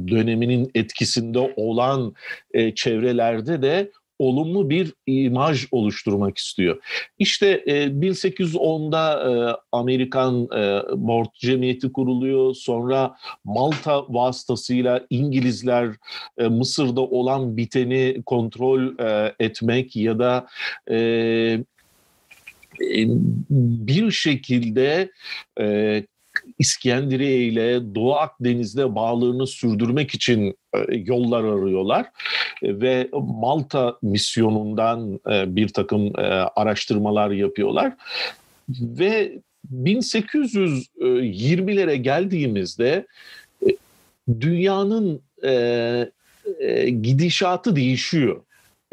[0.09, 2.15] döneminin etkisinde olan
[2.55, 6.83] e, çevrelerde de olumlu bir imaj oluşturmak istiyor.
[7.19, 9.33] İşte e, 1810'da e,
[9.73, 12.55] Amerikan e, Board Cemiyeti kuruluyor.
[12.55, 15.89] Sonra Malta vasıtasıyla İngilizler
[16.39, 20.47] e, Mısır'da olan biteni kontrol e, etmek ya da
[20.91, 21.65] e, e
[23.51, 25.11] bir şekilde
[25.61, 26.03] e,
[26.59, 32.07] İskenderiye ile Doğu Akdeniz'de bağlarını sürdürmek için e, yollar arıyorlar
[32.63, 36.13] e, ve Malta misyonundan e, bir takım
[36.57, 37.93] araştırmalar yapıyorlar
[38.69, 39.39] ve
[39.73, 43.07] 1820'lere geldiğimizde
[44.41, 45.23] dünyanın
[47.03, 48.43] gidişatı değişiyor.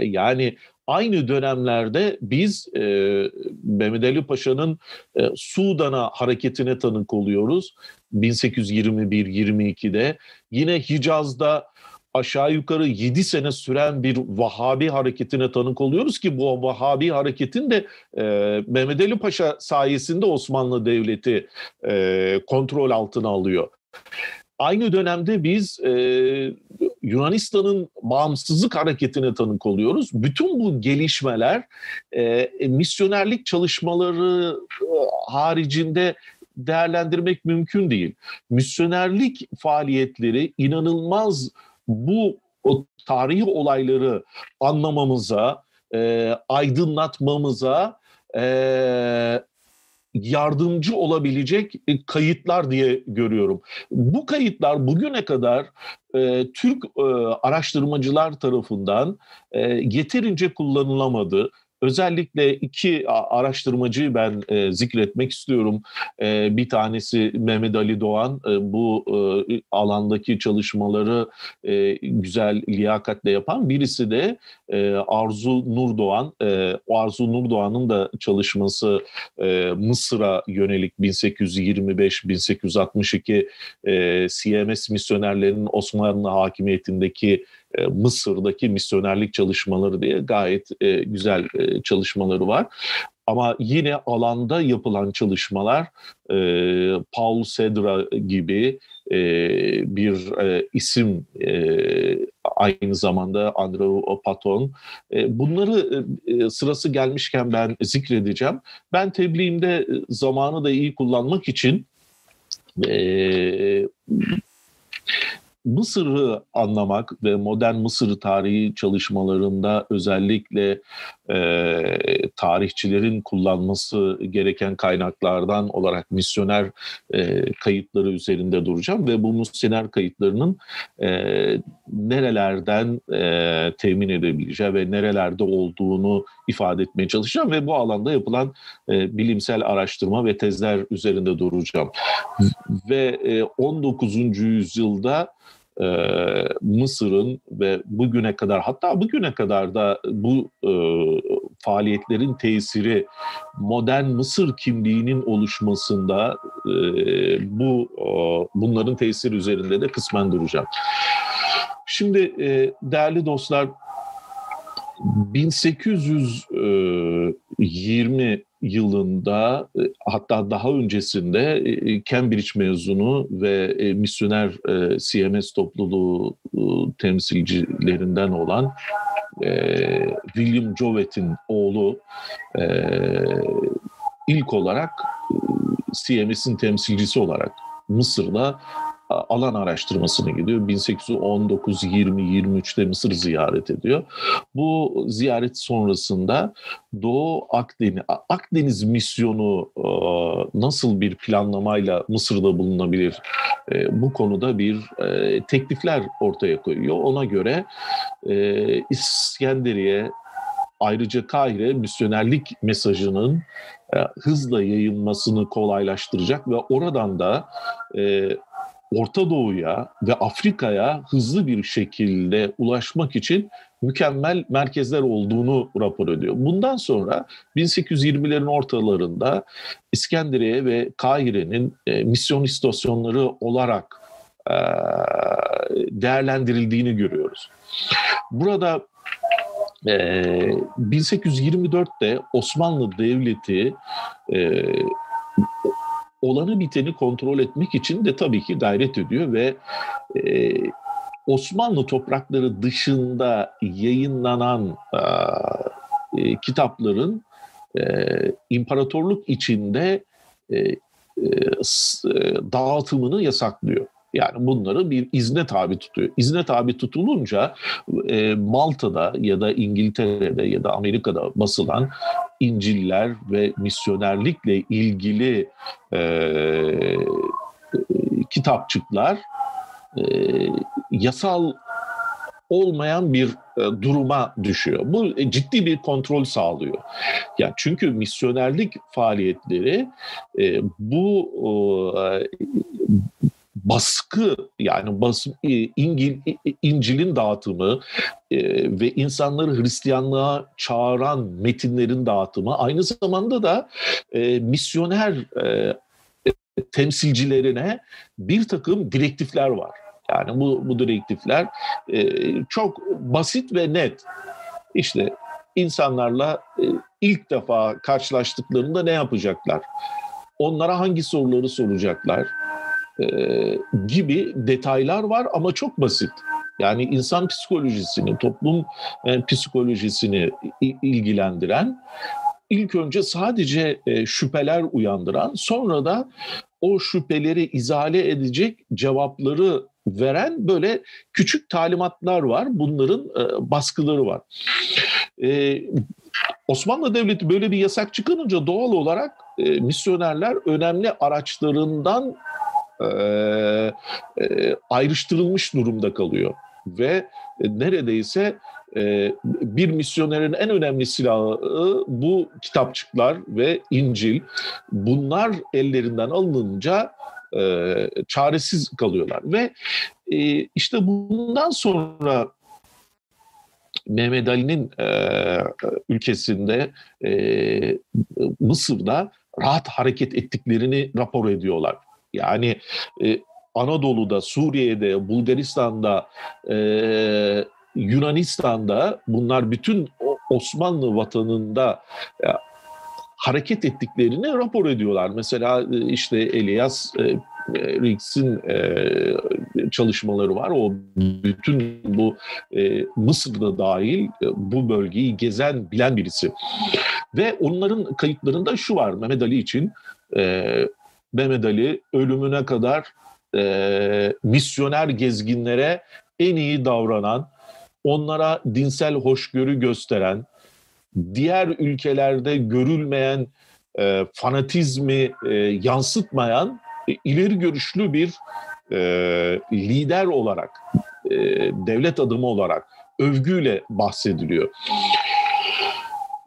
[0.01, 0.57] Yani
[0.88, 2.80] Aynı dönemlerde biz e,
[3.64, 4.80] Mehmet Ali Paşa'nın
[5.15, 7.76] e, Sudan'a hareketine tanık oluyoruz.
[8.14, 10.18] 1821-22'de
[10.51, 11.73] yine Hicaz'da
[12.14, 17.88] aşağı yukarı 7 sene süren bir Vahabi hareketine tanık oluyoruz ki bu Vahabi hareketin de
[18.18, 18.23] e,
[18.68, 21.47] Mehmet Ali Paşa sayesinde Osmanlı Devleti
[21.88, 23.69] e, kontrol altına alıyor.
[24.64, 25.91] Aynı dönemde biz e,
[27.02, 30.10] Yunanistan'ın bağımsızlık hareketine tanık oluyoruz.
[30.14, 31.64] Bütün bu gelişmeler
[32.15, 34.88] e, misyonerlik çalışmaları e,
[35.31, 36.15] haricinde
[36.57, 38.15] değerlendirmek mümkün değil.
[38.49, 41.49] Misyonerlik faaliyetleri inanılmaz
[41.88, 44.23] bu o tarihi olayları
[44.60, 45.64] anlamamıza,
[45.94, 47.99] e, aydınlatmamıza
[48.35, 48.44] e,
[50.14, 53.61] yardımcı olabilecek e, kayıtlar diye görüyorum.
[53.91, 55.65] Bu kayıtlar bugüne kadar
[56.15, 57.02] e, Türk e,
[57.44, 59.18] araştırmacılar tarafından
[59.52, 61.49] e, yeterince kullanılamadı.
[61.84, 65.81] Özellikle iki araştırmacıyı ben e, zikretmek istiyorum.
[66.22, 68.41] E, bir tanesi Mehmet Ali Doğan.
[68.47, 69.05] E, bu
[69.49, 71.30] e, alandaki çalışmaları
[71.64, 73.69] e, güzel, liyakatle yapan.
[73.69, 74.38] Birisi de
[74.69, 76.34] e, Arzu Nur Doğan.
[76.41, 79.01] E, Arzu Nur Doğan'ın da çalışması
[79.41, 83.47] e, Mısır'a yönelik 1825-1862
[83.88, 87.45] e, CMS misyonerlerinin Osmanlı hakimiyetindeki
[87.77, 92.67] e, Mısır'daki misyonerlik çalışmaları diye gayet e, güzel e, çalışmaları var.
[93.27, 95.87] Ama yine alanda yapılan çalışmalar
[97.11, 98.79] Paul Sedra gibi
[99.95, 100.17] bir
[100.73, 101.25] isim
[102.55, 104.71] aynı zamanda Andrew Paton.
[105.27, 106.05] Bunları
[106.51, 108.59] sırası gelmişken ben zikredeceğim.
[108.93, 111.85] Ben tebliğimde zamanı da iyi kullanmak için
[115.65, 120.81] Mısır'ı anlamak ve modern Mısır tarihi çalışmalarında özellikle
[121.29, 126.71] e, tarihçilerin kullanması gereken kaynaklardan olarak misyoner
[127.13, 130.57] e, kayıtları üzerinde duracağım ve bu misyoner kayıtlarının
[131.01, 131.09] e,
[131.93, 138.53] nerelerden e, temin edebileceği ve nerelerde olduğunu ifade etmeye çalışacağım ve bu alanda yapılan
[138.89, 141.91] e, bilimsel araştırma ve tezler üzerinde duracağım.
[142.89, 144.15] Ve e, 19.
[144.37, 145.33] yüzyılda
[145.81, 145.87] e,
[146.61, 150.71] Mısır'ın ve bugüne kadar hatta bugüne kadar da bu e,
[151.59, 153.07] faaliyetlerin tesiri
[153.59, 156.73] modern Mısır kimliğinin oluşmasında e,
[157.59, 158.07] bu e,
[158.55, 160.65] bunların tesiri üzerinde de kısmen duracağım.
[161.85, 163.67] Şimdi e, değerli dostlar
[165.03, 166.57] 1800 e,
[167.59, 174.51] 20 yılında e, hatta daha öncesinde e, Cambridge mezunu ve e, misyoner
[174.97, 176.38] CMS topluluğu
[176.97, 178.71] temsilcilerinden olan
[180.35, 181.99] William Jovett'in oğlu
[184.27, 184.91] ilk olarak
[186.05, 187.51] CMS'in temsilcisi olarak
[187.89, 188.59] Mısır'da
[189.09, 190.67] alan araştırmasına gidiyor.
[190.67, 194.03] 1819, 20, 23'te Mısır ziyaret ediyor.
[194.55, 196.53] Bu ziyaret sonrasında
[197.01, 199.88] Doğu Akdeniz, Akdeniz misyonu e,
[200.59, 203.21] nasıl bir planlamayla Mısır'da bulunabilir?
[203.71, 206.95] E, bu konuda bir e, teklifler ortaya koyuyor.
[206.95, 207.65] Ona göre
[208.89, 210.11] İskenderiye,
[210.80, 213.43] ayrıca Kahire misyonerlik mesajının
[214.21, 217.45] hızla yayılmasını kolaylaştıracak ve oradan da
[218.95, 223.49] Orta Doğu'ya ve Afrika'ya hızlı bir şekilde ulaşmak için
[223.81, 226.33] mükemmel merkezler olduğunu rapor ediyor.
[226.37, 227.25] Bundan sonra
[227.55, 229.43] 1820'lerin ortalarında
[229.91, 234.01] İskenderiye ve Kahire'nin e, misyon istasyonları olarak
[234.49, 234.55] e,
[235.91, 237.49] değerlendirildiğini görüyoruz.
[238.31, 238.81] Burada
[239.87, 239.93] e,
[240.79, 243.73] 1824'te Osmanlı Devleti
[244.33, 244.63] e,
[246.23, 249.55] olanı biteni kontrol etmek için de tabii ki gayret ediyor ve
[250.15, 250.53] e,
[251.27, 254.77] Osmanlı toprakları dışında yayınlanan
[256.17, 257.21] e, kitapların
[257.79, 257.81] e,
[258.49, 260.03] imparatorluk içinde
[260.53, 260.77] e, e,
[262.51, 263.87] dağıtımını yasaklıyor.
[264.14, 266.10] Yani bunları bir izne tabi tutuyor.
[266.18, 267.56] İzne tabi tutulunca
[268.07, 271.90] e, Malta'da ya da İngiltere'de ya da Amerika'da basılan
[272.40, 275.49] İncil'ler ve misyonerlikle ilgili
[275.94, 275.99] e,
[278.30, 279.18] kitapçıklar
[279.98, 280.03] e,
[280.91, 281.53] yasal
[282.49, 284.81] olmayan bir e, duruma düşüyor.
[284.85, 286.77] Bu e, ciddi bir kontrol sağlıyor.
[287.40, 289.90] Yani çünkü misyonerlik faaliyetleri
[290.40, 291.31] e, bu
[291.98, 292.27] e,
[293.64, 296.18] baskı yani bas, e, İngil,
[296.61, 297.80] İncil'in dağıtımı
[298.31, 298.40] e,
[298.80, 303.69] ve insanları Hristiyanlığa çağıran metinlerin dağıtımı aynı zamanda da
[304.11, 305.14] e, misyoner
[305.44, 305.73] e,
[306.72, 307.80] temsilcilerine
[308.19, 309.72] bir takım direktifler var.
[310.10, 311.48] Yani bu, bu direktifler
[311.94, 312.10] e,
[312.49, 314.03] çok basit ve net.
[314.76, 315.15] İşte
[315.56, 316.64] insanlarla e,
[317.02, 319.61] ilk defa karşılaştıklarında ne yapacaklar?
[320.40, 322.27] Onlara hangi soruları soracaklar?
[322.99, 323.05] E,
[323.87, 326.11] gibi detaylar var ama çok basit.
[326.59, 328.65] Yani insan psikolojisini, toplum
[329.05, 330.29] e, psikolojisini
[330.81, 331.83] ilgilendiren,
[332.49, 336.09] ilk önce sadece e, şüpheler uyandıran, sonra da
[336.61, 340.81] o şüpheleri izale edecek cevapları veren böyle
[341.13, 342.47] küçük talimatlar var.
[342.49, 343.09] Bunların
[343.51, 344.21] baskıları var.
[346.47, 352.15] Osmanlı Devleti böyle bir yasak çıkarınca doğal olarak misyonerler önemli araçlarından
[352.84, 353.73] e,
[354.23, 356.34] e, ayrıştırılmış durumda kalıyor.
[356.68, 357.07] Ve
[357.41, 358.35] e, neredeyse
[358.76, 361.39] e, bir misyonerin en önemli silahı
[361.88, 364.22] bu kitapçıklar ve İncil.
[364.72, 366.93] Bunlar ellerinden alınınca
[368.07, 369.19] çaresiz kalıyorlar.
[369.23, 369.53] Ve
[370.55, 372.27] işte bundan sonra
[373.88, 374.88] Mehmet Ali'nin e,
[375.89, 376.72] ülkesinde
[377.05, 377.77] e,
[378.39, 379.11] Mısır'da
[379.41, 381.77] rahat hareket ettiklerini rapor ediyorlar.
[382.14, 382.60] Yani
[383.03, 383.19] e,
[383.56, 386.07] Anadolu'da, Suriye'de, Bulgaristan'da,
[386.49, 386.56] e,
[387.76, 389.90] Yunanistan'da bunlar bütün
[390.30, 391.84] Osmanlı vatanında
[392.23, 392.27] e,
[393.18, 395.10] hareket ettiklerini rapor ediyorlar.
[395.10, 397.18] Mesela e, işte Elias e,
[397.56, 400.49] Riggs'in e, çalışmaları var.
[400.56, 402.18] O bütün bu
[402.57, 406.31] e, Mısır'da dahil e, bu bölgeyi gezen, bilen birisi.
[407.15, 409.72] Ve onların kayıtlarında şu var Mehmet Ali için.
[410.18, 410.44] E,
[411.14, 412.88] Mehmet Ali ölümüne kadar
[413.35, 415.84] e, misyoner gezginlere
[416.19, 417.30] en iyi davranan,
[417.84, 420.26] onlara dinsel hoşgörü gösteren,
[421.14, 423.27] diğer ülkelerde görülmeyen
[423.80, 425.34] e, fanatizmi e,
[425.64, 426.60] yansıtmayan
[426.90, 428.14] e, ileri görüşlü bir
[428.72, 428.80] e,
[429.53, 430.49] lider olarak,
[431.06, 431.18] e,
[431.68, 432.68] devlet adımı olarak
[432.99, 434.49] övgüyle bahsediliyor.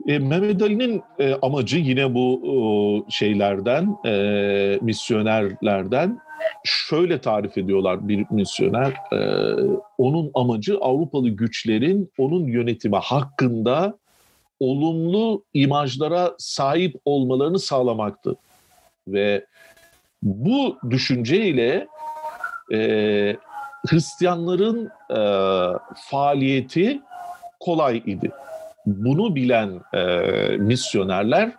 [0.06, 6.20] E, Mehmet Ali'nin e, amacı yine bu e, şeylerden, e, misyonerlerden
[6.64, 8.94] şöyle tarif ediyorlar bir misyoner.
[9.12, 9.18] E,
[9.98, 13.98] onun amacı Avrupalı güçlerin onun yönetimi hakkında
[14.60, 18.36] olumlu imajlara sahip olmalarını sağlamaktı.
[19.08, 19.44] Ve
[20.22, 21.86] bu düşünceyle
[22.72, 22.78] e,
[23.86, 25.20] Hristiyanların e,
[25.96, 27.00] faaliyeti
[27.60, 28.30] kolay idi.
[28.86, 30.00] Bunu bilen e,
[30.56, 31.52] misyonerler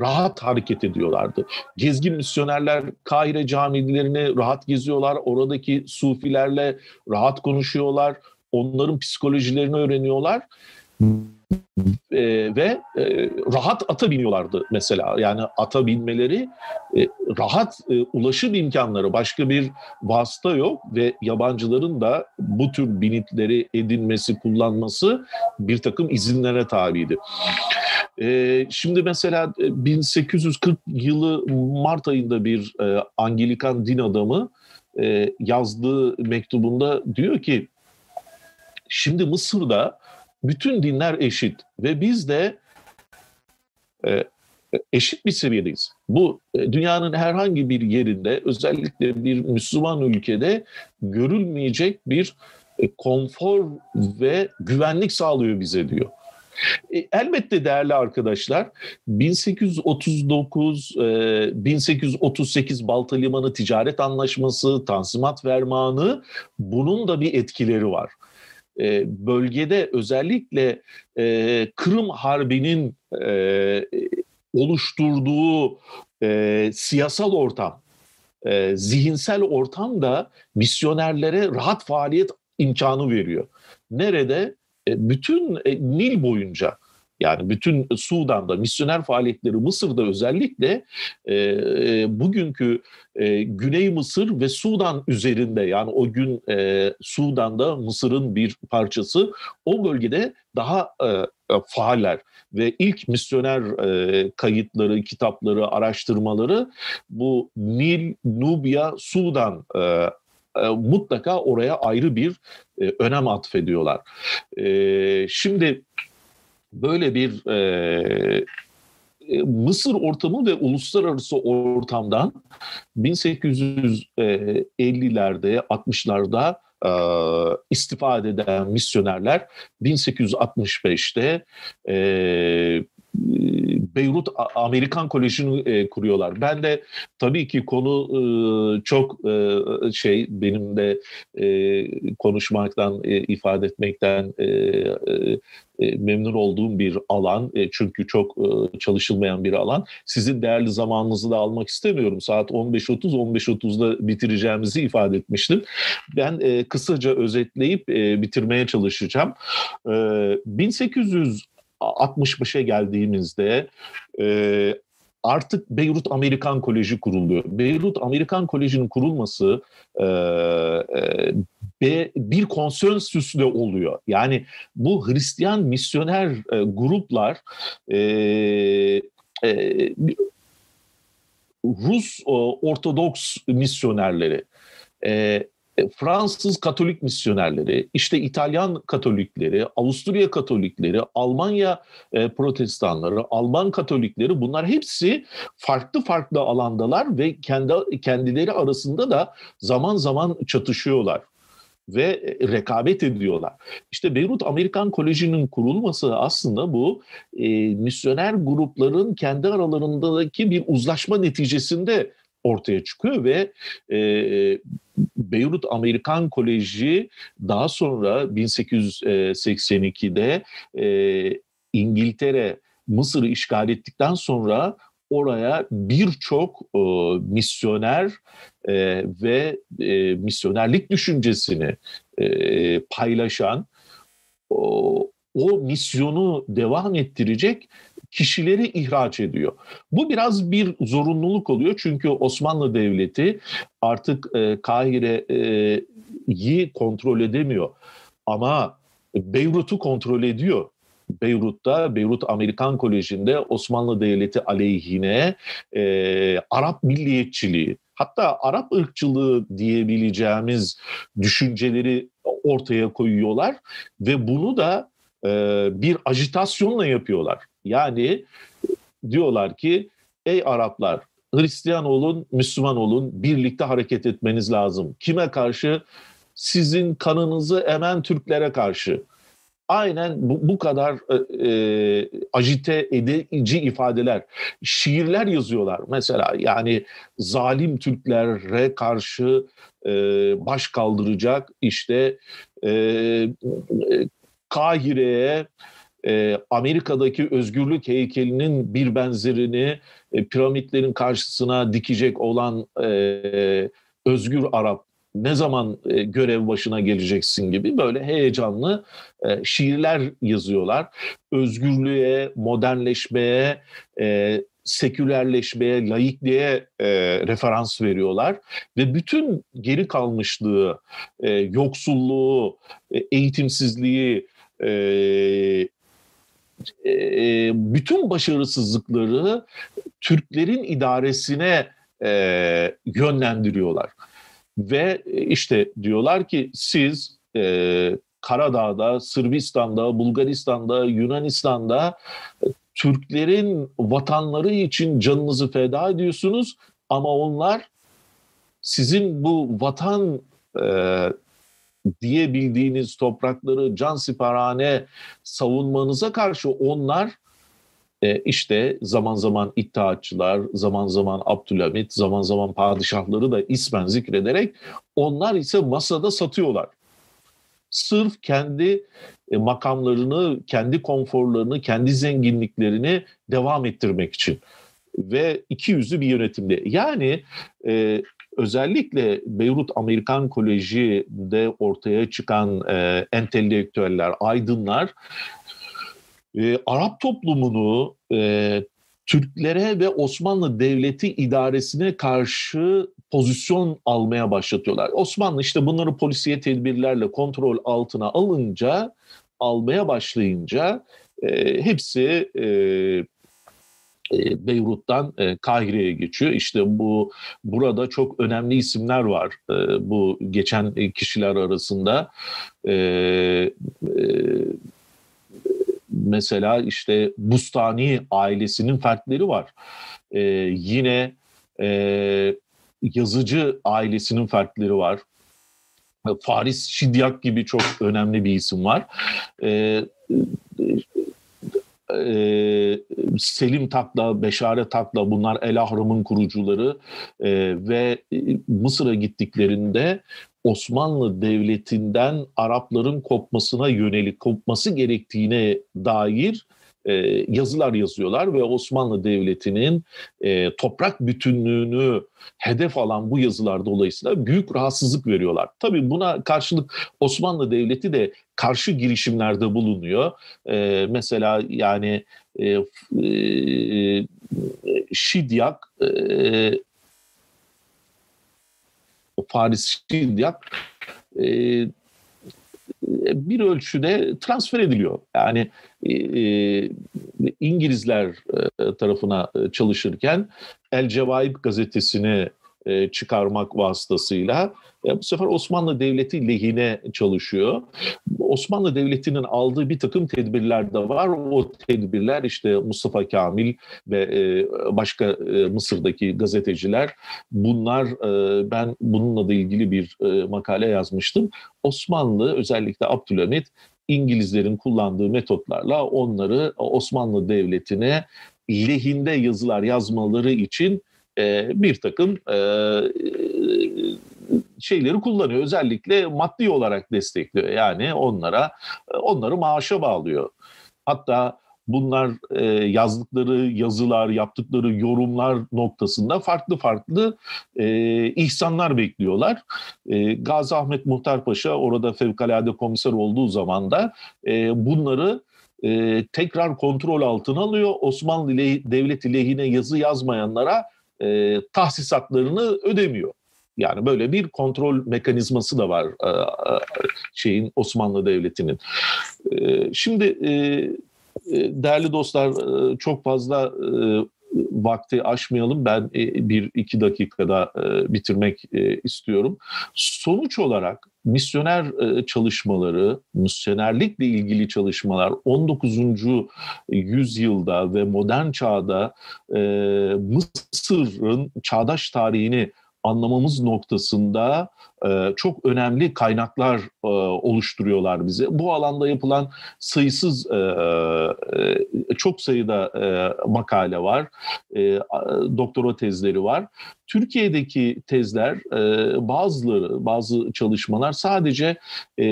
[0.00, 1.46] rahat hareket ediyorlardı.
[1.76, 5.18] Gezgin misyonerler Kahire camilerini rahat geziyorlar.
[5.24, 6.78] Oradaki sufilerle
[7.10, 8.16] rahat konuşuyorlar.
[8.52, 10.42] Onların psikolojilerini öğreniyorlar
[12.12, 15.14] e, ve e, rahat ata biniyorlardı mesela.
[15.18, 16.48] Yani ata binmeleri
[16.96, 17.08] e,
[17.38, 19.70] rahat e, ulaşım imkanları başka bir
[20.02, 25.26] vasıta yok ve yabancıların da bu tür binitleri edinmesi, kullanması
[25.58, 27.16] bir takım izinlere tabiydi.
[28.20, 31.46] E, şimdi mesela 1840 e, yılı
[31.82, 34.50] Mart ayında bir e, Anglikan din adamı
[35.00, 37.68] e, yazdığı mektubunda diyor ki
[38.88, 39.99] şimdi Mısır'da
[40.44, 42.58] bütün dinler eşit ve biz de
[44.06, 44.24] e,
[44.92, 45.92] eşit bir seviyedeyiz.
[46.08, 50.64] Bu e, dünyanın herhangi bir yerinde özellikle bir Müslüman ülkede
[51.02, 52.34] görülmeyecek bir
[52.78, 56.10] e, konfor ve güvenlik sağlıyor bize diyor.
[56.94, 58.68] E, elbette değerli arkadaşlar
[59.08, 66.22] 1839 e, 1838 Balta Limanı Ticaret Anlaşması, Tanzimat Fermanı
[66.58, 68.10] bunun da bir etkileri var.
[68.80, 70.82] E, bölgede özellikle
[71.18, 73.84] e, Kırım Harbi'nin e,
[74.54, 75.78] oluşturduğu
[76.72, 77.82] siyasal ortam,
[78.74, 83.48] zihinsel ortam da misyonerlere rahat faaliyet imkanı veriyor.
[83.90, 84.54] Nerede?
[84.88, 85.54] Bütün
[85.98, 86.78] Nil boyunca
[87.20, 90.84] yani bütün Sudan'da misyoner faaliyetleri Mısır'da özellikle
[91.24, 92.82] e, e, bugünkü
[93.16, 99.32] e, Güney Mısır ve Sudan üzerinde yani o gün e, Sudan'da Mısır'ın bir parçası
[99.64, 101.06] o bölgede daha e,
[101.54, 102.20] e faaller
[102.52, 106.70] ve ilk misyoner e, kayıtları, kitapları, araştırmaları
[107.10, 110.10] bu Nil, Nubya, Sudan e,
[110.56, 112.36] e, mutlaka oraya ayrı bir
[112.80, 114.00] e, önem atfediyorlar.
[114.56, 115.82] E, şimdi
[116.72, 118.44] böyle bir e,
[119.44, 122.32] Mısır ortamı ve uluslararası ortamdan
[122.96, 126.56] 1850'lerde, 60'larda
[126.86, 126.90] e,
[127.70, 129.46] istifade eden misyonerler
[129.82, 131.44] 1865'te
[131.88, 132.84] e,
[133.96, 136.40] Beyrut Amerikan Koleji'ni e, kuruyorlar.
[136.40, 136.82] Ben de
[137.18, 139.58] tabii ki konu e, çok e,
[139.92, 141.00] şey benim de
[141.38, 144.46] e, konuşmaktan, e, ifade etmekten e,
[145.80, 147.50] e, memnun olduğum bir alan.
[147.54, 149.84] E, çünkü çok e, çalışılmayan bir alan.
[150.06, 152.20] Sizin değerli zamanınızı da almak istemiyorum.
[152.20, 155.62] Saat 15.30, 15.30'da bitireceğimizi ifade etmiştim.
[156.16, 159.34] Ben e, kısaca özetleyip e, bitirmeye çalışacağım.
[159.86, 159.92] E,
[160.46, 161.49] 1800
[161.80, 163.68] 65'e geldiğimizde
[164.20, 164.74] e,
[165.22, 167.44] artık Beyrut Amerikan Koleji kuruluyor.
[167.46, 169.62] Beyrut Amerikan Koleji'nin kurulması
[169.96, 170.04] e,
[171.82, 173.98] e, bir konsensüsle oluyor.
[174.06, 174.46] Yani
[174.76, 177.38] bu Hristiyan misyoner e, gruplar
[177.88, 177.98] e,
[179.44, 179.94] e,
[181.64, 184.44] Rus o, Ortodoks misyonerleri,
[185.06, 185.48] e, e,
[185.88, 191.82] Fransız Katolik misyonerleri, işte İtalyan Katolikleri, Avusturya Katolikleri, Almanya
[192.12, 195.24] e, Protestanları, Alman Katolikleri bunlar hepsi
[195.56, 201.20] farklı farklı alandalar ve kendi kendileri arasında da zaman zaman çatışıyorlar
[201.88, 203.52] ve e, rekabet ediyorlar.
[203.92, 207.02] İşte Beyrut Amerikan Koleji'nin kurulması aslında bu
[207.36, 212.12] e, misyoner grupların kendi aralarındaki bir uzlaşma neticesinde
[212.44, 213.52] ortaya çıkıyor ve
[213.92, 213.98] e,
[215.32, 217.08] Beyrut Amerikan Koleji
[217.48, 220.42] daha sonra 1882'de
[220.78, 221.40] e,
[221.72, 224.76] İngiltere Mısır'ı işgal ettikten sonra
[225.10, 226.78] oraya birçok e,
[227.20, 228.12] misyoner
[228.68, 231.76] e, ve e, misyonerlik düşüncesini
[232.18, 233.66] e, paylaşan
[234.50, 237.68] o, o misyonu devam ettirecek
[238.10, 239.52] kişileri ihraç ediyor.
[239.92, 243.40] Bu biraz bir zorunluluk oluyor çünkü Osmanlı Devleti
[243.82, 245.92] artık e, Kahire'yi
[246.72, 247.70] kontrol edemiyor.
[248.26, 248.78] Ama
[249.14, 250.68] Beyrut'u kontrol ediyor.
[251.22, 255.34] Beyrut'ta, Beyrut Amerikan Koleji'nde Osmanlı Devleti aleyhine
[255.76, 255.82] e,
[256.50, 260.78] Arap milliyetçiliği, hatta Arap ırkçılığı diyebileceğimiz
[261.20, 263.56] düşünceleri ortaya koyuyorlar
[264.00, 264.90] ve bunu da
[265.24, 265.28] e,
[265.72, 267.38] bir ajitasyonla yapıyorlar.
[267.64, 268.24] Yani
[269.10, 269.88] diyorlar ki
[270.26, 271.00] ey Araplar
[271.34, 274.96] Hristiyan olun, Müslüman olun, birlikte hareket etmeniz lazım.
[275.00, 275.82] Kime karşı?
[276.34, 279.02] Sizin kanınızı emen Türklere karşı.
[279.68, 284.22] Aynen bu, bu kadar e, e ajite edici ifadeler.
[284.62, 286.84] Şiirler yazıyorlar mesela yani
[287.18, 289.44] zalim Türklere karşı
[289.86, 289.90] e,
[290.46, 292.16] baş kaldıracak işte
[292.62, 293.28] e, e,
[294.48, 295.46] Kahire'ye
[296.06, 299.78] e, Amerika'daki özgürlük heykelinin bir benzerini
[300.12, 303.70] e, piramitlerin karşısına dikecek olan e,
[304.06, 308.84] özgür Arap ne zaman e, görev başına geleceksin gibi böyle heyecanlı
[309.28, 310.86] e, şiirler yazıyorlar.
[311.32, 313.58] Özgürlüğe, modernleşmeye,
[314.00, 316.86] e, sekülerleşmeye, laikliğe e,
[317.26, 318.36] referans veriyorlar
[318.76, 320.80] ve bütün geri kalmışlığı,
[321.20, 322.58] e, yoksulluğu,
[322.94, 324.26] e, eğitimsizliği,
[324.64, 324.68] e,
[326.84, 326.92] e,
[327.54, 329.44] bütün başarısızlıkları
[330.00, 331.68] Türklerin idaresine
[332.04, 333.90] e, yönlendiriyorlar.
[334.58, 341.98] Ve işte diyorlar ki siz e, Karadağ'da, Sırbistan'da, Bulgaristan'da, Yunanistan'da
[342.74, 346.56] Türklerin vatanları için canınızı feda ediyorsunuz
[346.88, 347.68] ama onlar
[348.62, 350.20] sizin bu vatan
[350.62, 350.66] e,
[352.00, 354.84] diyebildiğiniz toprakları can siparhane
[355.22, 357.10] savunmanıza karşı onlar
[358.02, 364.54] e, işte zaman zaman iddiaçılar, zaman zaman Abdülhamit, zaman zaman padişahları da ismen zikrederek
[364.96, 366.66] onlar ise masada satıyorlar.
[367.70, 368.86] Sırf kendi
[369.30, 374.40] e, makamlarını, kendi konforlarını, kendi zenginliklerini devam ettirmek için
[374.98, 376.62] ve iki yüzlü bir yönetimde.
[376.64, 377.22] Yani
[377.66, 378.02] e,
[378.36, 384.94] özellikle Beyrut Amerikan Koleji'de ortaya çıkan e, entelektüeller, aydınlar
[386.38, 388.62] e, Arap toplumunu e,
[389.06, 394.90] Türklere ve Osmanlı Devleti idaresine karşı pozisyon almaya başlatıyorlar.
[394.92, 398.94] Osmanlı işte bunları polisiye tedbirlerle kontrol altına alınca,
[399.40, 400.84] almaya başlayınca
[401.22, 402.44] e, hepsi e,
[404.14, 406.32] e Beyrut'tan e, Kahire'ye geçiyor.
[406.32, 407.12] İşte bu
[407.44, 409.54] burada çok önemli isimler var e,
[409.90, 412.10] bu geçen kişiler arasında.
[415.90, 419.54] Mesela işte Bustani ailesinin fertleri var.
[420.50, 421.12] Yine
[422.82, 425.00] yazıcı ailesinin fertleri var.
[426.22, 428.86] Faris Şidyak gibi çok önemli bir isim var.
[429.42, 429.84] Ee,
[431.98, 432.80] e,
[433.18, 436.76] Selim Takla, Beşare Takla bunlar El Ahram'ın kurucuları.
[437.20, 437.30] E,
[437.68, 437.98] ve
[438.48, 440.00] Mısır'a gittiklerinde
[440.44, 446.46] Osmanlı Devleti'nden Arapların kopmasına yönelik kopması gerektiğine dair
[446.86, 446.92] e,
[447.28, 449.84] yazılar yazıyorlar ve Osmanlı Devleti'nin
[450.20, 452.02] e, toprak bütünlüğünü
[452.38, 455.48] hedef alan bu yazılar dolayısıyla büyük rahatsızlık veriyorlar.
[455.58, 460.12] Tabii buna karşılık Osmanlı Devleti de karşı girişimlerde bulunuyor.
[460.46, 462.04] E, mesela yani
[462.38, 462.58] e,
[463.04, 464.06] e,
[464.92, 466.52] Şidyak e,
[469.28, 470.50] Faris Şidyak
[471.18, 471.66] e,
[473.28, 474.98] bir ölçüde transfer ediliyor.
[475.14, 475.50] Yani e, e
[477.40, 478.06] İngilizler
[478.58, 480.28] e, tarafına e, çalışırken
[480.72, 482.28] El Cevaib gazetesini
[482.66, 484.52] e, çıkarmak vasıtasıyla
[484.86, 487.62] e, bu sefer Osmanlı Devleti lehine çalışıyor.
[488.18, 491.08] Osmanlı Devleti'nin aldığı bir takım tedbirler de var.
[491.08, 493.54] O tedbirler işte Mustafa Kamil
[493.88, 496.90] ve e, başka e, Mısır'daki gazeteciler
[497.32, 501.30] bunlar e, ben bununla da ilgili bir e, makale yazmıştım.
[501.62, 503.46] Osmanlı özellikle Abdülhamit
[503.88, 508.04] İngilizlerin kullandığı metotlarla onları Osmanlı Devleti'ne
[508.50, 510.82] lehinde yazılar yazmaları için
[511.18, 512.38] e, bir takım e,
[514.58, 515.42] şeyleri kullanıyor.
[515.42, 517.48] Özellikle maddi olarak destekliyor.
[517.48, 518.50] Yani onlara
[519.02, 520.30] onları maaşa bağlıyor.
[520.86, 521.38] Hatta
[521.72, 527.16] bunlar e, yazdıkları yazılar, yaptıkları yorumlar noktasında farklı farklı
[527.56, 529.42] e, ihsanlar bekliyorlar.
[529.86, 533.92] E, Gazi Ahmet Muhtar Paşa orada fevkalade komiser olduğu zaman da
[534.26, 535.22] e, bunları
[535.62, 537.74] e, tekrar kontrol altına alıyor.
[537.80, 540.64] Osmanlı Devleti lehine yazı yazmayanlara
[541.02, 543.12] e, tahsisatlarını ödemiyor.
[543.56, 546.58] Yani böyle bir kontrol mekanizması da var e, e,
[547.14, 548.58] şeyin Osmanlı Devleti'nin.
[549.32, 550.04] E, şimdi
[551.32, 552.32] değerli dostlar
[552.78, 553.52] çok fazla
[554.52, 555.64] vakti aşmayalım.
[555.64, 555.90] Ben
[556.28, 557.52] bir iki dakikada
[557.88, 558.42] bitirmek
[558.84, 559.38] istiyorum.
[559.74, 561.66] Sonuç olarak misyoner
[562.06, 565.78] çalışmaları, misyonerlikle ilgili çalışmalar 19.
[566.68, 568.94] yüzyılda ve modern çağda
[569.98, 574.69] Mısır'ın çağdaş tarihini anlamamız noktasında e,
[575.16, 578.26] çok önemli kaynaklar e, oluşturuyorlar bize.
[578.30, 584.06] Bu alanda yapılan sayısız e, e, çok sayıda e, makale var,
[584.56, 584.78] e,
[585.36, 586.46] doktora tezleri var.
[586.86, 591.56] Türkiye'deki tezler e, bazıları, bazı çalışmalar sadece
[591.98, 592.04] e,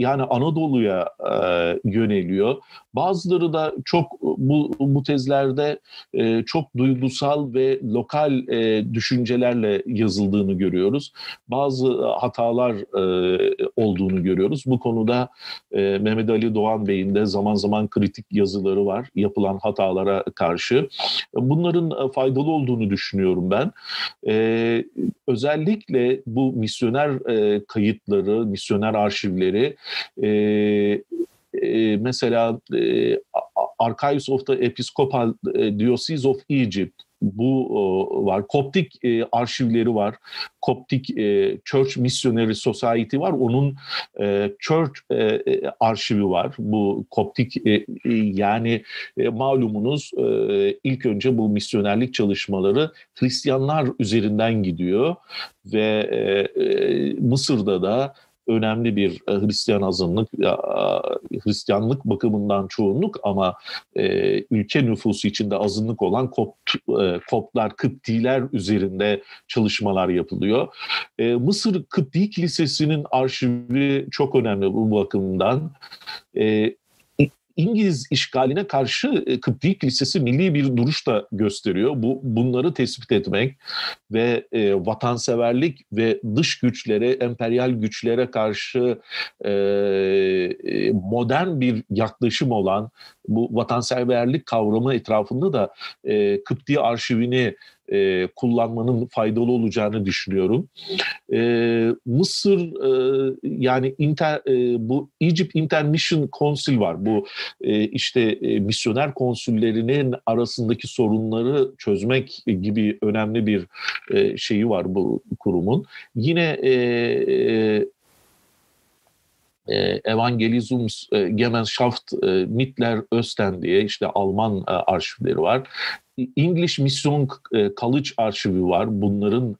[0.00, 2.56] yani Anadolu'ya e, yöneliyor.
[2.94, 5.80] Bazıları da çok bu, bu tezlerde
[6.14, 11.12] e, çok duygusal ve lokal e, düşüncelerle yazıldığını görüyoruz.
[11.48, 12.76] Bazı hatalar
[13.76, 14.62] olduğunu görüyoruz.
[14.66, 15.28] Bu konuda
[15.72, 20.88] Mehmet Ali Doğan Bey'in de zaman zaman kritik yazıları var yapılan hatalara karşı.
[21.34, 23.72] Bunların faydalı olduğunu düşünüyorum ben.
[25.28, 27.18] Özellikle bu misyoner
[27.66, 29.76] kayıtları, misyoner arşivleri
[32.00, 33.18] mesela e,
[33.78, 35.34] Archives of the Episcopal
[35.78, 37.02] Diocese of Egypt
[37.32, 38.46] bu var.
[38.46, 40.14] Koptik e, arşivleri var.
[40.60, 43.32] Koptik e, Church Missionary Society var.
[43.32, 43.76] Onun
[44.20, 46.54] e, Church e, e arşivi var.
[46.58, 47.84] Bu Koptik e, e,
[48.14, 48.82] yani
[49.18, 50.24] e, malumunuz e,
[50.84, 55.16] ilk önce bu misyonerlik çalışmaları Hristiyanlar üzerinden gidiyor
[55.66, 58.14] ve e, e, Mısır'da da
[58.46, 60.28] önemli bir e, Hristiyan azınlık,
[61.44, 63.54] Hristiyanlık bakımından çoğunluk ama
[63.96, 70.68] e, ülke nüfusu içinde azınlık olan Kopt, e, Koptlar, Kıptiler üzerinde çalışmalar yapılıyor.
[71.18, 75.72] Mısır Kıpti Kilisesi'nin arşivi çok önemli bu bakımdan.
[77.56, 81.92] İngiliz işgaline karşı e, Kıptik Lisesi milli bir duruş da gösteriyor.
[81.96, 83.56] Bu bunları tespit etmek
[84.12, 88.98] ve e, vatanseverlik ve dış güçlere, emperyal güçlere karşı
[89.44, 92.90] e, e modern bir yaklaşım olan
[93.28, 95.74] bu vatanseverlik kavramı etrafında da
[96.04, 97.54] e, Kıpti arşivini
[97.92, 100.68] e, kullanmanın faydalı olacağını düşünüyorum.
[101.32, 101.38] E,
[102.06, 107.06] Mısır e, yani inter, e, bu Egypt Intermission Council var.
[107.06, 107.26] Bu
[107.60, 113.66] e, işte e, misyoner konsüllerinin arasındaki sorunları çözmek gibi önemli bir
[114.10, 115.84] e, şeyi var bu kurumun.
[116.16, 117.84] Yine e, e,
[119.68, 125.68] e, Evangelismus e, Gemeinschaft e, Mittler Östen diye işte Alman e, arşivleri var.
[126.36, 129.02] English Mission e, College arşivi var.
[129.02, 129.56] Bunların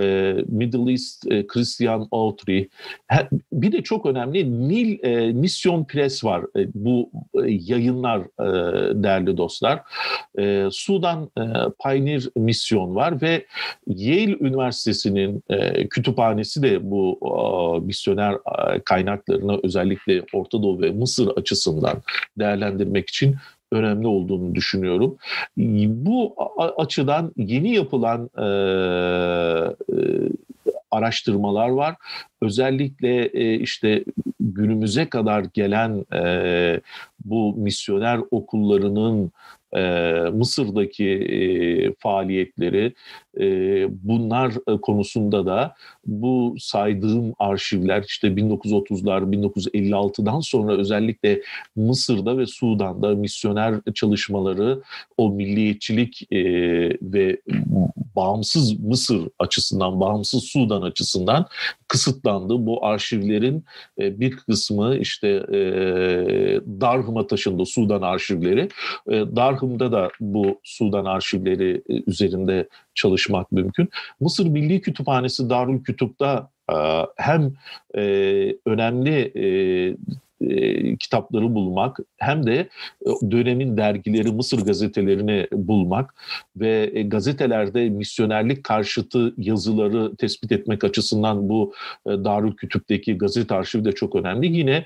[0.00, 2.68] e, Middle East e, Christian Autry.
[3.52, 6.44] Bir de çok önemli Nil e, Mission Press var.
[6.56, 9.80] E, bu e, yayınlar e, değerli dostlar.
[10.38, 11.42] E, Sudan e,
[11.82, 13.46] Pioneer Mission var ve
[13.86, 18.36] Yale Üniversitesi'nin e, kütüphanesi de bu e, misyoner
[18.84, 22.02] kaynaklarını özellikle Orta Doğu ve Mısır açısından
[22.38, 23.36] değerlendirmek için
[23.72, 25.16] önemli olduğunu düşünüyorum.
[26.06, 26.34] Bu
[26.76, 28.44] açıdan yeni yapılan e,
[29.92, 30.28] e,
[30.90, 31.96] araştırmalar var.
[32.42, 34.04] Özellikle e, işte
[34.40, 36.80] günümüze kadar gelen e,
[37.24, 39.32] bu misyoner okullarının
[39.76, 39.80] e,
[40.32, 41.38] Mısır'daki e,
[41.98, 42.94] faaliyetleri
[43.40, 43.46] e,
[44.08, 45.74] bunlar konusunda da
[46.06, 51.42] bu saydığım arşivler işte 1930'lar 1956'dan sonra özellikle
[51.76, 54.82] Mısır'da ve Sudan'da misyoner çalışmaları
[55.16, 56.40] o milliyetçilik e,
[57.02, 57.40] ve
[58.16, 61.46] bağımsız Mısır açısından bağımsız Sudan açısından
[61.88, 62.66] kısıtlandı.
[62.66, 63.64] Bu arşivlerin
[63.98, 65.58] e, bir kısmı işte e,
[67.18, 68.68] Darhım'a taşındı Sudan arşivleri.
[69.08, 73.88] E, Darhım'da da bu Sudan arşivleri e, üzerinde çalışmak mümkün.
[74.20, 76.42] Mısır Milli Kütüphanesi Darül Kütüp'te
[76.72, 76.76] e,
[77.16, 77.52] hem
[77.94, 78.02] e,
[78.66, 79.32] önemli
[80.40, 82.68] e, kitapları bulmak hem de
[83.06, 86.14] e, dönemin dergileri Mısır gazetelerini bulmak
[86.56, 91.72] ve e, gazetelerde misyonerlik karşıtı yazıları tespit etmek açısından bu
[92.06, 94.56] e, Darül Kütüp'teki gazete arşivi de çok önemli.
[94.56, 94.84] Yine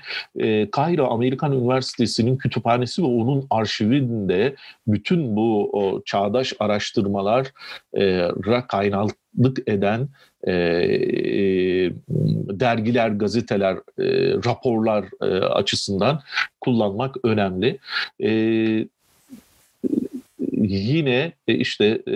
[0.71, 4.55] Kahire Amerikan Üniversitesi'nin kütüphanesi ve onun arşivinde
[4.87, 5.71] bütün bu
[6.05, 7.47] çağdaş araştırmalar
[7.93, 8.27] e,
[9.33, 10.09] kaynaklık eden
[10.43, 11.91] e, e,
[12.59, 16.21] dergiler, gazeteler, e, raporlar e, açısından
[16.61, 17.79] kullanmak önemli.
[18.23, 18.29] E,
[20.63, 22.15] yine e, işte e,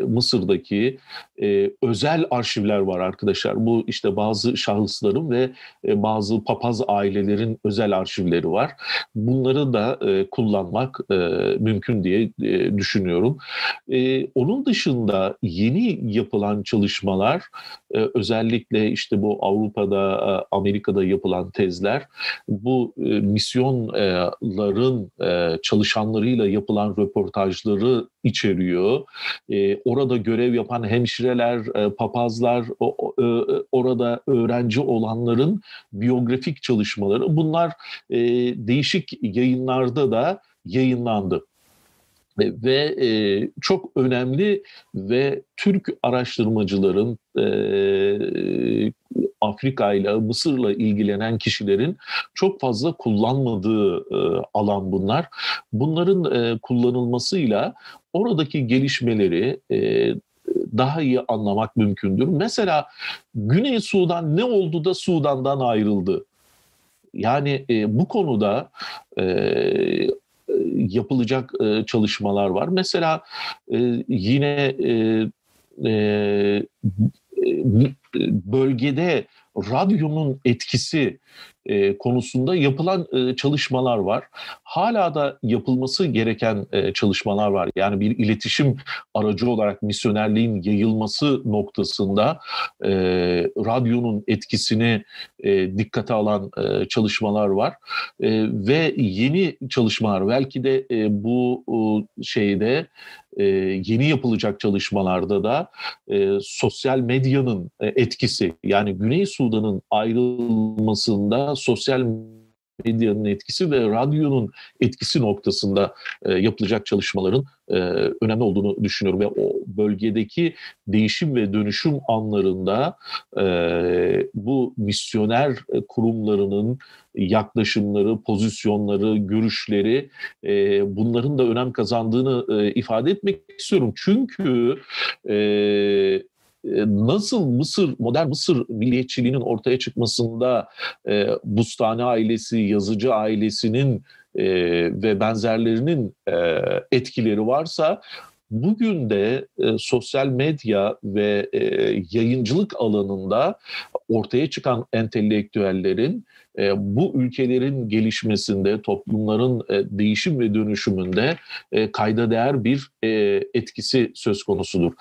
[0.00, 0.98] Mısır'daki
[1.42, 3.66] e, özel arşivler var arkadaşlar.
[3.66, 5.50] Bu işte bazı şahısların ve
[5.86, 8.70] e, bazı papaz ailelerin özel arşivleri var.
[9.14, 11.14] Bunları da e, kullanmak e,
[11.58, 13.38] mümkün diye e, düşünüyorum.
[13.88, 17.42] E, onun dışında yeni yapılan çalışmalar
[18.14, 22.02] özellikle işte bu Avrupa'da, e, Amerika'da yapılan tezler
[22.48, 29.00] bu e, misyonların e, çalışanlarıyla yapılan röportajları içeriyor.
[29.84, 31.62] Orada görev yapan hemşireler,
[31.98, 32.66] papazlar,
[33.72, 35.60] orada öğrenci olanların
[35.92, 37.72] biyografik çalışmaları bunlar
[38.56, 41.44] değişik yayınlarda da yayınlandı.
[42.38, 43.08] Ve e,
[43.60, 44.62] çok önemli
[44.94, 47.44] ve Türk araştırmacıların e,
[49.40, 51.96] Afrika ile Mısır'la ilgilenen kişilerin
[52.34, 55.26] çok fazla kullanmadığı e, alan bunlar.
[55.72, 57.74] Bunların e, kullanılmasıyla
[58.12, 60.08] oradaki gelişmeleri e,
[60.78, 62.28] daha iyi anlamak mümkündür.
[62.28, 62.86] Mesela
[63.34, 66.24] Güney Sudan ne oldu da Sudan'dan ayrıldı?
[67.14, 68.70] Yani e, bu konuda
[69.18, 69.24] e,
[70.76, 72.68] yapılacak e, çalışmalar var.
[72.68, 73.22] Mesela
[73.72, 74.90] e, yine e,
[75.88, 76.62] e,
[78.26, 79.26] bölgede
[79.56, 81.18] radyonun etkisi
[81.66, 84.24] e, konusunda yapılan e, çalışmalar var.
[84.62, 87.70] Hala da yapılması gereken e, çalışmalar var.
[87.76, 88.76] Yani bir iletişim
[89.14, 92.40] aracı olarak misyonerliğin yayılması noktasında
[92.84, 92.90] e,
[93.56, 95.04] radyonun etkisini
[95.40, 97.74] e, dikkate alan e, çalışmalar var.
[98.20, 101.78] E, ve yeni çalışmalar belki de e, bu e,
[102.22, 102.86] şeyde
[103.36, 103.44] e,
[103.84, 105.70] yeni yapılacak çalışmalarda da
[106.08, 112.06] e, sosyal medyanın e, etkisi yani Güney Sudan'ın ayrılmasında sosyal
[112.84, 114.50] medyanın etkisi ve radyonun
[114.80, 117.74] etkisi noktasında e, yapılacak çalışmaların e,
[118.22, 120.54] önemli olduğunu düşünüyorum ve o bölgedeki
[120.88, 122.96] değişim ve dönüşüm anlarında
[123.38, 123.44] e,
[124.34, 125.56] bu misyoner
[125.88, 126.78] kurumlarının
[127.14, 130.10] yaklaşımları, pozisyonları, görüşleri
[130.44, 133.92] e, bunların da önem kazandığını e, ifade etmek istiyorum.
[133.96, 134.76] Çünkü
[135.28, 136.22] e, e,
[136.86, 140.68] nasıl Mısır, modern Mısır milliyetçiliğinin ortaya çıkmasında
[141.08, 144.02] e, Bustani ailesi, yazıcı ailesinin
[144.34, 144.44] e,
[145.02, 146.34] ve benzerlerinin e,
[146.92, 148.00] etkileri varsa
[148.50, 151.58] bugün de e, sosyal medya ve e,
[152.10, 153.58] yayıncılık alanında
[154.08, 156.24] ortaya çıkan entelektüellerin
[156.76, 161.36] bu ülkelerin gelişmesinde, toplumların e, değişim ve dönüşümünde
[161.72, 163.08] e, kayda değer bir e,
[163.54, 164.92] etkisi söz konusudur.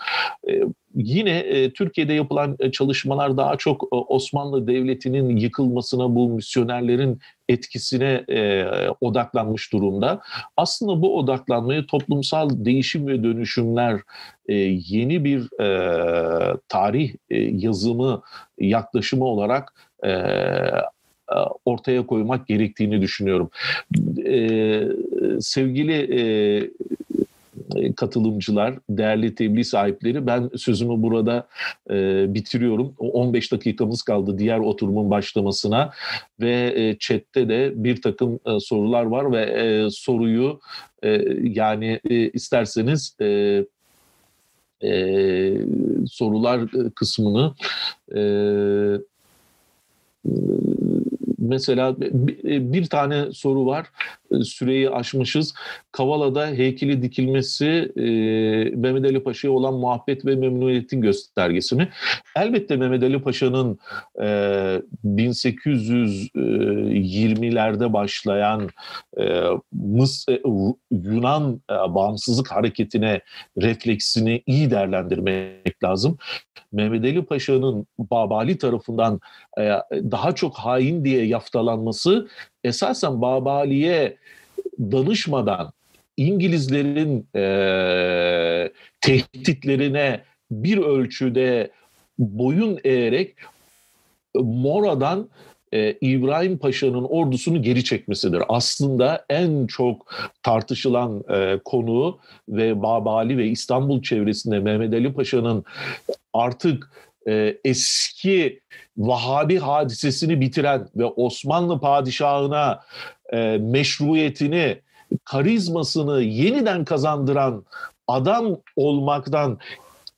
[0.49, 0.61] E,
[0.95, 7.19] yine e, Türkiye'de yapılan e, çalışmalar daha çok e, Osmanlı Devleti'nin yıkılmasına, bu misyonerlerin
[7.49, 8.65] etkisine e,
[9.01, 10.21] odaklanmış durumda.
[10.57, 13.99] Aslında bu odaklanmayı toplumsal değişim ve dönüşümler
[14.47, 14.53] e,
[14.87, 18.21] yeni bir e, tarih e, yazımı
[18.59, 19.73] yaklaşımı olarak
[20.03, 20.71] e, e,
[21.65, 23.49] ortaya koymak gerektiğini düşünüyorum.
[24.25, 24.87] Ee,
[25.39, 26.21] sevgili e,
[27.95, 31.47] katılımcılar, değerli tebliğ sahipleri ben sözümü burada
[31.89, 32.93] e, bitiriyorum.
[32.97, 35.91] 15 dakikamız kaldı diğer oturumun başlamasına
[36.39, 40.59] ve e, chatte de bir takım e, sorular var ve e, soruyu
[41.03, 41.09] e,
[41.43, 43.63] yani e, isterseniz e,
[44.83, 45.53] e,
[46.07, 46.61] sorular
[46.95, 47.53] kısmını
[48.15, 48.21] e,
[51.41, 53.87] mesela bir tane soru var.
[54.43, 55.53] Süreyi aşmışız.
[55.91, 58.01] Kavala'da heykeli dikilmesi e,
[58.75, 61.89] Mehmet Ali Paşa'ya olan muhabbet ve memnuniyetin göstergesi mi?
[62.35, 63.79] Elbette Mehmet Ali Paşa'nın
[64.21, 64.25] e,
[65.05, 68.69] 1820'lerde başlayan
[69.19, 70.41] e, Mıs e,
[70.91, 73.21] Yunan e, bağımsızlık hareketine
[73.61, 76.17] refleksini iyi değerlendirmek lazım.
[76.71, 79.19] Mehmet Ali Paşa'nın Babali tarafından
[79.59, 82.27] e, daha çok hain diye yaftalanması
[82.63, 84.17] esasen Babali'ye
[84.79, 85.71] danışmadan
[86.17, 88.71] İngilizlerin e,
[89.01, 90.21] tehditlerine
[90.51, 91.71] bir ölçüde
[92.19, 93.35] boyun eğerek
[94.35, 95.29] Mora'dan
[95.73, 98.43] e, İbrahim Paşa'nın ordusunu geri çekmesidir.
[98.49, 100.13] Aslında en çok
[100.43, 102.19] tartışılan e, konu
[102.49, 105.63] ve Babali ve İstanbul çevresinde Mehmet Ali Paşa'nın
[106.33, 106.91] artık
[107.27, 108.59] e, eski
[109.01, 112.81] Vahabi hadisesini bitiren ve Osmanlı padişahına
[113.33, 114.79] e, meşruiyetini,
[115.23, 117.65] karizmasını yeniden kazandıran
[118.07, 119.59] adam olmaktan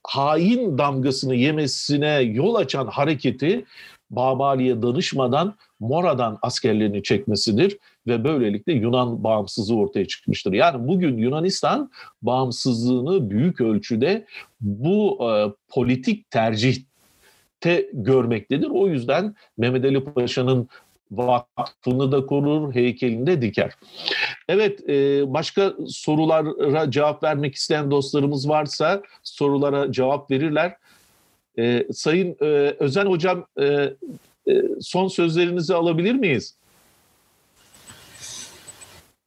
[0.04, 3.66] hain damgasını yemesine yol açan hareketi
[4.10, 7.78] Babali'ye danışmadan Mora'dan askerlerini çekmesidir
[8.08, 10.54] ve böylelikle Yunan bağımsızlığı ortaya çıkmıştır.
[10.54, 11.92] Yani bugün Yunanistan
[12.22, 14.26] bağımsızlığını büyük ölçüde
[14.62, 16.32] bu e, politik
[17.64, 18.70] tercihte görmektedir.
[18.70, 20.70] O yüzden Mehmet Ali Paşa'nın
[21.12, 23.72] vakfını da korur, heykelini de diker.
[24.50, 30.76] Evet, e, başka sorulara cevap vermek isteyen dostlarımız varsa sorulara cevap verirler.
[31.60, 32.46] E, Sayın e,
[32.80, 33.46] Özen Hocam,
[34.82, 36.56] son sözlerinizi alabilir miyiz?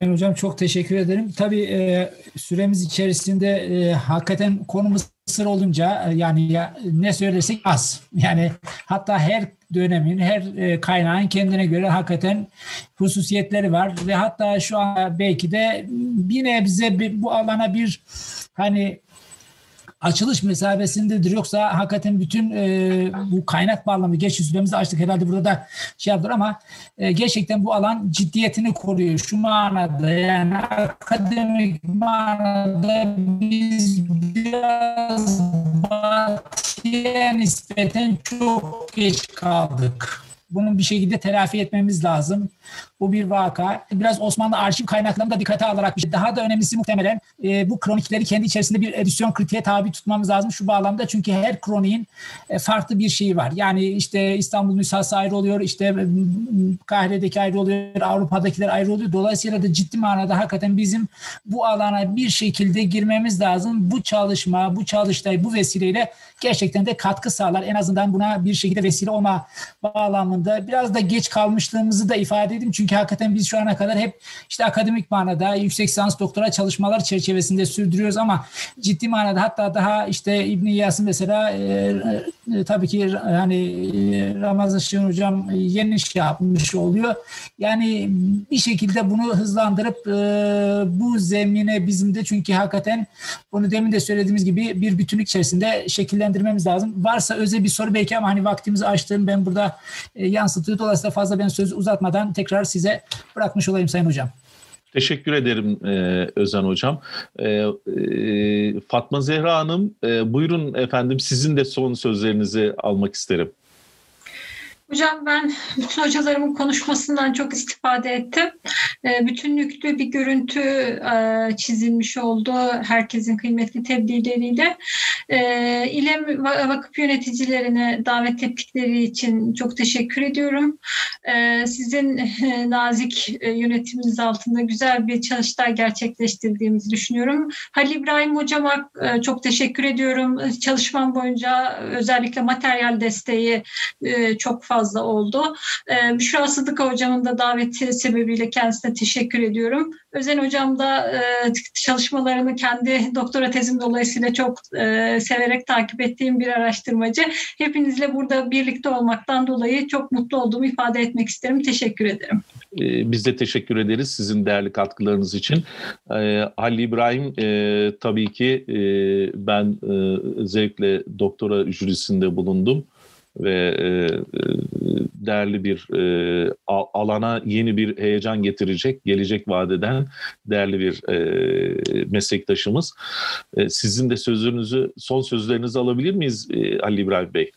[0.00, 1.32] Ben hocam çok teşekkür ederim.
[1.38, 8.00] Tabii süremiz içerisinde hakikaten konumuz Mısır olunca e, yani ya, ne söylersek az.
[8.14, 8.52] Yani
[8.86, 9.44] hatta her
[9.74, 12.46] dönemin, her e, kaynağın kendine göre hakikaten
[12.96, 18.00] hususiyetleri var ve hatta şu an belki de bir nebze bu alana bir
[18.54, 19.00] hani
[20.00, 21.30] açılış mesabesindedir.
[21.30, 25.00] Yoksa hakikaten bütün e, bu kaynak bağlamı geç süremizi açtık.
[25.00, 25.66] Herhalde burada da
[25.98, 26.58] şey yaptır ama
[26.98, 29.18] e, gerçekten bu alan ciddiyetini koruyor.
[29.18, 35.40] Şu manada yani akademik manada biz biraz
[35.90, 40.22] batıya nispeten çok geç kaldık.
[40.50, 42.48] Bunun bir şekilde telafi etmemiz lazım.
[43.00, 43.86] Bu bir vaka.
[43.92, 46.12] Biraz Osmanlı arşiv kaynaklarını da dikkate alarak bir şey.
[46.12, 50.52] Daha da önemlisi muhtemelen e, bu kronikleri kendi içerisinde bir edisyon kritiğe tabi tutmamız lazım
[50.52, 51.06] şu bağlamda.
[51.06, 52.06] Çünkü her kroniğin
[52.48, 53.52] e, farklı bir şeyi var.
[53.54, 55.94] Yani işte İstanbul nüshası ayrı oluyor, işte
[56.86, 59.12] Kahire'deki ayrı oluyor, Avrupa'dakiler ayrı oluyor.
[59.12, 61.08] Dolayısıyla da ciddi manada hakikaten bizim
[61.46, 63.90] bu alana bir şekilde girmemiz lazım.
[63.90, 67.62] Bu çalışma, bu çalıştay, bu vesileyle gerçekten de katkı sağlar.
[67.62, 69.46] En azından buna bir şekilde vesile olma
[69.82, 72.72] bağlamında biraz da geç kalmışlığımızı da ifade edeyim.
[72.72, 77.66] Çünkü hakikaten biz şu ana kadar hep işte akademik manada yüksek lisans doktora çalışmalar çerçevesinde
[77.66, 78.46] sürdürüyoruz ama
[78.80, 81.96] ciddi manada hatta daha işte İbn İyas'ın mesela e,
[82.54, 87.14] e, tabii ki hani e, Ramazan Şen hocam yeni şey yapmış oluyor.
[87.58, 88.08] Yani
[88.50, 90.10] bir şekilde bunu hızlandırıp e,
[91.00, 93.06] bu zemine bizim de çünkü hakikaten
[93.52, 97.04] bunu demin de söylediğimiz gibi bir bütünlük içerisinde şekillendirmemiz lazım.
[97.04, 99.76] Varsa özel bir soru belki ama hani vaktimizi açtığım ben burada
[100.14, 100.78] e, yansıtıyor.
[100.78, 103.02] Dolayısıyla fazla ben sözü uzatmadan tekrar size
[103.36, 104.28] bırakmış olayım Sayın Hocam.
[104.92, 107.00] Teşekkür ederim e, Özen Hocam.
[107.38, 113.50] E, e, Fatma Zehra Hanım, e, buyurun efendim sizin de son sözlerinizi almak isterim.
[114.90, 118.50] Hocam ben bütün hocalarımın konuşmasından çok istifade ettim.
[119.04, 122.52] Ee, bütünlüklü bir görüntü e, çizilmiş oldu
[122.82, 124.76] herkesin kıymetli tebliğleriyle.
[125.28, 130.78] Ee, İLEM vakıf yöneticilerine davet ettikleri için çok teşekkür ediyorum.
[131.24, 137.48] Ee, sizin e, nazik e, yönetiminiz altında güzel bir çalıştay gerçekleştirdiğimizi düşünüyorum.
[137.72, 138.90] Halil İbrahim Hocama
[139.22, 140.50] çok teşekkür ediyorum.
[140.60, 143.62] Çalışmam boyunca özellikle materyal desteği
[144.38, 145.42] çok fazla fazla oldu.
[145.90, 149.90] E, Büşra Sıdıka hocamın da daveti sebebiyle kendisine teşekkür ediyorum.
[150.12, 151.20] Özen hocam da e,
[151.74, 157.22] çalışmalarını kendi doktora tezim dolayısıyla çok e, severek takip ettiğim bir araştırmacı.
[157.58, 161.62] Hepinizle burada birlikte olmaktan dolayı çok mutlu olduğumu ifade etmek isterim.
[161.62, 162.42] Teşekkür ederim.
[162.80, 165.64] Ee, biz de teşekkür ederiz sizin değerli katkılarınız için.
[166.10, 167.46] Ee, Halil İbrahim e,
[168.00, 168.64] tabii ki
[169.34, 169.78] ben
[170.44, 172.84] zevkle doktora jürisinde bulundum
[173.40, 174.40] ve e, e,
[175.14, 176.50] değerli bir e,
[176.94, 180.06] alana yeni bir heyecan getirecek, gelecek vadeden
[180.46, 182.94] değerli bir e, meslektaşımız.
[183.56, 187.50] E, sizin de sözünüzü, son sözlerinizi alabilir miyiz e, Ali İbrahim Bey?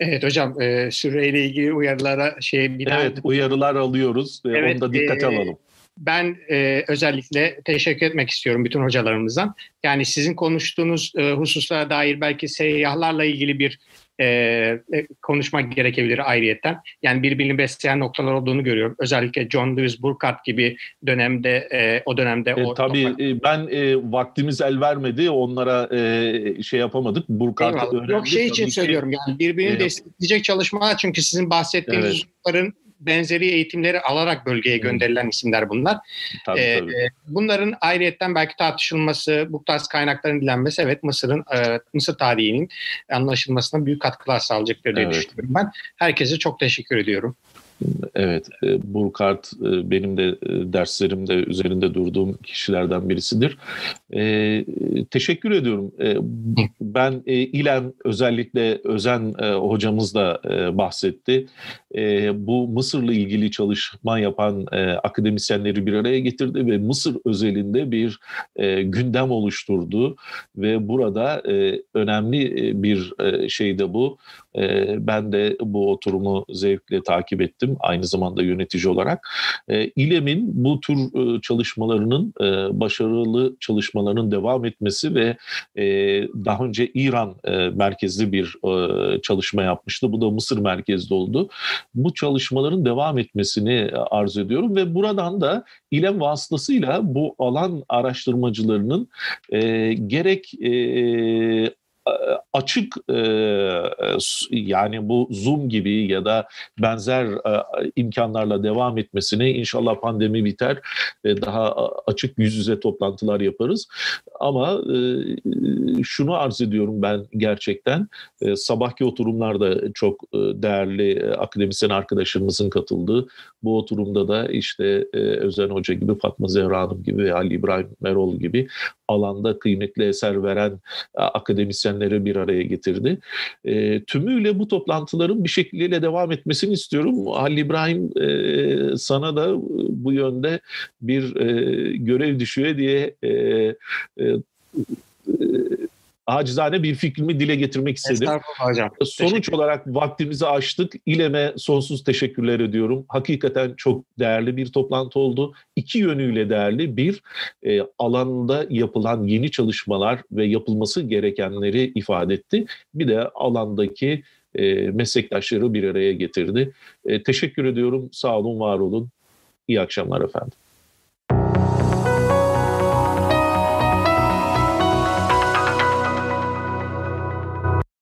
[0.00, 4.42] Evet hocam, e, süreyle ilgili uyarılara şey bir Evet, uyarılar alıyoruz.
[4.46, 5.58] Evet, Onu da dikkate e, alalım
[6.00, 9.54] ben e, özellikle teşekkür etmek istiyorum bütün hocalarımızdan.
[9.84, 13.78] Yani sizin konuştuğunuz e, hususlara dair belki seyyahlarla ilgili bir
[14.20, 16.80] e, e, konuşmak gerekebilir ayrıyetten.
[17.02, 18.96] Yani birbirini besleyen noktalar olduğunu görüyorum.
[18.98, 20.76] Özellikle John Lewis Burkhardt gibi
[21.06, 25.30] dönemde e, o dönemde e, o tabii e, ben e, vaktimiz el vermedi.
[25.30, 27.28] Onlara e, şey yapamadık.
[27.28, 28.10] Burkhardt'ı öğrendik.
[28.10, 34.00] Yok şey için söylüyorum yani birbirini e, destekleyecek çalışmalar çünkü sizin bahsettiğiniz evet benzeri eğitimleri
[34.00, 35.98] alarak bölgeye gönderilen isimler bunlar.
[36.46, 37.10] Tabii, ee, tabii.
[37.26, 42.68] Bunların ayrıyetten belki tartışılması, bu tarz kaynakların dilenmesi evet Mısır'ın e, Mısır tarihinin
[43.12, 45.14] anlaşılmasına büyük katkılar sağlayacaktır diye evet.
[45.14, 45.70] düşünüyorum ben.
[45.96, 47.36] Herkese çok teşekkür ediyorum.
[48.14, 53.58] Evet, e, Burkhardt e, benim de e, derslerimde üzerinde durduğum kişilerden birisidir.
[55.10, 55.92] Teşekkür ediyorum.
[56.80, 60.40] Ben e, İLEM özellikle Özen hocamız da
[60.78, 61.46] bahsetti.
[62.34, 64.66] Bu Mısır'la ilgili çalışma yapan
[65.02, 68.18] akademisyenleri bir araya getirdi ve Mısır özelinde bir
[68.82, 70.16] gündem oluşturdu
[70.56, 71.42] ve burada
[71.94, 73.12] önemli bir
[73.48, 74.18] şey de bu.
[74.98, 79.28] Ben de bu oturumu zevkle takip ettim aynı zamanda yönetici olarak.
[79.68, 85.36] E, İLEM'in bu tür e, çalışmalarının e, başarılı çalışmalarının devam etmesi ve
[85.76, 85.84] e,
[86.44, 90.12] daha önce İran e, merkezli bir e, çalışma yapmıştı.
[90.12, 91.48] Bu da Mısır merkezli oldu.
[91.94, 99.08] Bu çalışmaların devam etmesini arzu ediyorum ve buradan da İLEM vasıtasıyla bu alan araştırmacılarının
[99.52, 100.70] e, gerek e,
[102.52, 103.16] açık e,
[104.50, 107.64] yani bu Zoom gibi ya da benzer e,
[107.96, 110.78] imkanlarla devam etmesini inşallah pandemi biter
[111.24, 111.74] daha
[112.06, 113.88] açık yüz yüze toplantılar yaparız.
[114.40, 114.98] Ama e,
[116.04, 118.08] şunu arz ediyorum ben gerçekten
[118.40, 123.26] e, sabahki oturumlarda çok e, değerli e, akademisyen arkadaşlarımızın katıldığı
[123.62, 128.36] bu oturumda da işte e, Özen Hoca gibi Fatma Zehra Hanım gibi Ali İbrahim Merol
[128.36, 128.68] gibi
[129.10, 130.72] alanda kıymetli eser veren
[131.18, 133.18] e, akademisyenleri bir araya getirdi.
[133.64, 137.28] E, tümüyle bu toplantıların bir şekilde devam etmesini istiyorum.
[137.28, 139.54] Ali İbrahim e, sana da
[140.04, 140.60] bu yönde
[141.02, 143.30] bir e, görev düşüyor diye e,
[144.20, 144.36] e,
[146.30, 148.28] acizane bir fikrimi dile getirmek istedim.
[148.58, 148.90] hocam.
[149.04, 150.92] Sonuç olarak vaktimizi aştık.
[151.06, 153.04] İLEM'e sonsuz teşekkürler ediyorum.
[153.08, 155.54] Hakikaten çok değerli bir toplantı oldu.
[155.76, 156.96] İki yönüyle değerli.
[156.96, 157.22] Bir,
[157.62, 162.66] e, alanda yapılan yeni çalışmalar ve yapılması gerekenleri ifade etti.
[162.94, 164.22] Bir de alandaki
[164.54, 166.72] e, meslektaşları bir araya getirdi.
[167.04, 168.08] E, teşekkür ediyorum.
[168.12, 169.08] Sağ olun, var olun.
[169.68, 170.52] İyi akşamlar efendim.